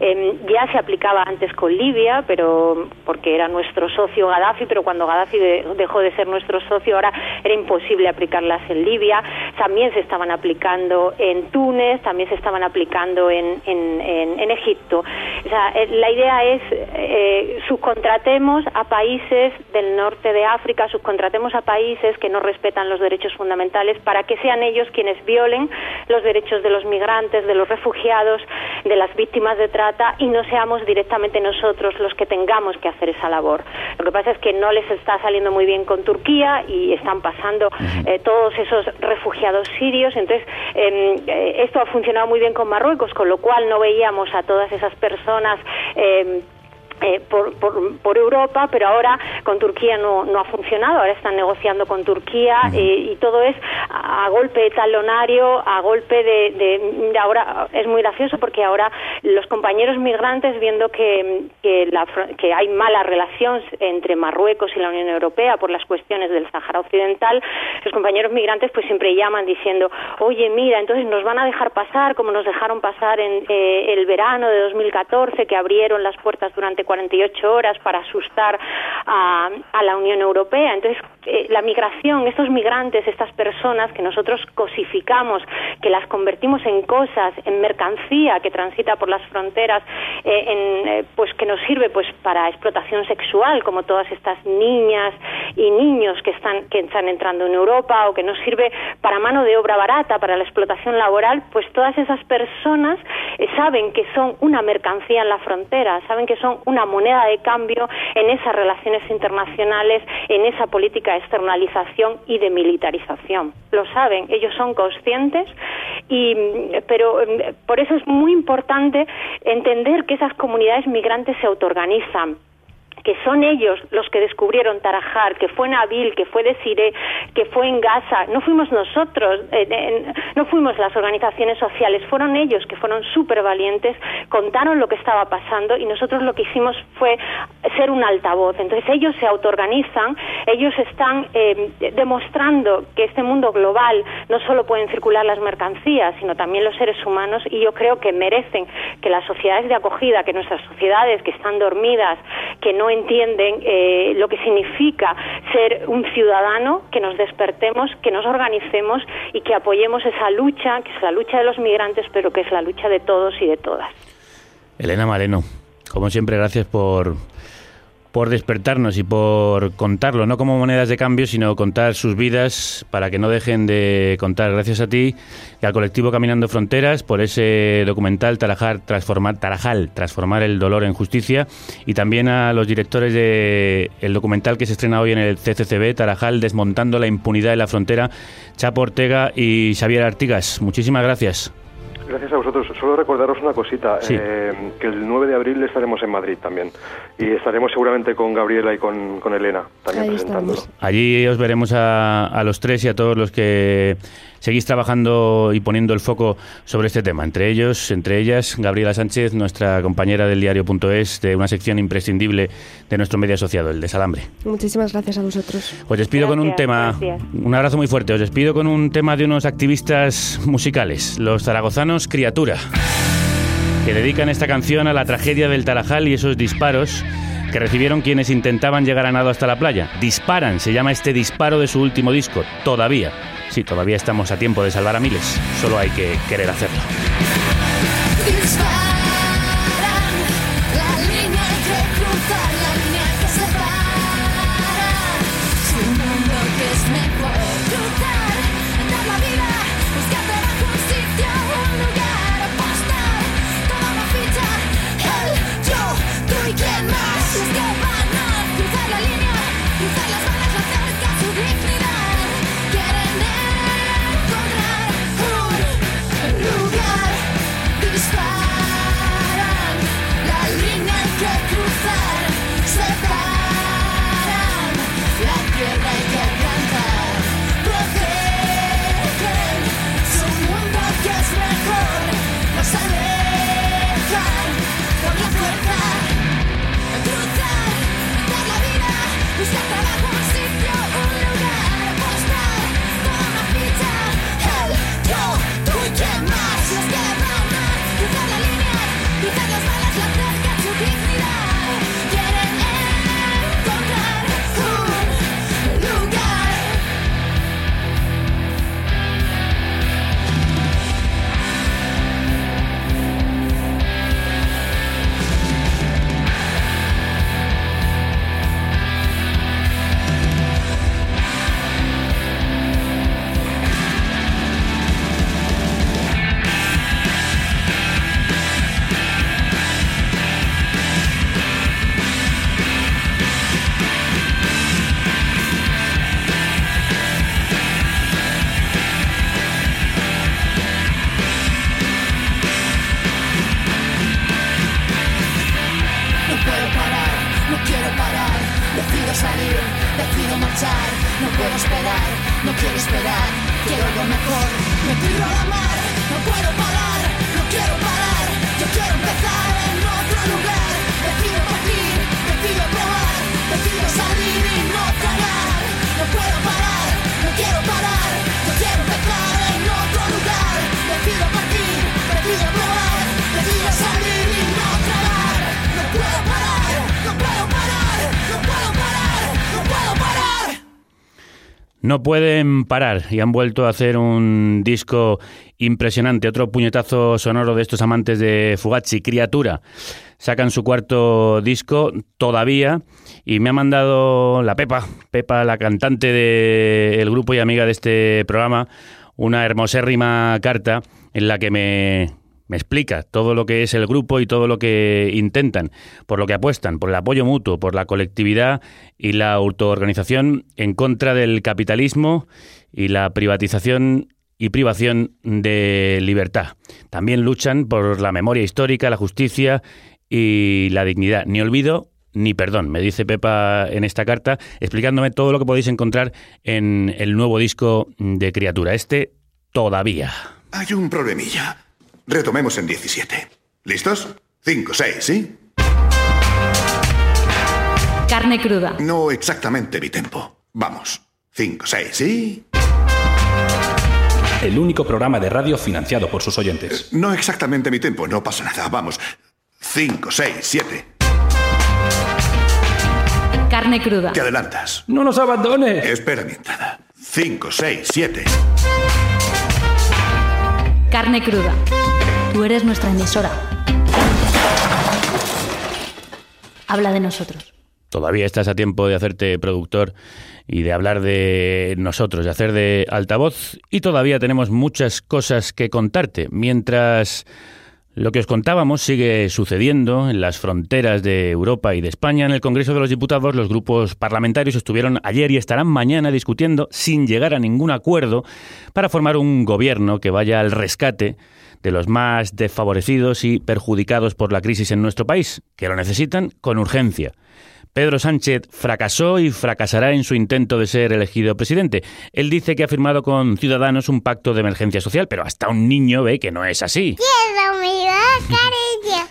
Em, 0.00 0.38
ya 0.48 0.66
se 0.72 0.78
aplicaba 0.78 1.22
antes 1.26 1.52
con 1.52 1.76
Libia, 1.76 2.24
pero 2.26 2.88
porque 3.04 3.34
era 3.34 3.48
nuestro 3.48 3.90
socio 3.90 4.28
Gaddafi, 4.28 4.64
pero 4.64 4.82
cuando 4.82 5.06
Gaddafi 5.06 5.38
dejó 5.76 6.00
de 6.00 6.12
ser 6.12 6.26
nuestro 6.26 6.60
socio 6.68 6.94
ahora 6.94 7.12
era 7.44 7.54
imposible 7.54 8.08
aplicarlas 8.08 8.62
en 8.70 8.84
Libia. 8.84 9.22
También 9.58 9.92
se 9.92 10.00
estaban 10.00 10.30
aplicando 10.30 11.12
en 11.18 11.50
Túnez, 11.50 12.00
también 12.02 12.28
se 12.30 12.34
estaban 12.34 12.62
aplicando 12.62 13.30
en, 13.30 13.60
Egipto. 14.46 15.04
Eh, 15.74 15.86
la 15.90 16.10
idea 16.10 16.44
es 16.44 16.62
eh, 16.70 17.58
subcontratemos 17.68 18.64
a 18.74 18.84
países 18.84 19.52
del 19.72 19.96
norte 19.96 20.32
de 20.32 20.44
África, 20.44 20.88
subcontratemos 20.88 21.54
a 21.54 21.62
países 21.62 22.16
que 22.18 22.28
no 22.28 22.40
respetan 22.40 22.88
los 22.88 23.00
derechos 23.00 23.32
fundamentales 23.34 23.98
para 24.00 24.24
que 24.24 24.36
sean 24.38 24.62
ellos 24.62 24.88
quienes 24.92 25.24
violen 25.24 25.70
los 26.08 26.22
derechos 26.22 26.62
de 26.62 26.70
los 26.70 26.84
migrantes, 26.84 27.46
de 27.46 27.54
los 27.54 27.68
refugiados, 27.68 28.42
de 28.84 28.96
las 28.96 29.14
víctimas 29.16 29.58
de 29.58 29.68
trata 29.68 30.14
y 30.18 30.26
no 30.26 30.44
seamos 30.44 30.84
directamente 30.86 31.40
nosotros 31.40 31.98
los 32.00 32.14
que 32.14 32.26
tengamos 32.26 32.76
que 32.78 32.88
hacer 32.88 33.10
esa 33.10 33.28
labor. 33.28 33.62
Lo 33.98 34.04
que 34.04 34.12
pasa 34.12 34.30
es 34.32 34.38
que 34.38 34.52
no 34.52 34.72
les 34.72 34.88
está 34.90 35.20
saliendo 35.20 35.50
muy 35.50 35.66
bien 35.66 35.84
con 35.84 36.04
Turquía 36.04 36.64
y 36.68 36.92
están 36.92 37.20
pasando 37.20 37.68
eh, 38.06 38.20
todos 38.20 38.56
esos 38.58 38.86
refugiados 39.00 39.68
sirios. 39.78 40.14
Entonces, 40.16 40.46
em, 40.74 41.16
esto 41.26 41.80
ha 41.80 41.86
funcionado 41.86 42.26
muy 42.26 42.40
bien 42.40 42.52
con 42.52 42.68
Marruecos, 42.68 43.12
con 43.14 43.28
lo 43.28 43.38
cual 43.38 43.68
no 43.68 43.78
veíamos 43.78 44.32
a 44.34 44.42
todas 44.42 44.70
esas 44.72 44.94
personas 44.96 45.55
eh, 45.96 46.42
eh, 47.00 47.20
por, 47.28 47.54
por, 47.58 48.16
Europa, 48.16 48.68
pero 48.70 48.88
ahora 48.88 49.18
con 49.44 49.58
Turquía 49.58 49.98
no, 49.98 50.24
no 50.24 50.40
ha 50.40 50.44
funcionado, 50.44 51.00
ahora 51.00 51.12
están 51.12 51.36
negociando 51.36 51.84
con 51.86 52.04
Turquía 52.04 52.62
eh, 52.72 53.10
y 53.12 53.16
todo 53.16 53.42
es 53.42 53.54
a, 53.90 54.28
golpe 54.30 54.60
de 54.60 54.70
talonario, 54.70 55.62
a 55.66 55.80
golpe 55.80 56.22
de, 56.22 56.50
de, 56.50 57.18
Ahora 57.18 57.68
es 57.72 57.86
muy 57.86 58.02
gracioso 58.02 58.38
porque 58.38 58.62
ahora 58.62 58.90
los 59.22 59.46
compañeros 59.46 59.98
migrantes, 59.98 60.58
viendo 60.60 60.88
que, 60.88 61.44
que, 61.62 61.86
la, 61.86 62.06
que 62.38 62.52
hay 62.52 62.68
mala 62.68 63.02
relación 63.02 63.62
entre 63.80 64.16
Marruecos 64.16 64.70
y 64.74 64.78
la 64.78 64.88
Unión 64.88 65.08
Europea 65.08 65.56
por 65.56 65.70
las 65.70 65.84
cuestiones 65.84 66.30
del 66.30 66.50
Sahara 66.50 66.80
Occidental, 66.80 67.42
los 67.84 67.92
compañeros 67.92 68.32
migrantes 68.32 68.70
pues 68.72 68.86
siempre 68.86 69.14
llaman 69.14 69.46
diciendo, 69.46 69.90
oye, 70.20 70.50
mira, 70.50 70.78
entonces 70.78 71.06
nos 71.06 71.24
van 71.24 71.38
a 71.38 71.46
dejar 71.46 71.70
pasar 71.72 72.14
como 72.14 72.30
nos 72.30 72.44
dejaron 72.44 72.80
pasar 72.80 73.20
en 73.20 73.44
eh, 73.48 73.92
el 73.92 74.06
verano 74.06 74.48
de 74.48 74.60
2014, 74.60 75.46
que 75.46 75.56
abrieron 75.56 76.02
las 76.02 76.16
puertas 76.18 76.54
durante 76.54 76.84
48 76.86 77.52
horas 77.52 77.78
para 77.80 77.98
asustar 77.98 78.58
a, 79.06 79.50
a 79.72 79.82
la 79.82 79.96
Unión 79.96 80.20
Europea. 80.20 80.72
Entonces, 80.74 81.02
eh, 81.26 81.46
la 81.50 81.62
migración, 81.62 82.26
estos 82.26 82.48
migrantes, 82.48 83.06
estas 83.06 83.32
personas 83.32 83.92
que 83.92 84.02
nosotros 84.02 84.40
cosificamos, 84.54 85.42
que 85.82 85.90
las 85.90 86.06
convertimos 86.06 86.64
en 86.64 86.82
cosas, 86.82 87.34
en 87.44 87.60
mercancía 87.60 88.40
que 88.40 88.50
transita 88.50 88.96
por 88.96 89.08
las 89.08 89.22
fronteras, 89.28 89.82
eh, 90.24 90.44
en, 90.46 90.88
eh, 90.88 91.04
pues 91.14 91.32
que 91.34 91.46
nos 91.46 91.60
sirve 91.66 91.90
pues 91.90 92.06
para 92.22 92.48
explotación 92.48 93.04
sexual, 93.06 93.62
como 93.64 93.82
todas 93.82 94.10
estas 94.12 94.38
niñas 94.44 95.14
y 95.56 95.70
niños 95.70 96.20
que 96.22 96.30
están 96.30 96.68
que 96.68 96.80
están 96.80 97.08
entrando 97.08 97.46
en 97.46 97.54
Europa 97.54 98.08
o 98.08 98.14
que 98.14 98.22
nos 98.22 98.38
sirve 98.40 98.70
para 99.00 99.18
mano 99.18 99.42
de 99.44 99.56
obra 99.56 99.76
barata, 99.76 100.18
para 100.18 100.36
la 100.36 100.44
explotación 100.44 100.96
laboral, 100.98 101.42
pues 101.52 101.66
todas 101.72 101.96
esas 101.98 102.22
personas 102.24 102.98
eh, 103.38 103.48
saben 103.56 103.92
que 103.92 104.06
son 104.14 104.36
una 104.40 104.62
mercancía 104.62 105.22
en 105.22 105.28
la 105.28 105.38
frontera, 105.38 106.00
saben 106.06 106.26
que 106.26 106.36
son 106.36 106.58
una 106.66 106.86
moneda 106.86 107.26
de 107.26 107.38
cambio 107.38 107.88
en 108.14 108.30
esas 108.30 108.54
relaciones 108.54 109.02
internacionales, 109.10 110.02
en 110.28 110.46
esa 110.46 110.66
política 110.66 111.15
externalización 111.16 112.18
y 112.26 112.38
de 112.38 112.50
militarización. 112.50 113.52
Lo 113.72 113.84
saben, 113.92 114.26
ellos 114.28 114.54
son 114.56 114.74
conscientes 114.74 115.46
y 116.08 116.34
pero 116.86 117.18
mm, 117.18 117.66
por 117.66 117.80
eso 117.80 117.94
es 117.94 118.06
muy 118.06 118.32
importante 118.32 119.06
entender 119.44 120.04
que 120.04 120.14
esas 120.14 120.34
comunidades 120.34 120.86
migrantes 120.86 121.36
se 121.40 121.46
autoorganizan 121.46 122.36
que 123.06 123.16
son 123.22 123.44
ellos 123.44 123.78
los 123.92 124.10
que 124.10 124.18
descubrieron 124.18 124.80
Tarajal, 124.80 125.38
que 125.38 125.46
fue 125.46 125.68
Nabil, 125.68 126.12
que 126.16 126.24
fue 126.24 126.42
Desiré, 126.42 126.92
que 127.36 127.44
fue 127.44 127.68
en 127.68 127.80
Gaza. 127.80 128.26
No 128.32 128.40
fuimos 128.40 128.72
nosotros, 128.72 129.42
eh, 129.52 130.12
no 130.34 130.44
fuimos 130.46 130.76
las 130.76 130.94
organizaciones 130.96 131.56
sociales, 131.56 132.02
fueron 132.10 132.34
ellos 132.34 132.66
que 132.66 132.74
fueron 132.74 133.04
súper 133.14 133.44
valientes, 133.44 133.96
contaron 134.28 134.80
lo 134.80 134.88
que 134.88 134.96
estaba 134.96 135.26
pasando 135.26 135.76
y 135.76 135.86
nosotros 135.86 136.20
lo 136.24 136.34
que 136.34 136.42
hicimos 136.42 136.76
fue 136.98 137.16
ser 137.76 137.92
un 137.92 138.02
altavoz. 138.02 138.58
Entonces 138.58 138.90
ellos 138.90 139.14
se 139.20 139.26
autoorganizan, 139.28 140.16
ellos 140.48 140.74
están 140.76 141.28
eh, 141.32 141.70
demostrando 141.94 142.86
que 142.96 143.04
este 143.04 143.22
mundo 143.22 143.52
global 143.52 144.02
no 144.28 144.40
solo 144.40 144.66
pueden 144.66 144.88
circular 144.88 145.24
las 145.24 145.38
mercancías, 145.38 146.12
sino 146.18 146.34
también 146.34 146.64
los 146.64 146.74
seres 146.74 146.96
humanos 147.06 147.44
y 147.50 147.60
yo 147.60 147.72
creo 147.72 148.00
que 148.00 148.10
merecen 148.10 148.66
que 149.00 149.10
las 149.10 149.24
sociedades 149.26 149.68
de 149.68 149.76
acogida, 149.76 150.24
que 150.24 150.32
nuestras 150.32 150.60
sociedades 150.62 151.22
que 151.22 151.30
están 151.30 151.60
dormidas, 151.60 152.18
que 152.60 152.72
no 152.72 152.90
entienden 152.98 153.62
eh, 153.62 154.14
lo 154.16 154.28
que 154.28 154.36
significa 154.38 155.14
ser 155.52 155.84
un 155.86 156.04
ciudadano, 156.12 156.82
que 156.90 157.00
nos 157.00 157.16
despertemos, 157.16 157.90
que 158.02 158.10
nos 158.10 158.24
organicemos 158.26 159.02
y 159.32 159.40
que 159.40 159.54
apoyemos 159.54 160.04
esa 160.04 160.30
lucha, 160.30 160.82
que 160.82 160.94
es 160.94 161.02
la 161.02 161.12
lucha 161.12 161.38
de 161.38 161.44
los 161.44 161.58
migrantes, 161.58 162.06
pero 162.12 162.30
que 162.30 162.40
es 162.40 162.50
la 162.50 162.62
lucha 162.62 162.88
de 162.88 163.00
todos 163.00 163.34
y 163.40 163.46
de 163.46 163.56
todas. 163.56 163.88
Elena 164.78 165.06
Maleno, 165.06 165.42
como 165.92 166.10
siempre, 166.10 166.36
gracias 166.36 166.66
por, 166.66 167.14
por 168.16 168.30
despertarnos 168.30 168.96
y 168.96 169.02
por 169.02 169.72
contarlo, 169.72 170.24
no 170.24 170.38
como 170.38 170.58
monedas 170.58 170.88
de 170.88 170.96
cambio, 170.96 171.26
sino 171.26 171.54
contar 171.54 171.94
sus 171.94 172.16
vidas 172.16 172.86
para 172.90 173.10
que 173.10 173.18
no 173.18 173.28
dejen 173.28 173.66
de 173.66 174.16
contar. 174.18 174.52
Gracias 174.52 174.80
a 174.80 174.86
ti 174.86 175.14
y 175.60 175.66
al 175.66 175.74
colectivo 175.74 176.10
Caminando 176.10 176.48
Fronteras 176.48 177.02
por 177.02 177.20
ese 177.20 177.84
documental 177.84 178.38
Tarajal, 178.38 178.80
transformar, 178.86 179.36
Tarajal, 179.36 179.90
transformar 179.92 180.42
el 180.42 180.58
dolor 180.58 180.84
en 180.84 180.94
justicia 180.94 181.46
y 181.84 181.92
también 181.92 182.28
a 182.28 182.54
los 182.54 182.66
directores 182.66 183.12
del 183.12 183.90
el 184.00 184.14
documental 184.14 184.56
que 184.56 184.64
se 184.64 184.72
estrena 184.72 185.02
hoy 185.02 185.12
en 185.12 185.18
el 185.18 185.36
CCCB, 185.36 185.94
Tarajal, 185.94 186.40
desmontando 186.40 186.98
la 186.98 187.08
impunidad 187.08 187.52
en 187.52 187.58
la 187.58 187.66
frontera, 187.66 188.10
Chapo 188.56 188.80
Ortega 188.80 189.30
y 189.36 189.74
Xavier 189.74 190.04
Artigas. 190.04 190.62
Muchísimas 190.62 191.02
gracias. 191.02 191.52
Gracias 192.08 192.32
a 192.32 192.36
vosotros. 192.36 192.66
Solo 192.78 192.96
recordaros 192.96 193.38
una 193.42 193.52
cosita, 193.52 194.00
Sí. 194.00 194.16
eh, 194.18 194.52
que 194.78 194.86
el 194.86 195.06
9 195.06 195.26
de 195.26 195.34
abril 195.34 195.62
estaremos 195.64 196.02
en 196.02 196.10
Madrid 196.10 196.38
también. 196.40 196.70
Y 197.18 197.30
estaremos 197.32 197.72
seguramente 197.72 198.14
con 198.14 198.32
Gabriela 198.34 198.72
y 198.74 198.78
con, 198.78 199.18
con 199.20 199.34
Elena 199.34 199.64
también 199.84 200.04
Ahí 200.04 200.10
presentándolo. 200.10 200.58
estamos. 200.58 200.76
Allí 200.80 201.26
os 201.26 201.38
veremos 201.38 201.72
a, 201.72 202.26
a 202.26 202.44
los 202.44 202.60
tres 202.60 202.84
y 202.84 202.88
a 202.88 202.94
todos 202.94 203.16
los 203.16 203.30
que 203.32 203.96
seguís 204.46 204.64
trabajando 204.64 205.50
y 205.52 205.58
poniendo 205.58 205.92
el 205.92 205.98
foco 205.98 206.36
sobre 206.66 206.86
este 206.86 207.02
tema. 207.02 207.24
Entre 207.24 207.50
ellos, 207.50 207.90
entre 207.90 208.20
ellas, 208.20 208.54
Gabriela 208.56 208.94
Sánchez, 208.94 209.34
nuestra 209.34 209.82
compañera 209.82 210.28
del 210.28 210.40
diario.es, 210.40 211.20
de 211.20 211.34
una 211.34 211.48
sección 211.48 211.80
imprescindible 211.80 212.48
de 212.88 212.96
nuestro 212.96 213.18
medio 213.18 213.34
asociado, 213.34 213.70
el 213.70 213.80
Desalambre. 213.80 214.22
Muchísimas 214.44 214.92
gracias 214.92 215.18
a 215.18 215.22
vosotros. 215.22 215.74
Os 215.88 215.98
despido 215.98 216.28
con 216.28 216.38
un 216.38 216.54
tema, 216.54 216.92
gracias. 216.92 217.22
un 217.42 217.54
abrazo 217.56 217.76
muy 217.76 217.88
fuerte. 217.88 218.12
Os 218.12 218.20
despido 218.20 218.54
con 218.54 218.68
un 218.68 218.92
tema 218.92 219.16
de 219.16 219.24
unos 219.24 219.46
activistas 219.46 220.38
musicales, 220.46 221.18
los 221.18 221.42
zaragozanos 221.42 222.06
Criatura, 222.06 222.56
que 223.84 223.94
dedican 223.94 224.28
esta 224.28 224.46
canción 224.46 224.86
a 224.86 224.92
la 224.92 225.04
tragedia 225.06 225.48
del 225.48 225.64
Tarajal 225.64 226.06
y 226.06 226.14
esos 226.14 226.36
disparos 226.36 227.04
que 227.56 227.60
recibieron 227.60 228.02
quienes 228.02 228.28
intentaban 228.28 228.84
llegar 228.84 229.06
a 229.06 229.12
nado 229.12 229.30
hasta 229.30 229.46
la 229.46 229.58
playa. 229.58 229.88
Disparan, 229.98 230.60
se 230.60 230.74
llama 230.74 230.92
este 230.92 231.14
disparo 231.14 231.58
de 231.58 231.66
su 231.66 231.80
último 231.80 232.12
disco, 232.12 232.44
todavía. 232.64 233.12
Sí, 233.48 233.64
todavía 233.64 233.96
estamos 233.96 234.30
a 234.30 234.38
tiempo 234.38 234.62
de 234.62 234.70
salvar 234.70 234.94
a 234.94 235.00
miles, 235.00 235.40
solo 235.58 235.78
hay 235.78 235.88
que 235.88 236.18
querer 236.28 236.50
hacerlo. 236.50 236.76
Decido 349.34 350.36
marchar. 350.38 350.88
No 351.22 351.28
puedo 351.36 351.54
esperar, 351.56 352.06
no 352.44 352.52
quiero 352.52 352.76
esperar. 352.76 353.28
Quiero 353.66 353.86
lo 353.98 354.04
mejor, 354.04 354.48
me 354.86 354.94
tiro 355.02 355.24
a 355.24 355.32
la 355.38 355.44
mar. 355.44 355.76
No 356.12 356.18
puedo 356.30 356.50
parar, 356.62 357.00
no 357.36 357.42
quiero 357.50 357.74
parar. 357.86 358.24
Yo 358.60 358.66
quiero 358.74 358.94
empezar 358.94 359.50
en 359.66 359.78
otro 359.98 360.20
lugar. 360.32 360.70
Decido 361.06 361.55
No 381.86 382.02
pueden 382.02 382.64
parar 382.64 383.02
y 383.10 383.20
han 383.20 383.30
vuelto 383.30 383.64
a 383.64 383.68
hacer 383.68 383.96
un 383.96 384.62
disco 384.64 385.20
impresionante, 385.56 386.26
otro 386.26 386.50
puñetazo 386.50 387.16
sonoro 387.16 387.54
de 387.54 387.62
estos 387.62 387.80
amantes 387.80 388.18
de 388.18 388.56
Fugazi, 388.58 389.02
Criatura. 389.02 389.60
Sacan 390.18 390.50
su 390.50 390.64
cuarto 390.64 391.40
disco 391.42 391.92
todavía 392.18 392.82
y 393.24 393.38
me 393.38 393.50
ha 393.50 393.52
mandado 393.52 394.42
la 394.42 394.56
Pepa, 394.56 394.84
Pepa, 395.12 395.44
la 395.44 395.58
cantante 395.58 396.08
del 396.08 397.08
grupo 397.08 397.34
y 397.34 397.38
amiga 397.38 397.64
de 397.64 397.70
este 397.70 398.24
programa, 398.26 398.66
una 399.14 399.46
hermosérrima 399.46 400.36
carta 400.42 400.82
en 401.14 401.28
la 401.28 401.38
que 401.38 401.52
me, 401.52 402.08
me 402.48 402.56
explica 402.56 403.02
todo 403.02 403.34
lo 403.34 403.46
que 403.46 403.62
es 403.62 403.74
el 403.74 403.86
grupo 403.86 404.20
y 404.20 404.26
todo 404.26 404.46
lo 404.46 404.58
que 404.58 405.10
intentan, 405.14 405.70
por 406.06 406.18
lo 406.18 406.26
que 406.26 406.34
apuestan, 406.34 406.78
por 406.78 406.90
el 406.90 406.94
apoyo 406.94 407.24
mutuo, 407.24 407.58
por 407.58 407.74
la 407.74 407.86
colectividad 407.86 408.62
y 408.98 409.12
la 409.12 409.32
autoorganización 409.32 410.44
en 410.56 410.74
contra 410.74 411.14
del 411.14 411.42
capitalismo 411.42 412.26
y 412.72 412.88
la 412.88 413.10
privatización 413.10 414.08
y 414.38 414.50
privación 414.50 415.16
de 415.22 415.98
libertad. 416.02 416.56
También 416.90 417.22
luchan 417.22 417.66
por 417.66 418.00
la 418.00 418.12
memoria 418.12 418.42
histórica, 418.42 418.90
la 418.90 418.96
justicia 418.96 419.62
y 420.08 420.68
la 420.70 420.84
dignidad. 420.84 421.24
Ni 421.26 421.40
olvido 421.40 421.90
ni 422.16 422.32
perdón, 422.32 422.70
me 422.70 422.80
dice 422.80 423.04
Pepa 423.04 423.68
en 423.68 423.84
esta 423.84 424.06
carta, 424.06 424.38
explicándome 424.60 425.10
todo 425.10 425.32
lo 425.32 425.38
que 425.38 425.44
podéis 425.44 425.68
encontrar 425.68 426.12
en 426.44 426.94
el 426.96 427.14
nuevo 427.14 427.38
disco 427.38 427.88
de 427.98 428.32
Criatura. 428.32 428.72
Este 428.72 429.12
todavía. 429.52 430.10
Hay 430.50 430.72
un 430.72 430.88
problemilla. 430.88 431.65
Retomemos 432.06 432.56
en 432.58 432.66
17. 432.66 433.28
¿Listos? 433.64 434.08
5, 434.44 434.74
6, 434.74 434.96
¿sí? 435.00 435.36
Carne 438.08 438.40
cruda. 438.40 438.76
No 438.78 439.10
exactamente 439.10 439.80
mi 439.80 439.90
tempo. 439.90 440.44
Vamos. 440.52 441.02
5, 441.32 441.66
6, 441.66 441.88
¿sí? 441.92 442.46
El 444.42 444.58
único 444.58 444.86
programa 444.86 445.18
de 445.18 445.28
radio 445.28 445.58
financiado 445.58 446.08
por 446.08 446.22
sus 446.22 446.38
oyentes. 446.38 446.92
No 446.92 447.12
exactamente 447.12 447.70
mi 447.70 447.80
tempo, 447.80 448.06
no 448.06 448.22
pasa 448.22 448.44
nada. 448.44 448.68
Vamos. 448.68 449.00
5, 449.60 450.10
6, 450.10 450.36
7. 450.40 450.84
Carne 453.50 453.82
cruda. 453.82 454.12
Te 454.12 454.20
adelantas. 454.20 454.84
¡No 454.86 455.02
nos 455.02 455.18
abandones! 455.18 455.84
Espera 455.84 456.22
mi 456.22 456.32
entrada. 456.32 456.78
5, 456.94 457.50
6, 457.50 457.88
7. 457.92 458.24
Carne 460.90 461.22
cruda. 461.22 461.52
Tú 462.36 462.44
eres 462.44 462.64
nuestra 462.64 462.90
emisora. 462.90 463.30
Habla 466.66 466.92
de 466.92 467.00
nosotros. 467.00 467.54
Todavía 467.88 468.26
estás 468.26 468.46
a 468.46 468.54
tiempo 468.54 468.86
de 468.86 468.94
hacerte 468.94 469.38
productor 469.38 469.94
y 470.46 470.60
de 470.60 470.74
hablar 470.74 471.00
de 471.00 471.76
nosotros, 471.78 472.26
de 472.26 472.30
hacer 472.30 472.52
de 472.52 472.84
altavoz 472.90 473.58
y 473.70 473.80
todavía 473.80 474.18
tenemos 474.18 474.50
muchas 474.50 475.00
cosas 475.00 475.54
que 475.54 475.70
contarte. 475.70 476.28
Mientras 476.30 477.24
lo 477.94 478.12
que 478.12 478.18
os 478.18 478.26
contábamos 478.26 478.82
sigue 478.82 479.30
sucediendo 479.30 480.10
en 480.10 480.20
las 480.20 480.38
fronteras 480.38 481.02
de 481.02 481.30
Europa 481.30 481.74
y 481.74 481.80
de 481.80 481.88
España. 481.88 482.26
En 482.26 482.32
el 482.32 482.42
Congreso 482.42 482.74
de 482.74 482.80
los 482.80 482.90
Diputados 482.90 483.34
los 483.34 483.48
grupos 483.48 483.94
parlamentarios 483.94 484.56
estuvieron 484.56 485.00
ayer 485.04 485.30
y 485.30 485.38
estarán 485.38 485.68
mañana 485.68 486.10
discutiendo 486.10 486.68
sin 486.70 487.06
llegar 487.06 487.32
a 487.32 487.38
ningún 487.38 487.70
acuerdo 487.70 488.24
para 488.74 488.90
formar 488.90 489.16
un 489.16 489.46
gobierno 489.46 490.00
que 490.00 490.10
vaya 490.10 490.38
al 490.38 490.50
rescate 490.50 491.16
de 491.66 491.72
los 491.72 491.88
más 491.88 492.36
desfavorecidos 492.36 493.24
y 493.24 493.40
perjudicados 493.40 494.14
por 494.14 494.32
la 494.32 494.40
crisis 494.40 494.70
en 494.70 494.82
nuestro 494.82 495.04
país, 495.04 495.42
que 495.56 495.66
lo 495.66 495.74
necesitan 495.74 496.30
con 496.40 496.58
urgencia. 496.58 497.10
Pedro 497.72 497.98
Sánchez 497.98 498.42
fracasó 498.48 499.18
y 499.18 499.32
fracasará 499.32 499.90
en 499.90 500.04
su 500.04 500.14
intento 500.14 500.60
de 500.60 500.68
ser 500.68 500.92
elegido 500.92 501.36
presidente. 501.36 501.82
Él 502.12 502.30
dice 502.30 502.54
que 502.54 502.62
ha 502.62 502.68
firmado 502.68 503.02
con 503.02 503.36
Ciudadanos 503.36 503.88
un 503.88 504.00
pacto 504.00 504.32
de 504.32 504.42
emergencia 504.42 504.80
social, 504.80 505.08
pero 505.08 505.24
hasta 505.24 505.48
un 505.48 505.68
niño 505.68 506.04
ve 506.04 506.20
que 506.20 506.30
no 506.30 506.44
es 506.44 506.62
así. 506.62 506.96
Quiero 506.96 507.60
mi 507.60 507.84
bocadillo. 508.28 509.08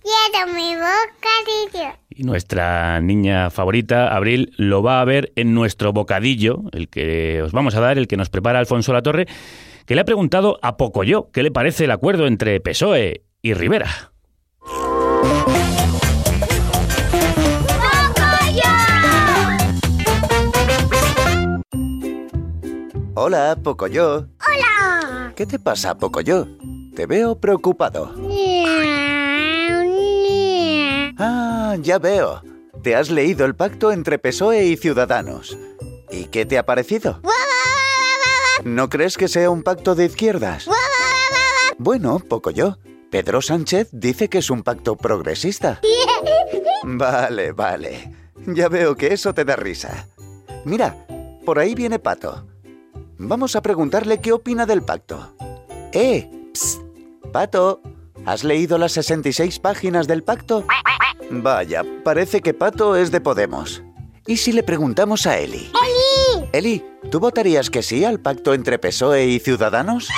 Quiero 0.00 0.54
mi 0.54 0.76
bocadillo. 0.76 1.98
Y 2.08 2.22
nuestra 2.22 3.00
niña 3.00 3.50
favorita, 3.50 4.14
Abril, 4.14 4.52
lo 4.58 4.84
va 4.84 5.00
a 5.00 5.04
ver 5.04 5.32
en 5.34 5.54
nuestro 5.54 5.92
bocadillo, 5.92 6.62
el 6.70 6.88
que 6.88 7.42
os 7.42 7.50
vamos 7.50 7.74
a 7.74 7.80
dar, 7.80 7.98
el 7.98 8.06
que 8.06 8.16
nos 8.16 8.30
prepara 8.30 8.60
Alfonso 8.60 8.92
Latorre, 8.92 9.26
que 9.86 9.94
le 9.94 10.00
ha 10.00 10.04
preguntado 10.04 10.58
a 10.62 10.76
Pocoyo 10.76 11.30
qué 11.32 11.42
le 11.42 11.52
parece 11.52 11.84
el 11.84 11.92
acuerdo 11.92 12.26
entre 12.26 12.60
PSOE 12.60 13.24
y 13.40 13.54
Rivera. 13.54 14.12
Hola, 23.14 23.56
Pocoyo. 23.62 24.28
Hola. 24.46 25.32
¿Qué 25.36 25.46
te 25.46 25.58
pasa, 25.58 25.96
Pocoyo? 25.96 26.46
Te 26.94 27.06
veo 27.06 27.40
preocupado. 27.40 28.12
Ah, 31.18 31.76
ya 31.80 31.98
veo. 31.98 32.42
Te 32.82 32.94
has 32.94 33.10
leído 33.10 33.46
el 33.46 33.54
pacto 33.54 33.90
entre 33.92 34.18
PSOE 34.18 34.66
y 34.66 34.76
Ciudadanos. 34.76 35.56
¿Y 36.10 36.24
qué 36.26 36.44
te 36.44 36.58
ha 36.58 36.66
parecido? 36.66 37.20
¿No 38.66 38.88
crees 38.88 39.16
que 39.16 39.28
sea 39.28 39.48
un 39.48 39.62
pacto 39.62 39.94
de 39.94 40.06
izquierdas? 40.06 40.68
Bueno, 41.78 42.18
Pocoyo. 42.18 42.78
Pedro 43.12 43.40
Sánchez 43.40 43.90
dice 43.92 44.28
que 44.28 44.38
es 44.38 44.50
un 44.50 44.64
pacto 44.64 44.96
progresista. 44.96 45.80
Vale, 46.82 47.52
vale. 47.52 48.12
Ya 48.44 48.68
veo 48.68 48.96
que 48.96 49.12
eso 49.14 49.32
te 49.32 49.44
da 49.44 49.54
risa. 49.54 50.08
Mira, 50.64 50.96
por 51.44 51.60
ahí 51.60 51.76
viene 51.76 52.00
Pato. 52.00 52.44
Vamos 53.18 53.54
a 53.54 53.62
preguntarle 53.62 54.20
qué 54.20 54.32
opina 54.32 54.66
del 54.66 54.82
pacto. 54.82 55.32
¡Eh! 55.92 56.28
Psst, 56.52 56.82
Pato, 57.32 57.80
¿has 58.24 58.42
leído 58.42 58.78
las 58.78 58.92
66 58.92 59.60
páginas 59.60 60.08
del 60.08 60.24
pacto? 60.24 60.64
Vaya, 61.30 61.84
parece 62.04 62.40
que 62.40 62.52
Pato 62.52 62.96
es 62.96 63.12
de 63.12 63.20
Podemos. 63.20 63.82
¿Y 64.26 64.36
si 64.38 64.52
le 64.52 64.64
preguntamos 64.64 65.26
a 65.26 65.38
Eli? 65.38 65.70
¡Eli! 65.72 66.48
Eli, 66.52 66.84
¿tú 67.10 67.20
votarías 67.20 67.70
que 67.70 67.82
sí 67.82 68.04
al 68.04 68.20
pacto 68.20 68.54
entre 68.54 68.78
PSOE 68.78 69.26
y 69.26 69.38
Ciudadanos? 69.38 70.08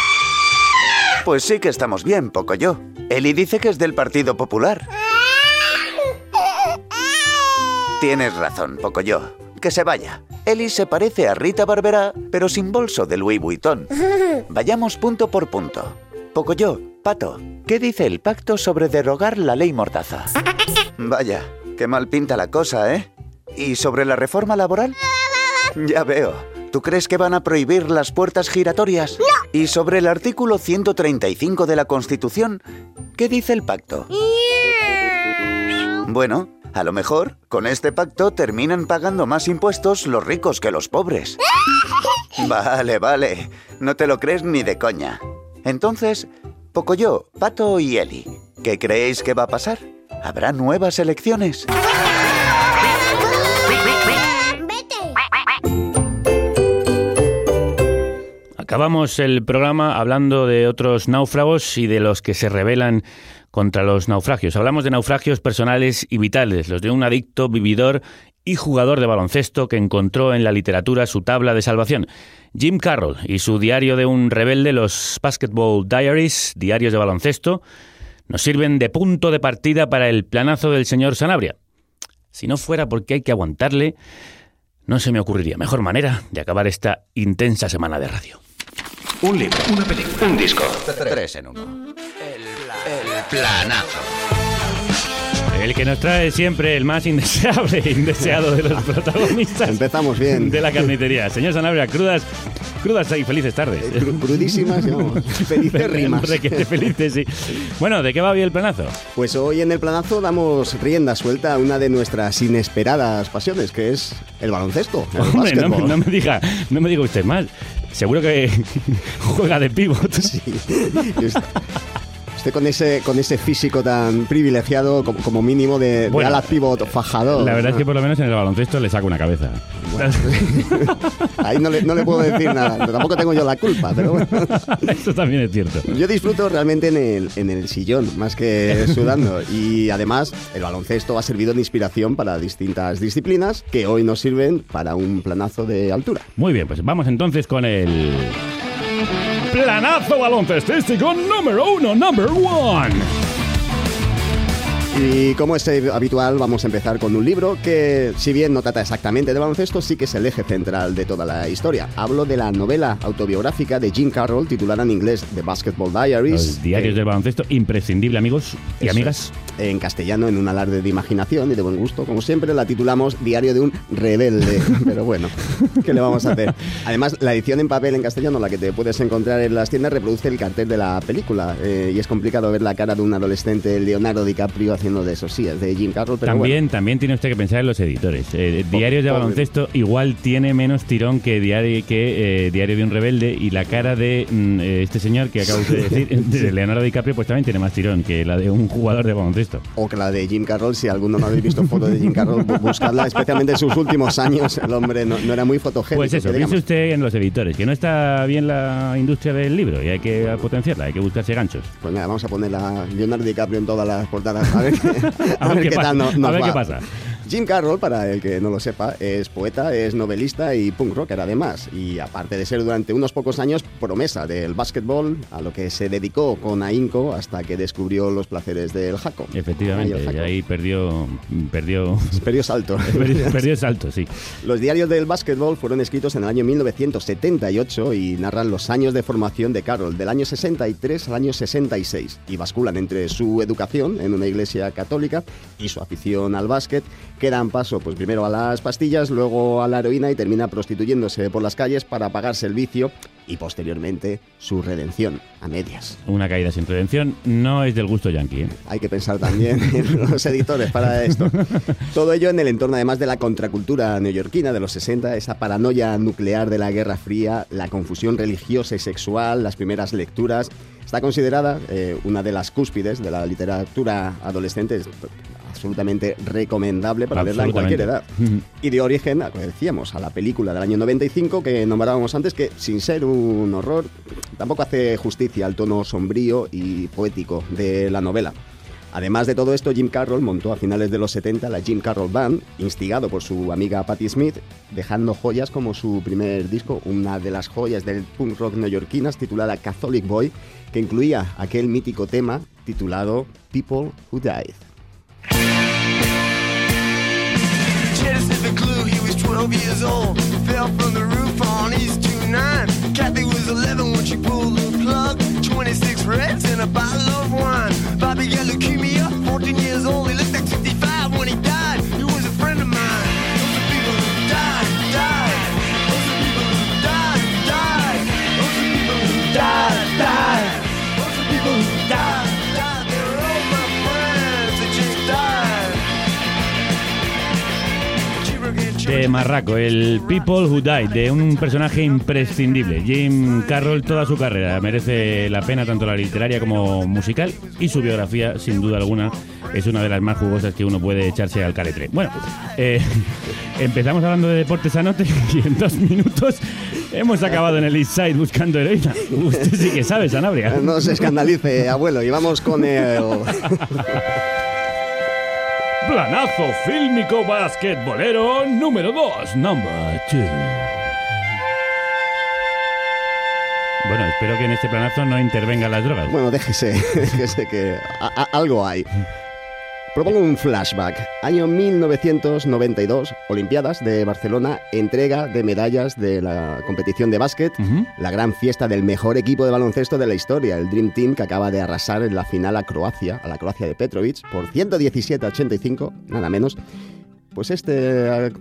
Pues 1.24 1.44
sí 1.44 1.58
que 1.58 1.68
estamos 1.68 2.04
bien, 2.04 2.30
poco 2.30 2.54
yo. 2.54 2.78
Eli 3.10 3.32
dice 3.32 3.58
que 3.58 3.68
es 3.68 3.78
del 3.78 3.94
Partido 3.94 4.36
Popular. 4.36 4.88
Tienes 8.00 8.34
razón, 8.36 8.78
poco 8.80 9.00
yo. 9.00 9.34
Que 9.60 9.70
se 9.70 9.82
vaya. 9.82 10.22
Eli 10.44 10.70
se 10.70 10.86
parece 10.86 11.28
a 11.28 11.34
Rita 11.34 11.64
Barberá, 11.64 12.12
pero 12.30 12.48
sin 12.48 12.70
bolso 12.70 13.06
de 13.06 13.16
Louis 13.16 13.40
Vuitton. 13.40 13.88
Vayamos 14.48 14.96
punto 14.96 15.28
por 15.30 15.50
punto. 15.50 15.96
Poco 16.32 16.52
yo, 16.52 16.78
Pato, 17.02 17.40
¿qué 17.66 17.78
dice 17.78 18.06
el 18.06 18.20
pacto 18.20 18.56
sobre 18.56 18.88
derogar 18.88 19.36
la 19.38 19.56
ley 19.56 19.72
Mordaza? 19.72 20.26
Vaya, 20.96 21.44
qué 21.76 21.86
mal 21.86 22.08
pinta 22.08 22.36
la 22.36 22.50
cosa, 22.50 22.94
¿eh? 22.94 23.12
¿Y 23.56 23.76
sobre 23.76 24.04
la 24.04 24.14
reforma 24.14 24.54
laboral? 24.54 24.94
Ya 25.74 26.04
veo. 26.04 26.34
¿Tú 26.70 26.82
crees 26.82 27.08
que 27.08 27.16
van 27.16 27.34
a 27.34 27.42
prohibir 27.42 27.90
las 27.90 28.12
puertas 28.12 28.50
giratorias? 28.50 29.18
No. 29.18 29.24
¿Y 29.52 29.68
sobre 29.68 29.98
el 29.98 30.06
artículo 30.06 30.58
135 30.58 31.66
de 31.66 31.76
la 31.76 31.86
Constitución? 31.86 32.62
¿Qué 33.16 33.28
dice 33.28 33.52
el 33.54 33.62
pacto? 33.62 34.06
Bueno, 36.08 36.48
a 36.74 36.84
lo 36.84 36.92
mejor, 36.92 37.38
con 37.48 37.66
este 37.66 37.92
pacto 37.92 38.30
terminan 38.32 38.86
pagando 38.86 39.26
más 39.26 39.48
impuestos 39.48 40.06
los 40.06 40.24
ricos 40.24 40.60
que 40.60 40.70
los 40.70 40.88
pobres. 40.88 41.38
Vale, 42.46 43.00
vale. 43.00 43.50
No 43.80 43.96
te 43.96 44.06
lo 44.06 44.20
crees 44.20 44.44
ni 44.44 44.62
de 44.62 44.78
coña. 44.78 45.18
Entonces, 45.64 46.28
Pocoyo, 46.72 47.30
Pato 47.36 47.80
y 47.80 47.98
Eli, 47.98 48.24
¿qué 48.62 48.78
creéis 48.78 49.24
que 49.24 49.34
va 49.34 49.42
a 49.42 49.48
pasar? 49.48 49.80
¿Habrá 50.22 50.52
nuevas 50.52 51.00
elecciones? 51.00 51.66
Acabamos 58.68 59.18
el 59.18 59.42
programa 59.46 59.98
hablando 59.98 60.46
de 60.46 60.68
otros 60.68 61.08
náufragos 61.08 61.78
y 61.78 61.86
de 61.86 62.00
los 62.00 62.20
que 62.20 62.34
se 62.34 62.50
rebelan 62.50 63.02
contra 63.50 63.82
los 63.82 64.10
naufragios. 64.10 64.56
Hablamos 64.56 64.84
de 64.84 64.90
naufragios 64.90 65.40
personales 65.40 66.06
y 66.10 66.18
vitales, 66.18 66.68
los 66.68 66.82
de 66.82 66.90
un 66.90 67.02
adicto, 67.02 67.48
vividor 67.48 68.02
y 68.44 68.56
jugador 68.56 69.00
de 69.00 69.06
baloncesto 69.06 69.68
que 69.68 69.78
encontró 69.78 70.34
en 70.34 70.44
la 70.44 70.52
literatura 70.52 71.06
su 71.06 71.22
tabla 71.22 71.54
de 71.54 71.62
salvación. 71.62 72.08
Jim 72.54 72.76
Carroll 72.76 73.16
y 73.24 73.38
su 73.38 73.58
diario 73.58 73.96
de 73.96 74.04
un 74.04 74.30
rebelde, 74.30 74.74
los 74.74 75.18
Basketball 75.22 75.88
Diaries, 75.88 76.52
diarios 76.54 76.92
de 76.92 76.98
baloncesto, 76.98 77.62
nos 78.26 78.42
sirven 78.42 78.78
de 78.78 78.90
punto 78.90 79.30
de 79.30 79.40
partida 79.40 79.88
para 79.88 80.10
el 80.10 80.26
planazo 80.26 80.72
del 80.72 80.84
señor 80.84 81.16
Sanabria. 81.16 81.56
Si 82.32 82.46
no 82.46 82.58
fuera 82.58 82.86
porque 82.86 83.14
hay 83.14 83.22
que 83.22 83.32
aguantarle, 83.32 83.94
no 84.84 84.98
se 84.98 85.10
me 85.10 85.20
ocurriría 85.20 85.56
mejor 85.56 85.80
manera 85.80 86.24
de 86.32 86.42
acabar 86.42 86.66
esta 86.66 87.06
intensa 87.14 87.70
semana 87.70 87.98
de 87.98 88.08
radio. 88.08 88.47
Un 89.20 89.36
libro, 89.36 89.58
una 89.72 89.84
película, 89.84 90.26
un 90.26 90.36
disco. 90.36 90.62
Tres 90.96 91.36
en 91.36 91.48
uno. 91.48 91.94
El 92.86 93.24
planazo. 93.28 94.17
El 95.62 95.74
que 95.74 95.84
nos 95.84 95.98
trae 95.98 96.30
siempre 96.30 96.76
el 96.76 96.84
más 96.84 97.04
indeseable 97.06 97.82
e 97.84 97.90
indeseado 97.98 98.54
de 98.54 98.62
los 98.62 98.82
protagonistas. 98.84 99.68
Empezamos 99.68 100.18
bien. 100.18 100.50
De 100.50 100.60
la 100.60 100.70
carnicería. 100.70 101.28
Señor 101.30 101.52
Sanabria, 101.52 101.86
crudas, 101.88 102.22
crudas 102.82 103.10
y 103.18 103.24
felices 103.24 103.54
tardes. 103.54 103.82
crudísimas, 104.20 104.88
vamos. 104.88 105.24
Felices 105.46 105.90
rimas. 105.90 106.28
Requete 106.28 106.64
felices, 106.64 107.12
sí. 107.12 107.24
Bueno, 107.80 108.02
¿de 108.02 108.14
qué 108.14 108.20
va 108.20 108.30
hoy 108.30 108.40
el 108.40 108.52
planazo? 108.52 108.86
Pues 109.16 109.34
hoy 109.34 109.60
en 109.60 109.72
el 109.72 109.80
planazo 109.80 110.20
damos 110.20 110.80
rienda 110.80 111.16
suelta 111.16 111.54
a 111.54 111.58
una 111.58 111.78
de 111.78 111.88
nuestras 111.88 112.40
inesperadas 112.40 113.28
pasiones, 113.28 113.72
que 113.72 113.90
es 113.90 114.14
el 114.40 114.52
baloncesto. 114.52 115.06
el 115.12 115.20
Hombre, 115.20 115.54
no, 115.56 115.68
no 115.68 115.96
me 115.98 116.06
diga, 116.06 116.40
no 116.70 116.80
me 116.80 116.88
diga 116.88 117.02
usted 117.02 117.24
mal. 117.24 117.48
Seguro 117.92 118.20
que 118.20 118.48
juega 119.20 119.58
de 119.58 119.70
pívot. 119.70 120.12
Sí. 120.12 120.40
Usted 122.38 122.52
con 122.52 122.68
ese, 122.68 123.02
con 123.04 123.18
ese 123.18 123.36
físico 123.36 123.82
tan 123.82 124.26
privilegiado 124.26 125.02
como, 125.02 125.18
como 125.18 125.42
mínimo 125.42 125.76
de, 125.76 126.02
de 126.02 126.08
Bueno, 126.08 126.28
ala 126.28 126.40
pivot 126.40 126.86
fajador. 126.86 127.44
La 127.44 127.54
verdad 127.54 127.72
es 127.72 127.76
que 127.76 127.84
por 127.84 127.96
lo 127.96 128.00
menos 128.00 128.16
en 128.20 128.26
el 128.26 128.30
baloncesto 128.30 128.78
le 128.78 128.88
saco 128.88 129.08
una 129.08 129.18
cabeza. 129.18 129.50
Ahí 131.38 131.58
no 131.58 131.68
le, 131.68 131.82
no 131.82 131.96
le 131.96 132.04
puedo 132.04 132.20
decir 132.20 132.54
nada. 132.54 132.78
Tampoco 132.78 133.16
tengo 133.16 133.32
yo 133.32 133.42
la 133.44 133.56
culpa, 133.56 133.92
pero 133.92 134.12
bueno. 134.12 134.28
Eso 134.88 135.12
también 135.14 135.42
es 135.42 135.50
cierto. 135.50 135.82
Yo 135.92 136.06
disfruto 136.06 136.48
realmente 136.48 136.86
en 136.86 136.96
el, 136.96 137.30
en 137.34 137.50
el 137.50 137.66
sillón, 137.68 138.08
más 138.16 138.36
que 138.36 138.86
sudando. 138.94 139.42
Y 139.52 139.90
además, 139.90 140.32
el 140.54 140.62
baloncesto 140.62 141.18
ha 141.18 141.22
servido 141.22 141.54
de 141.54 141.58
inspiración 141.58 142.14
para 142.14 142.38
distintas 142.38 143.00
disciplinas 143.00 143.64
que 143.72 143.88
hoy 143.88 144.04
nos 144.04 144.20
sirven 144.20 144.60
para 144.60 144.94
un 144.94 145.22
planazo 145.22 145.66
de 145.66 145.90
altura. 145.90 146.20
Muy 146.36 146.52
bien, 146.52 146.68
pues 146.68 146.84
vamos 146.84 147.08
entonces 147.08 147.48
con 147.48 147.64
el 147.64 148.12
planazo 149.62 150.18
baloncestístico 150.18 151.12
número 151.12 151.64
uno, 151.74 151.94
number 151.94 152.30
one. 152.30 153.27
Y 155.00 155.34
como 155.34 155.54
es 155.54 155.68
eh, 155.68 155.90
habitual, 155.92 156.38
vamos 156.38 156.64
a 156.64 156.66
empezar 156.66 156.98
con 156.98 157.14
un 157.14 157.24
libro 157.24 157.56
que, 157.62 158.12
si 158.16 158.32
bien 158.32 158.52
no 158.52 158.62
trata 158.62 158.80
exactamente 158.80 159.32
de 159.32 159.38
baloncesto, 159.38 159.80
sí 159.80 159.94
que 159.94 160.06
es 160.06 160.14
el 160.16 160.26
eje 160.26 160.42
central 160.42 160.96
de 160.96 161.04
toda 161.04 161.24
la 161.24 161.48
historia. 161.48 161.88
Hablo 161.94 162.24
de 162.24 162.36
la 162.36 162.50
novela 162.50 162.98
autobiográfica 163.02 163.78
de 163.78 163.92
Jim 163.92 164.10
Carroll 164.10 164.48
titulada 164.48 164.82
en 164.82 164.90
inglés 164.90 165.24
The 165.36 165.42
Basketball 165.42 165.92
Diaries. 165.92 166.32
Los 166.32 166.62
diarios 166.62 166.96
del 166.96 167.04
baloncesto, 167.04 167.44
imprescindible, 167.48 168.18
amigos 168.18 168.54
y 168.80 168.86
Eso 168.86 168.90
amigas. 168.90 169.32
En 169.58 169.78
castellano, 169.78 170.26
en 170.26 170.36
un 170.36 170.48
alarde 170.48 170.82
de 170.82 170.88
imaginación 170.88 171.52
y 171.52 171.54
de 171.54 171.62
buen 171.62 171.76
gusto, 171.76 172.04
como 172.04 172.20
siempre, 172.20 172.52
la 172.52 172.66
titulamos 172.66 173.22
Diario 173.24 173.54
de 173.54 173.60
un 173.60 173.72
rebelde. 173.92 174.60
Pero 174.84 175.04
bueno, 175.04 175.28
¿qué 175.84 175.94
le 175.94 176.00
vamos 176.00 176.26
a 176.26 176.32
hacer? 176.32 176.52
Además, 176.84 177.16
la 177.20 177.34
edición 177.34 177.60
en 177.60 177.68
papel 177.68 177.94
en 177.94 178.02
castellano, 178.02 178.40
la 178.40 178.50
que 178.50 178.58
te 178.58 178.72
puedes 178.72 178.98
encontrar 178.98 179.40
en 179.42 179.54
las 179.54 179.70
tiendas, 179.70 179.92
reproduce 179.92 180.26
el 180.26 180.38
cartel 180.38 180.66
de 180.66 180.76
la 180.76 181.00
película. 181.06 181.56
eh, 181.62 181.92
y 181.94 182.00
es 182.00 182.08
complicado 182.08 182.50
ver 182.50 182.62
la 182.62 182.74
cara 182.74 182.96
de 182.96 183.02
un 183.02 183.14
adolescente 183.14 183.78
Leonardo 183.78 184.24
DiCaprio 184.24 184.74
haciendo 184.74 184.87
de 184.88 185.12
esos 185.12 185.32
sí, 185.32 185.46
es 185.46 185.60
de 185.60 185.74
Jim 185.74 185.92
Carroll, 185.92 186.18
pero 186.18 186.32
También, 186.32 186.68
también 186.68 186.98
tiene 186.98 187.14
usted 187.14 187.28
que 187.28 187.36
pensar 187.36 187.60
en 187.60 187.66
los 187.66 187.78
editores. 187.80 188.26
Eh, 188.32 188.64
diarios 188.70 189.04
de 189.04 189.10
baloncesto 189.10 189.68
igual 189.72 190.14
tiene 190.20 190.54
menos 190.54 190.84
tirón 190.84 191.20
que 191.20 191.40
Diario, 191.40 191.84
que, 191.86 192.46
eh, 192.46 192.50
diario 192.50 192.76
de 192.76 192.84
un 192.84 192.90
rebelde 192.90 193.36
y 193.38 193.50
la 193.50 193.64
cara 193.64 193.94
de 193.96 194.26
mm, 194.30 194.60
eh, 194.60 194.82
este 194.82 194.98
señor 194.98 195.28
que 195.28 195.42
acabo 195.42 195.58
de 195.60 195.76
decir, 195.88 196.08
de 196.24 196.52
Leonardo 196.52 196.82
DiCaprio, 196.82 197.14
pues 197.14 197.26
también 197.28 197.44
tiene 197.44 197.58
más 197.58 197.72
tirón 197.72 198.02
que 198.02 198.24
la 198.24 198.36
de 198.36 198.50
un 198.50 198.68
jugador 198.68 199.04
de 199.06 199.12
baloncesto. 199.12 199.60
O 199.76 199.88
que 199.88 199.96
la 199.96 200.10
de 200.10 200.26
Jim 200.26 200.44
Carroll, 200.44 200.74
si 200.74 200.88
alguno 200.88 201.18
no 201.18 201.26
habéis 201.26 201.42
visto 201.42 201.62
fotos 201.64 201.90
de 201.90 201.98
Jim 201.98 202.12
Carroll, 202.12 202.44
bu- 202.46 202.60
buscadla, 202.60 203.06
especialmente 203.06 203.52
en 203.52 203.58
sus 203.58 203.76
últimos 203.76 204.18
años. 204.18 204.58
El 204.58 204.72
hombre 204.72 205.04
no, 205.04 205.18
no 205.18 205.32
era 205.32 205.44
muy 205.44 205.58
fotogénico. 205.58 206.00
Pues 206.00 206.12
eso, 206.14 206.32
piense 206.32 206.56
usted 206.56 206.92
en 206.92 207.00
los 207.00 207.14
editores, 207.14 207.56
que 207.56 207.66
no 207.66 207.72
está 207.72 208.24
bien 208.26 208.46
la 208.46 208.94
industria 208.98 209.32
del 209.32 209.56
libro 209.56 209.82
y 209.82 209.88
hay 209.88 209.98
que 209.98 210.28
potenciarla, 210.40 210.86
hay 210.86 210.92
que 210.92 211.00
buscarse 211.00 211.34
ganchos. 211.34 211.62
Pues 211.82 211.92
nada, 211.94 212.06
vamos 212.06 212.24
a 212.24 212.28
poner 212.28 212.54
a 212.54 212.86
Leonardo 212.86 213.24
DiCaprio 213.24 213.58
en 213.58 213.66
todas 213.66 213.86
las 213.86 214.06
portadas. 214.08 214.54
A 214.54 214.62
ver, 214.62 214.67
qué- 214.72 215.36
A 215.40 215.48
ver 215.48 215.62
qué 215.62 215.70
pasa, 215.70 215.88
tal 215.88 215.98
no- 215.98 216.12
nos 216.12 216.28
a 216.28 216.32
ver 216.32 216.40
va. 216.42 216.46
qué 216.46 216.52
pasa. 216.52 216.78
Jim 217.28 217.44
Carroll, 217.44 217.78
para 217.78 218.10
el 218.10 218.22
que 218.22 218.40
no 218.40 218.48
lo 218.48 218.58
sepa, 218.58 218.96
es 219.00 219.28
poeta, 219.28 219.74
es 219.74 219.94
novelista 219.94 220.54
y 220.54 220.70
punk 220.70 220.94
rocker 220.94 221.20
además. 221.20 221.68
Y 221.74 221.98
aparte 221.98 222.38
de 222.38 222.46
ser 222.46 222.64
durante 222.64 222.94
unos 222.94 223.12
pocos 223.12 223.38
años 223.38 223.62
promesa 223.78 224.26
del 224.26 224.54
básquetbol, 224.54 225.18
a 225.30 225.42
lo 225.42 225.52
que 225.52 225.68
se 225.68 225.90
dedicó 225.90 226.36
con 226.36 226.62
ahínco 226.62 227.12
hasta 227.12 227.42
que 227.44 227.58
descubrió 227.58 228.10
los 228.10 228.26
placeres 228.28 228.72
del 228.72 228.96
jaco. 228.96 229.26
Efectivamente, 229.34 230.00
y 230.00 230.06
jaco. 230.06 230.20
ahí 230.20 230.40
perdió, 230.40 231.06
perdió, 231.52 231.98
Perdió 232.24 232.42
salto. 232.42 232.78
perdió, 232.96 233.30
perdió 233.30 233.56
salto, 233.56 233.92
sí. 233.92 234.06
Los 234.46 234.60
diarios 234.60 234.88
del 234.88 235.04
básquetbol 235.04 235.58
fueron 235.58 235.82
escritos 235.82 236.14
en 236.14 236.22
el 236.22 236.30
año 236.30 236.44
1978 236.44 237.92
y 237.92 238.16
narran 238.16 238.50
los 238.50 238.70
años 238.70 238.94
de 238.94 239.02
formación 239.02 239.52
de 239.52 239.62
Carroll, 239.62 239.98
del 239.98 240.08
año 240.08 240.24
63 240.24 241.08
al 241.08 241.14
año 241.14 241.32
66, 241.34 242.20
y 242.26 242.36
basculan 242.38 242.78
entre 242.78 243.06
su 243.10 243.42
educación 243.42 244.00
en 244.00 244.14
una 244.14 244.26
iglesia 244.26 244.70
católica 244.70 245.24
y 245.58 245.68
su 245.68 245.80
afición 245.80 246.34
al 246.34 246.48
básquet, 246.48 246.84
que 247.18 247.30
dan 247.30 247.50
paso 247.50 247.80
pues 247.80 247.96
primero 247.96 248.24
a 248.24 248.28
las 248.28 248.60
pastillas, 248.60 249.10
luego 249.10 249.62
a 249.62 249.68
la 249.68 249.80
heroína 249.80 250.10
y 250.10 250.14
termina 250.14 250.48
prostituyéndose 250.48 251.30
por 251.30 251.42
las 251.42 251.56
calles 251.56 251.84
para 251.84 252.10
pagarse 252.10 252.46
el 252.46 252.54
vicio 252.54 252.90
y 253.26 253.36
posteriormente 253.36 254.20
su 254.38 254.62
redención 254.62 255.20
a 255.40 255.48
medias. 255.48 255.98
Una 256.06 256.28
caída 256.28 256.50
sin 256.50 256.66
redención 256.66 257.14
no 257.24 257.64
es 257.64 257.74
del 257.74 257.86
gusto 257.86 258.10
yankee. 258.10 258.42
¿eh? 258.42 258.48
Hay 258.66 258.80
que 258.80 258.88
pensar 258.88 259.18
también 259.18 259.60
en 259.74 260.00
los 260.10 260.24
editores 260.26 260.70
para 260.70 261.04
esto. 261.04 261.30
Todo 261.94 262.12
ello 262.12 262.30
en 262.30 262.40
el 262.40 262.48
entorno 262.48 262.76
además 262.76 262.98
de 262.98 263.06
la 263.06 263.18
contracultura 263.18 264.00
neoyorquina 264.00 264.52
de 264.52 264.60
los 264.60 264.72
60, 264.72 265.16
esa 265.16 265.38
paranoia 265.38 265.96
nuclear 265.98 266.48
de 266.48 266.58
la 266.58 266.70
Guerra 266.70 266.96
Fría, 266.96 267.46
la 267.50 267.68
confusión 267.68 268.16
religiosa 268.16 268.74
y 268.74 268.78
sexual, 268.78 269.42
las 269.42 269.56
primeras 269.56 269.92
lecturas. 269.92 270.48
Está 270.84 271.02
considerada 271.02 271.60
eh, 271.68 271.98
una 272.04 272.22
de 272.22 272.32
las 272.32 272.50
cúspides 272.50 273.02
de 273.02 273.10
la 273.10 273.26
literatura 273.26 274.14
adolescente, 274.22 274.76
es 274.76 274.88
absolutamente 275.48 276.16
recomendable 276.24 277.08
para 277.08 277.22
verla 277.22 277.44
en 277.44 277.52
cualquier 277.52 277.82
edad. 277.82 278.02
Y 278.62 278.70
de 278.70 278.80
origen, 278.80 279.22
como 279.32 279.44
decíamos, 279.44 279.94
a 279.94 280.00
la 280.00 280.10
película 280.10 280.52
del 280.52 280.62
año 280.62 280.76
95 280.78 281.42
que 281.42 281.66
nombrábamos 281.66 282.14
antes, 282.14 282.34
que 282.34 282.50
sin 282.56 282.80
ser 282.80 283.04
un 283.04 283.52
horror, 283.54 283.84
tampoco 284.36 284.62
hace 284.62 284.96
justicia 284.96 285.46
al 285.46 285.54
tono 285.54 285.84
sombrío 285.84 286.48
y 286.50 286.88
poético 286.88 287.42
de 287.50 287.90
la 287.90 288.00
novela. 288.00 288.32
Además 288.92 289.26
de 289.26 289.34
todo 289.34 289.52
esto, 289.52 289.72
Jim 289.72 289.88
Carroll 289.88 290.22
montó 290.22 290.52
a 290.52 290.56
finales 290.56 290.90
de 290.90 290.98
los 290.98 291.10
70 291.12 291.50
la 291.50 291.60
Jim 291.60 291.80
Carroll 291.80 292.10
Band, 292.10 292.42
instigado 292.58 293.08
por 293.08 293.22
su 293.22 293.52
amiga 293.52 293.84
Patti 293.84 294.08
Smith, 294.08 294.36
dejando 294.70 295.12
joyas 295.14 295.50
como 295.50 295.74
su 295.74 296.00
primer 296.02 296.48
disco, 296.48 296.80
una 296.84 297.18
de 297.18 297.30
las 297.30 297.48
joyas 297.48 297.84
del 297.84 298.02
punk 298.02 298.38
rock 298.38 298.54
neoyorquinas 298.54 299.18
titulada 299.18 299.58
Catholic 299.58 300.06
Boy, 300.06 300.32
que 300.72 300.80
incluía 300.80 301.34
aquel 301.36 301.68
mítico 301.68 302.06
tema 302.06 302.40
titulado 302.64 303.26
People 303.52 303.92
Who 304.10 304.20
Died. 304.20 304.67
Genesis 308.00 308.40
the 308.42 308.52
clue, 308.56 308.84
he 308.84 309.00
was 309.00 309.16
12 309.16 309.52
years 309.52 309.82
old. 309.82 310.20
Fell 310.46 310.68
from 310.68 310.94
the 310.94 311.04
roof 311.04 311.42
on 311.42 311.74
East 311.74 312.02
29. 312.02 312.68
Kathy 312.94 313.24
was 313.24 313.48
11 313.48 313.92
when 313.92 314.04
she 314.04 314.16
pulled 314.16 314.56
the 314.56 314.78
plug. 314.84 315.18
26 315.42 316.04
reds 316.04 316.44
and 316.50 316.60
a 316.60 316.66
bottle 316.66 317.08
of 317.20 317.32
wine. 317.32 317.72
Bobby 317.98 318.28
got 318.28 318.46
leukemia, 318.46 319.08
14 319.26 319.56
years 319.56 319.84
old. 319.84 320.08
De 339.08 339.12
Marraco, 339.12 339.56
el 339.56 340.02
People 340.06 340.48
Who 340.48 340.60
Died, 340.60 340.90
de 340.90 341.10
un 341.10 341.38
personaje 341.38 341.82
imprescindible. 341.82 342.82
Jim 342.82 343.40
Carroll, 343.48 343.80
toda 343.80 344.04
su 344.04 344.18
carrera 344.18 344.60
merece 344.60 345.30
la 345.30 345.40
pena, 345.40 345.64
tanto 345.64 345.86
la 345.86 345.96
literaria 345.96 346.38
como 346.38 346.86
musical, 346.86 347.32
y 347.58 347.70
su 347.70 347.80
biografía, 347.80 348.38
sin 348.38 348.60
duda 348.60 348.76
alguna, 348.76 349.10
es 349.54 349.66
una 349.66 349.82
de 349.82 349.88
las 349.88 350.02
más 350.02 350.18
jugosas 350.18 350.52
que 350.52 350.62
uno 350.62 350.78
puede 350.78 351.08
echarse 351.08 351.42
al 351.42 351.54
caretre. 351.54 351.88
Bueno, 351.90 352.10
eh, 352.58 352.82
empezamos 353.58 354.04
hablando 354.04 354.28
de 354.28 354.34
deportes 354.34 354.76
anote 354.76 355.06
y 355.32 355.38
en 355.38 355.56
dos 355.56 355.72
minutos 355.72 356.36
hemos 356.92 357.22
acabado 357.22 357.56
en 357.56 357.64
el 357.64 357.76
East 357.76 357.92
Side 357.92 358.12
buscando 358.12 358.58
heroína. 358.58 358.92
Usted 359.10 359.54
sí 359.54 359.70
que 359.70 359.84
sabe, 359.84 360.10
Sanabria. 360.10 360.58
No 360.62 360.82
se 360.82 360.92
escandalice, 360.92 361.66
abuelo, 361.70 362.02
y 362.02 362.10
vamos 362.10 362.42
con 362.42 362.62
el... 362.62 363.02
Planazo 365.88 366.52
fílmico 366.66 367.24
basquetbolero 367.24 368.44
número 368.44 368.92
2, 368.92 369.36
number 369.36 369.98
2. 370.12 370.24
Bueno, 373.88 374.04
espero 374.04 374.36
que 374.36 374.44
en 374.44 374.50
este 374.50 374.68
planazo 374.68 375.06
no 375.06 375.18
intervengan 375.18 375.70
las 375.70 375.82
drogas. 375.82 376.10
Bueno, 376.12 376.30
déjese, 376.30 376.72
déjese 376.94 377.46
que 377.46 377.78
algo 378.32 378.66
hay. 378.66 378.84
Propongo 379.98 380.20
un 380.20 380.36
flashback. 380.36 380.94
Año 381.22 381.48
1992, 381.48 383.12
Olimpiadas 383.28 383.84
de 383.84 384.04
Barcelona, 384.04 384.60
entrega 384.70 385.26
de 385.26 385.42
medallas 385.42 385.98
de 385.98 386.22
la 386.22 386.62
competición 386.68 387.10
de 387.10 387.18
básquet, 387.18 387.52
la 387.98 388.12
gran 388.12 388.32
fiesta 388.32 388.68
del 388.68 388.84
mejor 388.84 389.16
equipo 389.16 389.44
de 389.44 389.50
baloncesto 389.50 389.98
de 389.98 390.06
la 390.06 390.14
historia, 390.14 390.56
el 390.56 390.70
Dream 390.70 390.94
Team 390.94 391.16
que 391.16 391.24
acaba 391.24 391.50
de 391.50 391.62
arrasar 391.62 392.04
en 392.04 392.14
la 392.14 392.24
final 392.24 392.56
a 392.56 392.62
Croacia, 392.62 393.20
a 393.24 393.26
la 393.26 393.38
Croacia 393.38 393.66
de 393.66 393.74
Petrovic, 393.74 394.22
por 394.30 394.46
117 394.46 395.26
a 395.26 395.30
85, 395.30 395.92
nada 396.06 396.30
menos. 396.30 396.56
Pues 397.38 397.52
este, 397.52 398.32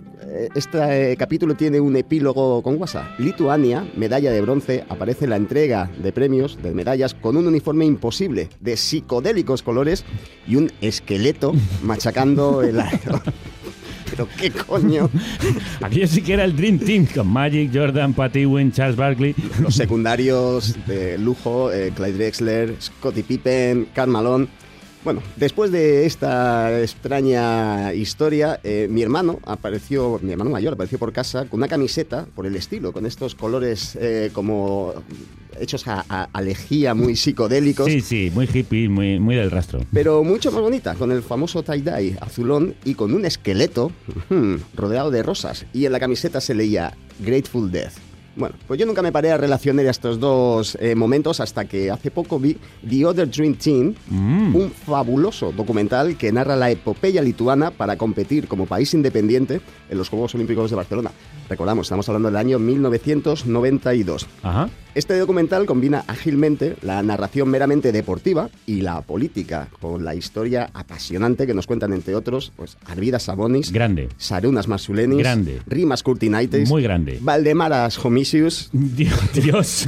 este 0.56 1.12
eh, 1.12 1.16
capítulo 1.16 1.54
tiene 1.54 1.78
un 1.78 1.94
epílogo 1.94 2.62
con 2.64 2.80
WhatsApp. 2.80 3.20
Lituania, 3.20 3.86
medalla 3.94 4.32
de 4.32 4.40
bronce, 4.40 4.84
aparece 4.88 5.26
en 5.26 5.30
la 5.30 5.36
entrega 5.36 5.88
de 6.02 6.10
premios 6.10 6.60
de 6.60 6.72
medallas 6.72 7.14
con 7.14 7.36
un 7.36 7.46
uniforme 7.46 7.84
imposible 7.84 8.48
de 8.58 8.76
psicodélicos 8.76 9.62
colores 9.62 10.04
y 10.48 10.56
un 10.56 10.72
esqueleto 10.80 11.54
machacando 11.84 12.60
el 12.62 12.80
aero. 12.80 13.22
Pero 14.10 14.26
qué 14.36 14.50
coño. 14.50 15.08
Aquello 15.80 16.08
sí 16.08 16.20
que 16.20 16.32
era 16.32 16.42
el 16.42 16.56
Dream 16.56 16.80
Team 16.80 17.06
con 17.06 17.28
Magic, 17.28 17.70
Jordan, 17.72 18.14
Patty 18.14 18.46
Wynn, 18.46 18.72
Charles 18.72 18.96
Barkley. 18.96 19.32
Los 19.60 19.76
secundarios 19.76 20.74
de 20.88 21.18
lujo, 21.18 21.70
eh, 21.70 21.92
Clyde 21.94 22.14
Drexler, 22.14 22.74
Scottie 22.80 23.22
Pippen, 23.22 23.90
Karl 23.94 24.10
Malone. 24.10 24.48
Bueno, 25.04 25.22
después 25.36 25.70
de 25.70 26.06
esta 26.06 26.80
extraña 26.80 27.94
historia, 27.94 28.60
eh, 28.64 28.88
mi 28.90 29.02
hermano 29.02 29.38
apareció, 29.44 30.18
mi 30.22 30.32
hermano 30.32 30.50
mayor 30.50 30.74
apareció 30.74 30.98
por 30.98 31.12
casa 31.12 31.46
con 31.46 31.60
una 31.60 31.68
camiseta 31.68 32.26
por 32.34 32.46
el 32.46 32.56
estilo, 32.56 32.92
con 32.92 33.06
estos 33.06 33.34
colores 33.34 33.96
eh, 34.00 34.30
como 34.32 34.94
hechos 35.60 35.86
a, 35.86 36.04
a, 36.08 36.28
a 36.32 36.42
lejía, 36.42 36.94
muy 36.94 37.16
psicodélicos. 37.16 37.86
Sí, 37.86 38.00
sí, 38.00 38.30
muy 38.34 38.48
hippie, 38.52 38.88
muy, 38.88 39.18
muy 39.20 39.36
del 39.36 39.50
rastro. 39.50 39.80
Pero 39.92 40.24
mucho 40.24 40.50
más 40.50 40.60
bonita, 40.60 40.94
con 40.94 41.12
el 41.12 41.22
famoso 41.22 41.62
tie-dye 41.62 42.18
azulón 42.20 42.74
y 42.84 42.94
con 42.94 43.14
un 43.14 43.24
esqueleto 43.24 43.92
rodeado 44.74 45.10
de 45.10 45.22
rosas. 45.22 45.64
Y 45.72 45.86
en 45.86 45.92
la 45.92 46.00
camiseta 46.00 46.40
se 46.40 46.54
leía 46.54 46.94
Grateful 47.20 47.70
Death. 47.70 48.07
Bueno, 48.38 48.54
pues 48.68 48.78
yo 48.78 48.86
nunca 48.86 49.02
me 49.02 49.10
paré 49.10 49.32
a 49.32 49.36
relacionar 49.36 49.84
estos 49.86 50.20
dos 50.20 50.78
eh, 50.80 50.94
momentos 50.94 51.40
hasta 51.40 51.64
que 51.64 51.90
hace 51.90 52.12
poco 52.12 52.38
vi 52.38 52.56
The 52.88 53.04
Other 53.04 53.28
Dream 53.28 53.54
Team, 53.54 53.94
un 54.10 54.70
fabuloso 54.70 55.50
documental 55.50 56.16
que 56.16 56.30
narra 56.30 56.54
la 56.54 56.70
epopeya 56.70 57.20
lituana 57.20 57.72
para 57.72 57.96
competir 57.96 58.46
como 58.46 58.66
país 58.66 58.94
independiente 58.94 59.60
en 59.90 59.98
los 59.98 60.08
Juegos 60.08 60.36
Olímpicos 60.36 60.70
de 60.70 60.76
Barcelona. 60.76 61.10
Recordamos, 61.48 61.86
estamos 61.86 62.08
hablando 62.08 62.28
del 62.28 62.36
año 62.36 62.60
1992. 62.60 64.28
Ajá. 64.44 64.68
Este 64.94 65.16
documental 65.16 65.64
combina 65.64 66.02
ágilmente 66.08 66.74
la 66.82 67.00
narración 67.04 67.48
meramente 67.48 67.92
deportiva 67.92 68.50
y 68.66 68.80
la 68.80 69.00
política, 69.02 69.68
con 69.80 70.04
la 70.04 70.16
historia 70.16 70.70
apasionante 70.74 71.46
que 71.46 71.54
nos 71.54 71.68
cuentan, 71.68 71.92
entre 71.92 72.16
otros, 72.16 72.52
pues 72.56 72.76
Arvidas 72.84 73.22
Sabonis, 73.22 73.70
Grande. 73.70 74.08
Sarunas 74.16 74.66
Marsulenis, 74.66 75.18
Grande. 75.18 75.60
Rimas 75.66 76.02
Kurtinaitis, 76.02 76.68
Muy 76.68 76.82
grande. 76.82 77.18
Valdemaras 77.20 77.96
Dios, 78.32 78.70
Dios. 79.34 79.86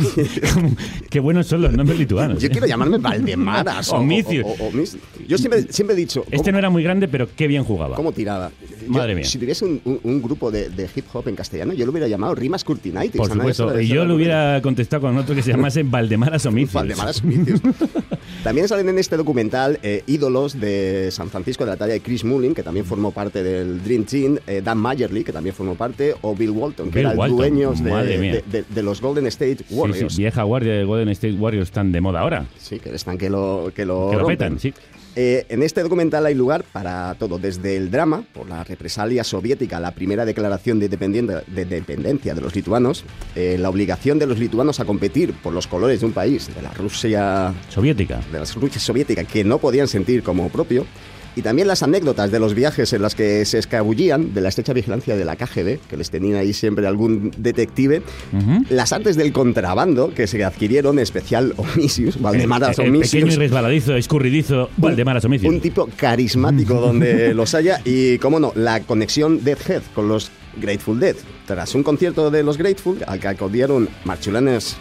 qué 1.11 1.21
buenos 1.21 1.47
son 1.47 1.63
los 1.63 1.73
nombres 1.73 1.99
lituanos. 1.99 2.41
Yo 2.43 2.49
¿eh? 2.49 2.51
quiero 2.51 2.67
llamarme 2.67 2.99
Valdemaras. 2.99 3.89
o- 3.91 3.97
o- 3.97 3.99
o- 3.99 4.03
o 4.03 4.71
Homis- 4.73 4.97
Yo 5.29 5.39
siempre, 5.39 5.67
siempre 5.71 5.95
he 5.95 5.99
dicho. 5.99 6.25
Este 6.31 6.53
no 6.53 6.59
era 6.59 6.71
muy 6.71 6.83
grande, 6.83 7.09
pero 7.09 7.29
qué 7.37 7.47
bien 7.47 7.65
jugaba. 7.65 7.97
¿Cómo 7.97 8.13
tiraba? 8.13 8.51
Yo, 8.83 8.89
Madre 8.89 9.15
mía. 9.15 9.25
Si 9.25 9.39
tuviese 9.39 9.65
un, 9.65 9.81
un- 9.85 10.01
un 10.03 10.23
grupo 10.23 10.51
de, 10.51 10.71
de 10.71 10.89
hip 10.95 11.05
hop 11.13 11.29
en 11.29 11.37
castellano, 11.37 11.73
yo 11.73 11.85
lo 11.85 11.93
hubiera 11.93 12.09
llamado 12.09 12.35
Rimas 12.35 12.65
Kurtinaitis. 12.65 13.17
Por 13.19 13.31
supuesto. 13.31 13.81
Y 13.81 13.89
yo 13.89 14.05
lo 14.05 14.15
hubiera 14.17 14.61
contestado 14.63 15.03
con 15.03 15.17
otro 15.17 15.35
que 15.35 15.43
se 15.43 15.51
llamase 15.51 15.83
Valdemaras 15.85 16.45
Homicios. 16.47 16.75
Valdemaras 16.75 17.23
Homicios. 17.23 17.61
También 18.45 18.69
salen 18.69 18.89
en 18.89 18.99
este 18.99 19.19
documental 19.19 19.79
eh, 19.83 20.03
ídolos 20.07 20.59
de 20.59 21.11
San 21.11 21.29
Francisco 21.29 21.65
de 21.65 21.73
la 21.73 21.77
talla 21.77 21.93
de 21.93 22.01
Chris 22.01 22.25
Mullin, 22.25 22.55
que 22.55 22.63
también 22.63 22.87
formó 22.87 23.11
parte 23.11 23.43
del 23.43 23.83
Dream 23.85 24.05
Team, 24.05 24.39
eh, 24.47 24.63
Dan 24.65 24.79
Mayerly, 24.79 25.25
que 25.25 25.33
también 25.33 25.55
formó 25.55 25.75
parte, 25.75 26.15
o 26.23 26.35
Bill 26.35 26.51
Walton, 26.51 26.87
que 26.91 27.01
Bill 27.01 27.07
era 27.07 27.13
el 27.13 27.19
Walton, 27.19 27.37
dueño 27.37 27.73
de, 27.73 27.91
madre 27.91 28.19
mía. 28.19 28.33
de- 28.33 28.43
de- 28.61 28.65
de 28.67 28.83
los 28.83 29.03
Golden 29.03 29.27
State 29.27 29.59
Sí, 29.69 29.75
Warriors. 29.75 30.15
sí, 30.15 30.23
vieja 30.23 30.43
guardia 30.43 30.73
de 30.73 30.85
Golden 30.85 31.11
State 31.11 31.35
Warriors 31.35 31.71
tan 31.71 31.93
de 31.93 32.01
moda 32.01 32.21
ahora. 32.21 32.47
Sí, 32.59 32.79
que 32.79 32.95
están 32.95 33.19
que 33.19 33.29
lo, 33.29 33.71
que 33.75 33.85
lo, 33.85 34.09
Que 34.11 34.17
lo 34.17 34.27
petan, 34.27 34.59
sí. 34.59 34.73
Eh, 35.23 35.45
en 35.51 35.63
este 35.63 35.83
documental 35.83 36.25
hay 36.25 36.35
lugar 36.35 36.65
para 36.65 37.15
todo, 37.19 37.39
desde 37.39 37.77
el 37.77 37.91
drama 37.91 38.25
por 38.33 38.49
la 38.49 38.65
represalia 38.65 39.23
soviética, 39.23 39.79
la 39.79 39.91
primera 39.91 40.25
declaración 40.25 40.81
de, 40.81 40.89
de 40.89 41.65
dependencia 41.67 42.35
de 42.35 42.41
los 42.41 42.57
lituanos, 42.57 43.05
eh, 43.37 43.59
la 43.61 43.69
obligación 43.69 44.19
de 44.19 44.27
los 44.27 44.39
lituanos 44.39 44.81
a 44.81 44.87
competir 44.87 45.35
por 45.35 45.53
los 45.53 45.67
colores 45.67 46.01
de 46.01 46.07
un 46.07 46.13
país, 46.13 46.49
de 46.55 46.63
la 46.63 46.71
Rusia 46.71 47.53
soviética, 47.69 48.19
de 48.33 48.39
la 48.39 48.47
Rusia 48.47 48.81
soviética, 48.81 49.25
que 49.25 49.45
no 49.45 49.59
podían 49.59 49.89
sentir 49.89 50.23
como 50.23 50.49
propio. 50.49 50.87
Y 51.37 51.43
también 51.43 51.69
las 51.69 51.83
anécdotas 51.83 52.31
de 52.33 52.41
los 52.41 52.55
viajes 52.55 52.93
en 52.93 53.03
las 53.03 53.15
que 53.15 53.45
se 53.45 53.59
escabullían 53.59 54.35
de 54.35 54.41
la 54.41 54.49
estrecha 54.49 54.73
vigilancia 54.73 55.17
de 55.17 55.25
la 55.25 55.37
KGB, 55.37 55.79
que 55.89 55.97
les 55.97 56.11
tenía 56.11 56.39
ahí 56.41 56.53
siempre 56.53 56.87
algún 56.87 57.31
detective. 57.37 58.03
Las 58.69 58.93
artes 58.93 59.17
del 59.17 59.33
contrabando 59.33 60.13
que 60.13 60.27
se 60.27 60.43
adquirieron, 60.45 60.99
especial 60.99 61.55
Omisius, 61.57 62.21
Valdemaras 62.21 62.79
El- 62.79 62.87
el 62.87 62.91
Omisius. 62.97 63.11
pequeño 63.13 63.33
y 63.33 63.37
resbaladizo, 63.37 63.97
escurridizo 63.97 64.71
Valdemaras 64.77 65.25
Homicios. 65.25 65.53
Un 65.53 65.61
tipo 65.61 65.89
carismático 65.97 66.75
donde 66.75 67.33
los 67.35 67.55
haya 67.55 67.81
y, 67.85 68.19
cómo 68.19 68.41
no, 68.41 68.53
la 68.57 68.81
conexión 68.81 69.45
Deadhead 69.45 69.83
con 69.95 70.09
los 70.09 70.31
Grateful 70.61 70.99
Dead. 70.99 71.15
Tras 71.47 71.75
un 71.77 71.83
concierto 71.85 72.31
de 72.31 72.43
los 72.43 72.59
Grateful, 72.59 72.99
al 73.07 73.21
que 73.21 73.29
acudieron 73.29 73.89
Marchulanes 74.05 74.77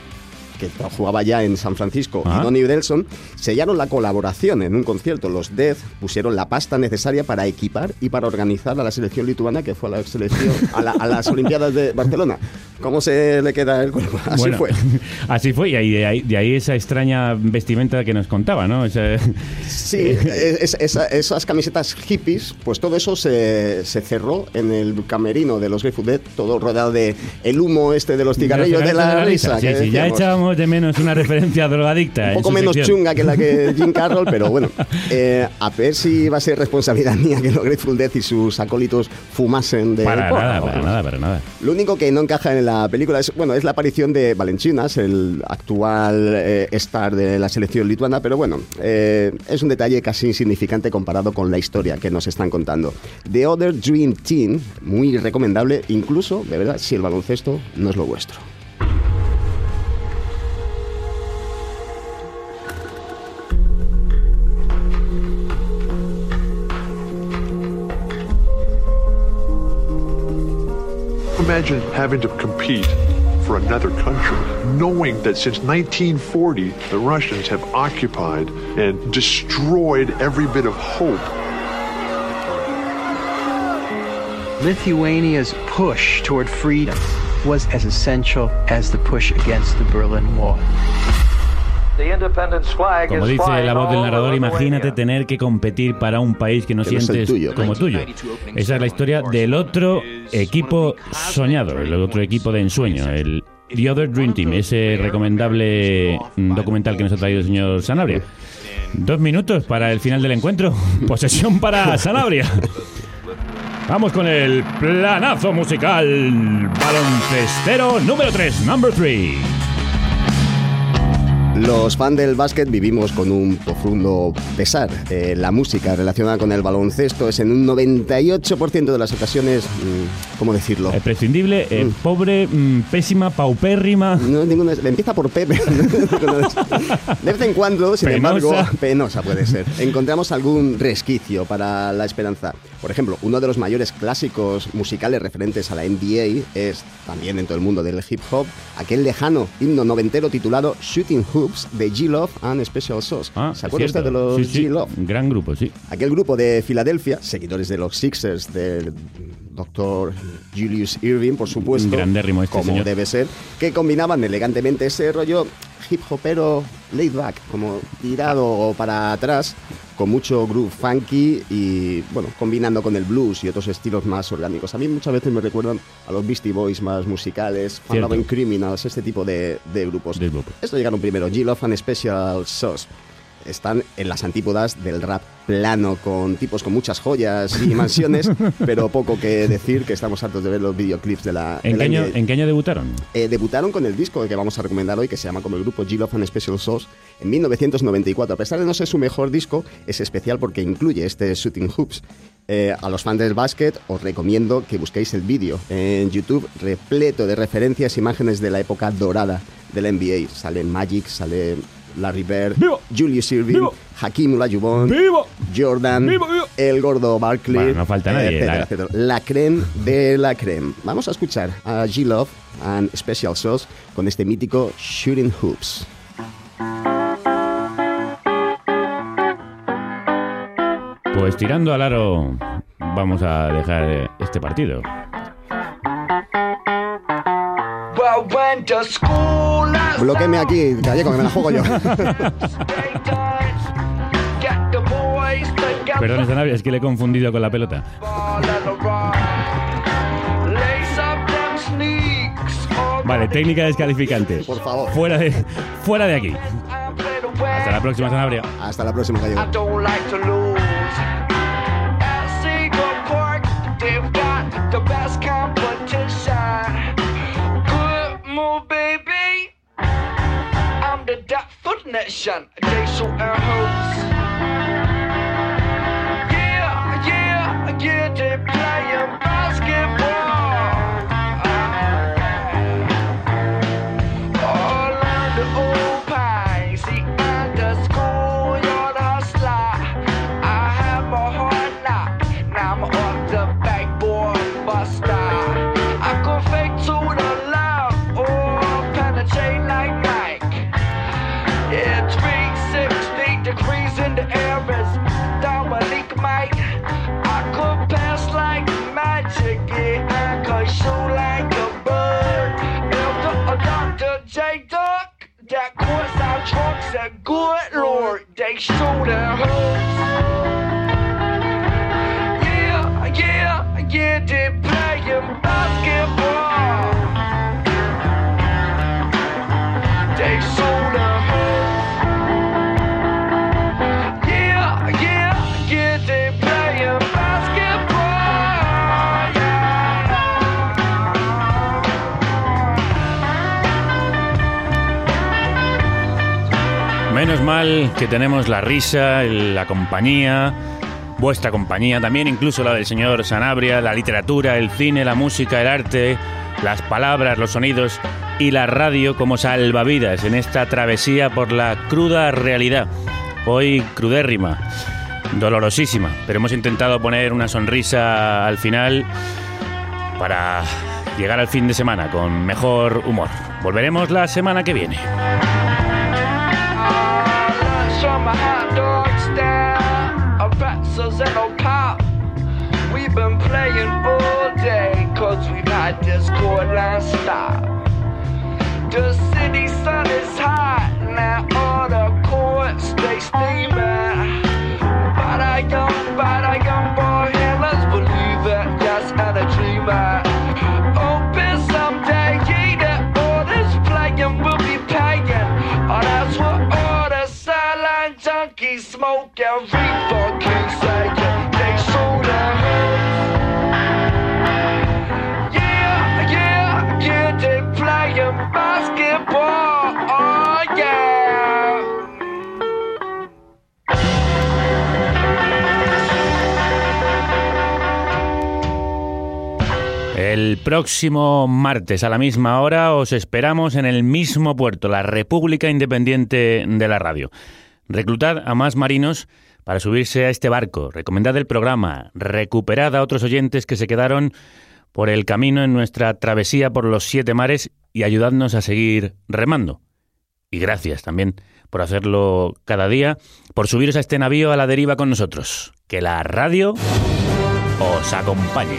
que 0.60 0.68
jugaba 0.98 1.24
ya 1.24 1.42
en 1.44 1.56
San 1.56 1.78
Francisco, 1.78 2.22
Ah. 2.26 2.40
y 2.40 2.44
Donnie 2.44 2.64
Delson, 2.66 3.08
sellaron 3.40 3.78
la 3.78 3.88
colaboración 3.88 4.62
en 4.64 4.76
un 4.76 4.84
concierto. 4.84 5.30
Los 5.30 5.56
Death 5.56 5.78
pusieron 6.00 6.36
la 6.36 6.48
pasta 6.50 6.78
necesaria 6.78 7.24
para 7.24 7.46
equipar 7.48 7.94
y 8.02 8.10
para 8.10 8.28
organizar 8.28 8.80
a 8.80 8.84
la 8.84 8.92
selección 8.92 9.26
lituana 9.26 9.64
que 9.64 9.76
fue 9.76 9.90
a 9.90 9.94
la 9.98 10.04
selección 10.04 10.54
a, 10.74 10.82
la- 10.82 10.92
a 10.92 11.08
las 11.08 11.28
Olimpiadas 11.32 11.74
de 11.74 11.92
Barcelona. 11.94 12.38
¿Cómo 12.82 13.02
se 13.02 13.42
le 13.42 13.52
queda 13.54 13.84
el 13.84 13.92
cuerpo? 13.92 14.18
Así 14.26 14.38
Bueno, 14.42 14.58
fue. 14.58 14.70
Así 15.28 15.52
fue, 15.54 15.70
y 15.70 15.76
ahí- 15.76 15.92
de 15.92 16.06
ahí, 16.06 16.22
de 16.22 16.38
ahí 16.38 16.56
esa 16.56 16.76
extraña 16.76 17.34
vestimenta 17.34 18.06
que 18.06 18.14
nos 18.14 18.28
contaba, 18.28 18.68
¿no? 18.68 18.86
Esa- 18.86 19.18
Sí, 19.68 19.98
es- 20.00 20.76
esa- 20.80 21.06
esas 21.08 21.46
camisetas 21.46 21.94
hippies, 21.94 22.56
pues 22.64 22.80
todo 22.80 22.96
eso 22.96 23.16
se, 23.16 23.84
se 23.86 24.02
cerró 24.02 24.46
en 24.54 24.72
el 24.72 24.96
camerino 25.08 25.60
de 25.60 25.70
los 25.70 25.84
Grateful 25.84 26.06
Dead, 26.06 26.22
todo 26.38 26.58
rodeado 26.60 26.92
de 26.92 27.16
el 27.44 27.60
humo 27.60 27.94
este 27.94 28.16
de 28.18 28.24
los 28.26 28.38
cigarrillos 28.38 28.82
de 28.84 28.94
la, 28.94 29.26
risa. 29.26 29.60
Sí, 29.60 29.68
que 29.68 29.76
sí, 29.80 29.92
ya 29.92 30.08
echábamos 30.08 30.56
de 30.58 30.66
menos 30.68 30.98
una 31.00 31.14
referencia 31.14 31.68
drogadicta. 31.68 32.30
un 32.30 32.34
poco 32.36 32.52
menos 32.52 32.74
sección. 32.76 32.98
chunga 33.00 33.14
que 33.16 33.24
la 33.30 33.38
que 33.38 33.74
Jim 33.76 33.94
Carroll, 33.94 34.26
pero 34.30 34.50
bueno, 34.50 34.70
eh, 35.10 35.48
a 35.60 35.70
ver 35.70 35.96
si 35.96 36.30
va 36.30 36.38
a 36.38 36.42
ser 36.42 36.58
responsabilidad 36.58 37.16
mía 37.16 37.42
que 37.42 37.52
los 37.52 37.64
Grateful 37.64 37.98
Dead 37.98 38.12
y 38.16 38.22
sus 38.22 38.60
acólitos 38.60 39.10
fumasen 39.34 39.96
de 39.96 40.04
Para 40.04 40.30
porra, 40.30 40.42
nada, 40.42 40.60
vamos. 40.60 40.70
para 40.72 40.86
nada, 40.86 41.04
para 41.04 41.18
nada. 41.18 41.42
Lo 41.62 41.72
único 41.72 41.98
que 41.98 42.12
no 42.12 42.22
encaja 42.22 42.58
en 42.58 42.66
la 42.66 42.88
película 42.90 43.20
es, 43.20 43.32
bueno, 43.36 43.54
es 43.54 43.64
la 43.64 43.72
aparición 43.72 44.14
de 44.14 44.34
Valenciunas, 44.34 44.98
el 44.98 45.44
actual 45.48 46.34
eh, 46.36 46.68
star 46.72 47.16
de 47.16 47.40
la 47.40 47.50
selección 47.50 47.88
lituana, 47.88 48.22
pero 48.22 48.38
bueno, 48.38 48.60
eh, 48.82 49.32
es 49.48 49.62
un 49.62 49.70
detalle 49.70 50.02
casi 50.02 50.28
insignificante 50.28 50.90
comparado 50.90 51.32
con 51.32 51.52
la 51.52 51.58
historia 51.58 51.98
que 51.98 52.10
nos 52.10 52.28
están 52.28 52.50
contando. 52.50 52.94
The 53.32 53.46
Other 53.46 53.80
Dream 53.80 54.14
Team, 54.14 54.60
muy 54.82 55.18
recomendable, 55.18 55.82
incluso, 55.90 56.44
de 56.50 56.58
verdad, 56.58 56.78
si 56.78 56.96
el 56.96 57.02
baloncesto 57.02 57.60
no 57.76 57.90
es 57.90 57.96
lo 57.96 58.06
vuestro. 58.06 58.40
Imagine 71.50 71.82
having 71.94 72.22
to 72.22 72.28
compete 72.38 72.86
for 73.44 73.58
another 73.58 73.90
country, 73.90 74.38
knowing 74.74 75.20
that 75.24 75.36
since 75.36 75.58
1940, 75.58 76.70
the 76.92 77.00
Russians 77.00 77.48
have 77.48 77.64
occupied 77.74 78.48
and 78.78 79.12
destroyed 79.12 80.12
every 80.22 80.46
bit 80.46 80.68
of 80.68 80.76
hope. 80.76 81.20
Lithuania's 84.62 85.56
push 85.66 86.22
toward 86.22 86.48
freedom 86.48 87.00
was 87.44 87.66
as 87.70 87.84
essential 87.84 88.50
as 88.68 88.92
the 88.92 89.00
push 89.00 89.32
against 89.32 89.76
the 89.80 89.86
Berlin 89.86 90.38
Wall. 90.38 90.60
The 92.00 92.14
independence 92.14 92.74
flag 92.76 93.10
Como 93.10 93.28
dice 93.28 93.64
la 93.66 93.74
voz 93.74 93.92
del 93.92 94.02
narrador, 94.02 94.34
imagínate 94.34 94.94
tener 94.94 95.26
que 95.26 95.38
competir 95.38 95.96
para 95.96 96.22
un 96.22 96.34
país 96.34 96.66
que 96.66 96.74
no 96.74 96.84
Que 96.84 96.92
sientes 96.92 97.28
tuyo, 97.28 97.54
como 97.54 97.76
tuyo. 97.76 98.00
Esa 98.56 98.76
es 98.76 98.82
la 98.82 98.88
historia 98.88 99.22
del 99.22 99.54
otro 99.54 100.02
equipo 100.32 100.96
soñado, 101.12 101.78
el 101.78 101.94
otro 101.94 102.22
equipo 102.22 102.54
de 102.54 102.62
ensueño, 102.62 103.10
el 103.10 103.44
The 103.68 103.92
Other 103.92 104.10
Dream 104.10 104.34
Team, 104.34 104.54
ese 104.54 104.98
recomendable 105.02 106.18
documental 106.38 106.96
que 106.96 107.04
nos 107.04 107.12
ha 107.12 107.18
traído 107.18 107.42
el 107.42 107.46
señor 107.46 107.82
Sanabria. 107.82 108.22
Dos 108.94 109.20
minutos 109.20 109.66
para 109.66 109.92
el 109.92 110.00
final 110.00 110.22
del 110.22 110.32
encuentro. 110.32 110.74
Posesión 111.08 111.60
para 111.60 111.98
Sanabria. 111.98 112.50
Vamos 113.90 114.14
con 114.14 114.26
el 114.26 114.64
planazo 114.80 115.52
musical 115.52 116.70
baloncestero 116.80 118.00
número 118.00 118.32
3, 118.32 118.66
number 118.66 118.94
3. 118.94 119.59
Los 121.60 121.98
fans 121.98 122.16
del 122.16 122.36
básquet 122.36 122.70
vivimos 122.70 123.12
con 123.12 123.32
un 123.32 123.58
profundo 123.58 124.34
pesar. 124.56 124.90
Eh, 125.10 125.34
la 125.36 125.52
música 125.52 125.96
relacionada 125.96 126.38
con 126.38 126.52
el 126.54 126.62
baloncesto 126.62 127.28
es 127.28 127.40
en 127.40 127.52
un 127.52 127.66
98% 127.66 128.92
de 128.94 128.98
las 128.98 129.12
ocasiones, 129.12 129.66
mm, 129.66 130.38
¿cómo 130.40 130.54
decirlo? 130.54 130.94
Eh, 130.94 131.02
prescindible, 131.04 131.68
eh, 131.70 131.90
pobre, 132.02 132.48
mm, 132.48 132.84
pésima, 132.90 133.30
paupérrima. 133.30 134.16
No, 134.16 134.46
ninguna, 134.46 134.72
empieza 134.72 135.14
por 135.14 135.30
Pepe. 135.40 135.60
de 137.24 137.32
vez 137.34 137.42
en 137.42 137.54
cuando, 137.54 137.98
sin 137.98 138.10
Penosa. 138.10 138.18
embargo, 138.18 138.78
penosa 138.80 139.22
puede 139.22 139.46
ser. 139.46 139.66
Encontramos 139.80 140.32
algún 140.32 140.80
resquicio 140.80 141.46
para 141.46 141.92
la 141.92 142.06
esperanza. 142.06 142.54
Por 142.82 142.90
ejemplo, 142.90 143.18
uno 143.22 143.40
de 143.42 143.48
los 143.48 143.58
mayores 143.58 143.92
clásicos 143.92 144.74
musicales 144.74 145.22
referentes 145.22 145.72
a 145.72 145.76
la 145.76 145.84
NBA 145.84 146.42
es 146.56 146.84
también 147.06 147.36
dentro 147.36 147.56
del 147.56 147.64
mundo 147.64 147.84
del 147.84 148.02
hip 148.10 148.22
hop, 148.32 148.46
aquel 148.78 149.04
lejano 149.04 149.48
himno 149.60 149.84
noventero 149.84 150.30
titulado 150.30 150.76
Shooting 150.82 151.26
De 151.74 151.92
G-Love 151.92 152.32
and 152.42 152.64
Special 152.66 153.02
Sauce. 153.02 153.32
Ah, 153.36 153.54
¿Se 153.56 153.66
acuerda 153.68 153.86
usted 153.88 154.04
de 154.04 154.12
los 154.12 154.36
Sí, 154.38 154.46
sí, 154.46 154.64
G-Love? 154.66 154.90
Gran 154.98 155.30
grupo, 155.30 155.56
sí. 155.56 155.72
Aquel 155.90 156.10
grupo 156.12 156.36
de 156.38 156.64
Filadelfia, 156.66 157.20
seguidores 157.22 157.68
de 157.68 157.78
los 157.78 157.96
Sixers, 157.96 158.52
del 158.54 158.94
doctor 159.52 160.14
Julius 160.56 160.98
Irving, 161.02 161.34
por 161.34 161.50
supuesto, 161.50 161.90
Grandérrimo 161.96 162.44
este 162.44 162.54
como 162.54 162.66
señor. 162.72 162.86
debe 162.86 163.06
ser, 163.06 163.28
que 163.60 163.74
combinaban 163.74 164.24
elegantemente 164.24 164.86
ese 164.86 165.12
rollo 165.12 165.46
hip 165.90 166.02
hopero 166.10 166.64
laid 166.94 167.14
back, 167.14 167.36
como 167.52 167.80
tirado 168.02 168.74
para 168.78 169.12
atrás, 169.12 169.56
con 170.00 170.10
mucho 170.10 170.48
groove 170.48 170.72
funky 170.72 171.44
y, 171.50 172.02
bueno, 172.14 172.30
combinando 172.40 172.82
con 172.82 172.96
el 172.96 173.04
blues 173.04 173.44
y 173.44 173.50
otros 173.50 173.68
estilos 173.68 174.06
más 174.06 174.32
orgánicos. 174.32 174.74
A 174.74 174.78
mí 174.78 174.88
muchas 174.88 175.12
veces 175.12 175.34
me 175.34 175.42
recuerdan 175.42 175.78
a 176.08 176.14
los 176.14 176.26
Beastie 176.26 176.54
Boys 176.54 176.82
más 176.82 177.06
musicales, 177.06 177.82
Fun. 177.86 178.00
Loving 178.00 178.24
Criminals, 178.24 178.86
este 178.86 179.02
tipo 179.02 179.26
de, 179.26 179.60
de 179.74 179.86
grupos. 179.88 180.18
Esto 180.62 180.78
llegaron 180.78 181.02
primero, 181.02 181.28
G-Love 181.28 181.66
and 181.66 181.76
Special 181.76 182.46
Sauce. 182.46 182.88
Están 183.46 183.84
en 183.98 184.08
las 184.08 184.24
antípodas 184.24 184.82
del 184.82 185.02
rap 185.02 185.22
plano, 185.46 185.98
con 186.02 186.38
tipos 186.38 186.64
con 186.64 186.72
muchas 186.72 187.02
joyas 187.02 187.62
y 187.62 187.76
mansiones, 187.76 188.30
pero 188.66 188.88
poco 188.88 189.20
que 189.20 189.50
decir, 189.50 189.84
que 189.84 189.94
estamos 189.94 190.24
hartos 190.24 190.46
de 190.46 190.50
ver 190.50 190.62
los 190.62 190.78
videoclips 190.78 191.24
de 191.24 191.34
la... 191.34 191.60
¿En 191.64 191.78
de 191.78 191.78
qué, 191.78 191.90
la 191.90 192.00
año, 192.00 192.10
NBA. 192.10 192.20
¿En 192.20 192.28
qué 192.28 192.34
año 192.34 192.46
debutaron? 192.46 192.88
Eh, 193.14 193.28
debutaron 193.28 193.74
con 193.74 193.86
el 193.86 193.98
disco 193.98 194.26
que 194.26 194.36
vamos 194.36 194.58
a 194.60 194.62
recomendar 194.62 194.98
hoy, 194.98 195.10
que 195.10 195.18
se 195.18 195.28
llama 195.28 195.42
como 195.42 195.58
el 195.58 195.64
grupo 195.64 195.84
G-Love 195.84 196.14
and 196.14 196.26
Special 196.26 196.58
Sauce, 196.58 196.88
en 197.22 197.30
1994. 197.30 198.34
A 198.34 198.38
pesar 198.38 198.60
de 198.60 198.66
no 198.66 198.74
ser 198.74 198.88
su 198.88 198.98
mejor 198.98 199.32
disco, 199.32 199.64
es 199.88 200.00
especial 200.02 200.40
porque 200.40 200.62
incluye 200.62 201.06
este 201.06 201.34
Shooting 201.34 201.70
Hoops. 201.76 202.02
Eh, 202.48 202.74
a 202.82 202.90
los 202.90 203.04
fans 203.04 203.20
del 203.20 203.36
básquet 203.36 203.80
os 203.88 204.02
recomiendo 204.02 204.64
que 204.68 204.80
busquéis 204.80 205.14
el 205.14 205.22
vídeo 205.22 205.60
en 205.70 206.10
YouTube 206.10 206.50
repleto 206.60 207.28
de 207.28 207.36
referencias 207.36 207.96
e 207.96 208.00
imágenes 208.00 208.40
de 208.42 208.50
la 208.50 208.60
época 208.60 208.90
dorada 208.90 209.40
del 209.74 209.86
NBA. 209.96 210.28
Sale 210.34 210.64
Magic, 210.64 211.06
sale 211.06 211.58
Larry 212.00 212.24
Bird, 212.24 212.56
Julius 212.98 213.32
Irving, 213.32 213.68
Hakim 214.02 214.34
Olajuwon, 214.34 214.90
Jordan, 215.56 216.10
el 216.58 216.82
gordo 216.82 217.20
Barkley, 217.20 217.56
Bueno, 217.56 217.74
no 217.80 217.86
falta 217.86 218.14
nadie, 218.14 218.30
etcétera, 218.30 218.56
la- 218.56 218.64
etcétera. 218.64 218.88
La 218.94 219.20
creme 219.22 219.64
de 219.86 220.18
la 220.18 220.34
creme. 220.36 220.74
Vamos 220.84 221.08
a 221.08 221.12
escuchar 221.12 221.52
a 221.66 221.86
G-Love 221.86 222.30
and 222.64 222.90
Special 222.96 223.36
Sauce 223.36 223.68
con 223.96 224.08
este 224.08 224.26
mítico 224.26 224.72
Shooting 224.80 225.32
Hoops. 225.42 225.86
Pues 231.20 231.36
tirando 231.36 231.74
al 231.74 231.82
aro, 231.82 232.34
vamos 232.80 233.22
a 233.22 233.50
dejar 233.50 234.10
este 234.20 234.40
partido. 234.40 234.82
Bloqueme 240.00 240.38
aquí, 240.38 240.76
gallego, 240.80 241.12
que 241.12 241.18
me 241.18 241.24
la 241.24 241.30
juego 241.30 241.52
yo. 241.52 241.62
Perdón, 246.00 246.26
Zanabria, 246.26 246.56
es 246.56 246.64
que 246.64 246.72
le 246.72 246.78
he 246.78 246.82
confundido 246.82 247.34
con 247.34 247.42
la 247.42 247.50
pelota. 247.50 247.84
Vale, 253.04 253.28
técnica 253.28 253.66
descalificante. 253.66 254.44
Por 254.46 254.62
favor. 254.62 254.90
Fuera 254.92 255.18
de, 255.18 255.32
fuera 255.84 256.08
de 256.08 256.16
aquí. 256.16 256.34
Hasta 257.42 257.72
la 257.72 257.82
próxima, 257.82 258.10
Zanabria. 258.10 258.42
Hasta 258.62 258.84
la 258.86 258.94
próxima, 258.94 259.20
gallego. 259.20 259.42
Definition. 271.92 272.48
They 272.62 272.86
shooting 272.86 273.20
hoops. 273.20 273.98
Yeah, 276.32 277.08
yeah, 277.08 277.78
yeah, 277.80 278.14
they 278.14 278.38
playing 278.46 278.69
out 316.96 317.02
trunk 317.02 317.12
said, 317.12 317.24
good 317.24 317.76
lord, 317.76 318.26
they 318.36 318.56
shooting 318.56 319.38
hoops. 319.38 319.50
Yeah, 322.44 323.14
yeah, 323.16 323.90
yeah, 323.90 324.26
they 324.26 324.50
playing 324.62 325.42
basketball. 325.42 325.79
Menos 347.50 347.66
mal 347.66 347.94
que 347.98 348.06
tenemos 348.06 348.48
la 348.48 348.62
risa, 348.62 349.24
la 349.24 349.66
compañía, 349.66 350.54
vuestra 351.18 351.50
compañía 351.50 352.00
también, 352.00 352.28
incluso 352.28 352.64
la 352.64 352.76
del 352.76 352.86
señor 352.86 353.26
Sanabria, 353.26 353.82
la 353.82 353.96
literatura, 353.96 354.58
el 354.58 354.70
cine, 354.70 355.04
la 355.04 355.16
música, 355.16 355.60
el 355.60 355.68
arte, 355.68 356.16
las 356.64 356.84
palabras, 356.84 357.40
los 357.40 357.50
sonidos 357.50 358.00
y 358.38 358.52
la 358.52 358.68
radio 358.68 359.16
como 359.16 359.36
salvavidas 359.36 360.24
en 360.26 360.36
esta 360.36 360.68
travesía 360.68 361.32
por 361.32 361.52
la 361.52 361.76
cruda 361.90 362.30
realidad. 362.30 362.88
Hoy 363.48 363.82
crudérrima, 363.96 364.60
dolorosísima, 365.40 366.12
pero 366.28 366.38
hemos 366.38 366.52
intentado 366.52 367.02
poner 367.02 367.34
una 367.34 367.48
sonrisa 367.48 368.46
al 368.46 368.60
final 368.60 369.06
para 370.20 370.62
llegar 371.18 371.40
al 371.40 371.48
fin 371.48 371.68
de 371.68 371.74
semana 371.74 372.12
con 372.12 372.46
mejor 372.46 373.02
humor. 373.08 373.30
Volveremos 373.64 374.12
la 374.12 374.28
semana 374.28 374.64
que 374.64 374.74
viene. 374.74 375.00
A 381.00 381.04
and 381.04 381.34
no 381.34 381.56
pop. 381.58 382.02
We've 382.94 383.16
been 383.16 383.40
playing 383.40 383.88
all 383.88 384.54
day, 384.58 385.10
cause 385.16 385.50
we've 385.50 385.66
had 385.66 386.04
this 386.04 386.28
chord 386.32 386.68
line 386.76 387.02
stop. 387.02 387.64
The 388.92 389.14
city 389.32 389.70
sun 389.70 390.08
is 390.08 390.38
hot, 390.38 390.92
now 391.16 391.48
all 391.56 391.88
the 391.88 392.12
courts 392.28 392.92
they 393.00 393.18
steaming. 393.22 394.44
But 395.16 395.40
I 395.40 395.66
young, 395.72 396.18
but 396.18 396.44
I 396.44 396.58
young 396.68 396.88
boy 397.00 397.32
here, 397.32 397.58
let's 397.64 397.86
believe 397.96 398.44
it, 398.58 398.68
yes, 398.84 399.12
and 399.16 399.38
a 399.38 399.46
dreamer. 399.56 400.20
Open 401.00 401.56
someday, 401.72 402.44
yeah, 402.44 402.76
that 402.84 403.18
all 403.18 403.46
this 403.48 403.72
playing 403.88 404.44
will 404.44 404.58
be 404.68 404.76
paying. 404.92 405.48
Oh, 405.88 406.02
that's 406.04 406.38
what 406.38 406.60
all 406.78 407.10
the 407.10 407.26
silent 407.28 408.18
junkies 408.20 408.82
smoke 408.82 409.34
próximo 430.70 431.48
martes 431.48 432.04
a 432.04 432.10
la 432.10 432.20
misma 432.20 432.62
hora 432.62 432.94
os 432.94 433.12
esperamos 433.12 433.74
en 433.74 433.88
el 433.88 434.04
mismo 434.04 434.56
puerto, 434.56 434.88
la 434.88 435.02
República 435.02 435.68
Independiente 435.68 436.64
de 436.68 436.88
la 436.88 437.00
Radio. 437.00 437.32
Reclutad 437.88 438.48
a 438.48 438.54
más 438.54 438.76
marinos 438.76 439.28
para 439.64 439.80
subirse 439.80 440.26
a 440.26 440.30
este 440.30 440.48
barco. 440.48 440.92
Recomendad 440.92 441.36
el 441.38 441.48
programa. 441.48 442.12
Recuperad 442.14 442.96
a 442.96 443.02
otros 443.02 443.24
oyentes 443.24 443.66
que 443.66 443.78
se 443.78 443.88
quedaron 443.88 444.32
por 444.92 445.10
el 445.10 445.26
camino 445.26 445.64
en 445.64 445.74
nuestra 445.74 446.14
travesía 446.14 446.70
por 446.70 446.86
los 446.86 447.04
siete 447.06 447.34
mares 447.34 447.72
y 447.92 448.04
ayudadnos 448.04 448.54
a 448.54 448.62
seguir 448.62 449.16
remando. 449.28 449.82
Y 450.52 450.60
gracias 450.60 451.02
también 451.02 451.34
por 451.72 451.82
hacerlo 451.82 452.54
cada 452.66 452.88
día, 452.88 453.18
por 453.56 453.68
subiros 453.68 453.96
a 453.96 454.02
este 454.02 454.20
navío 454.20 454.52
a 454.52 454.56
la 454.56 454.68
deriva 454.68 454.98
con 454.98 455.10
nosotros. 455.10 455.74
Que 455.88 456.00
la 456.00 456.22
radio 456.22 456.76
os 457.80 458.14
acompañe. 458.14 458.78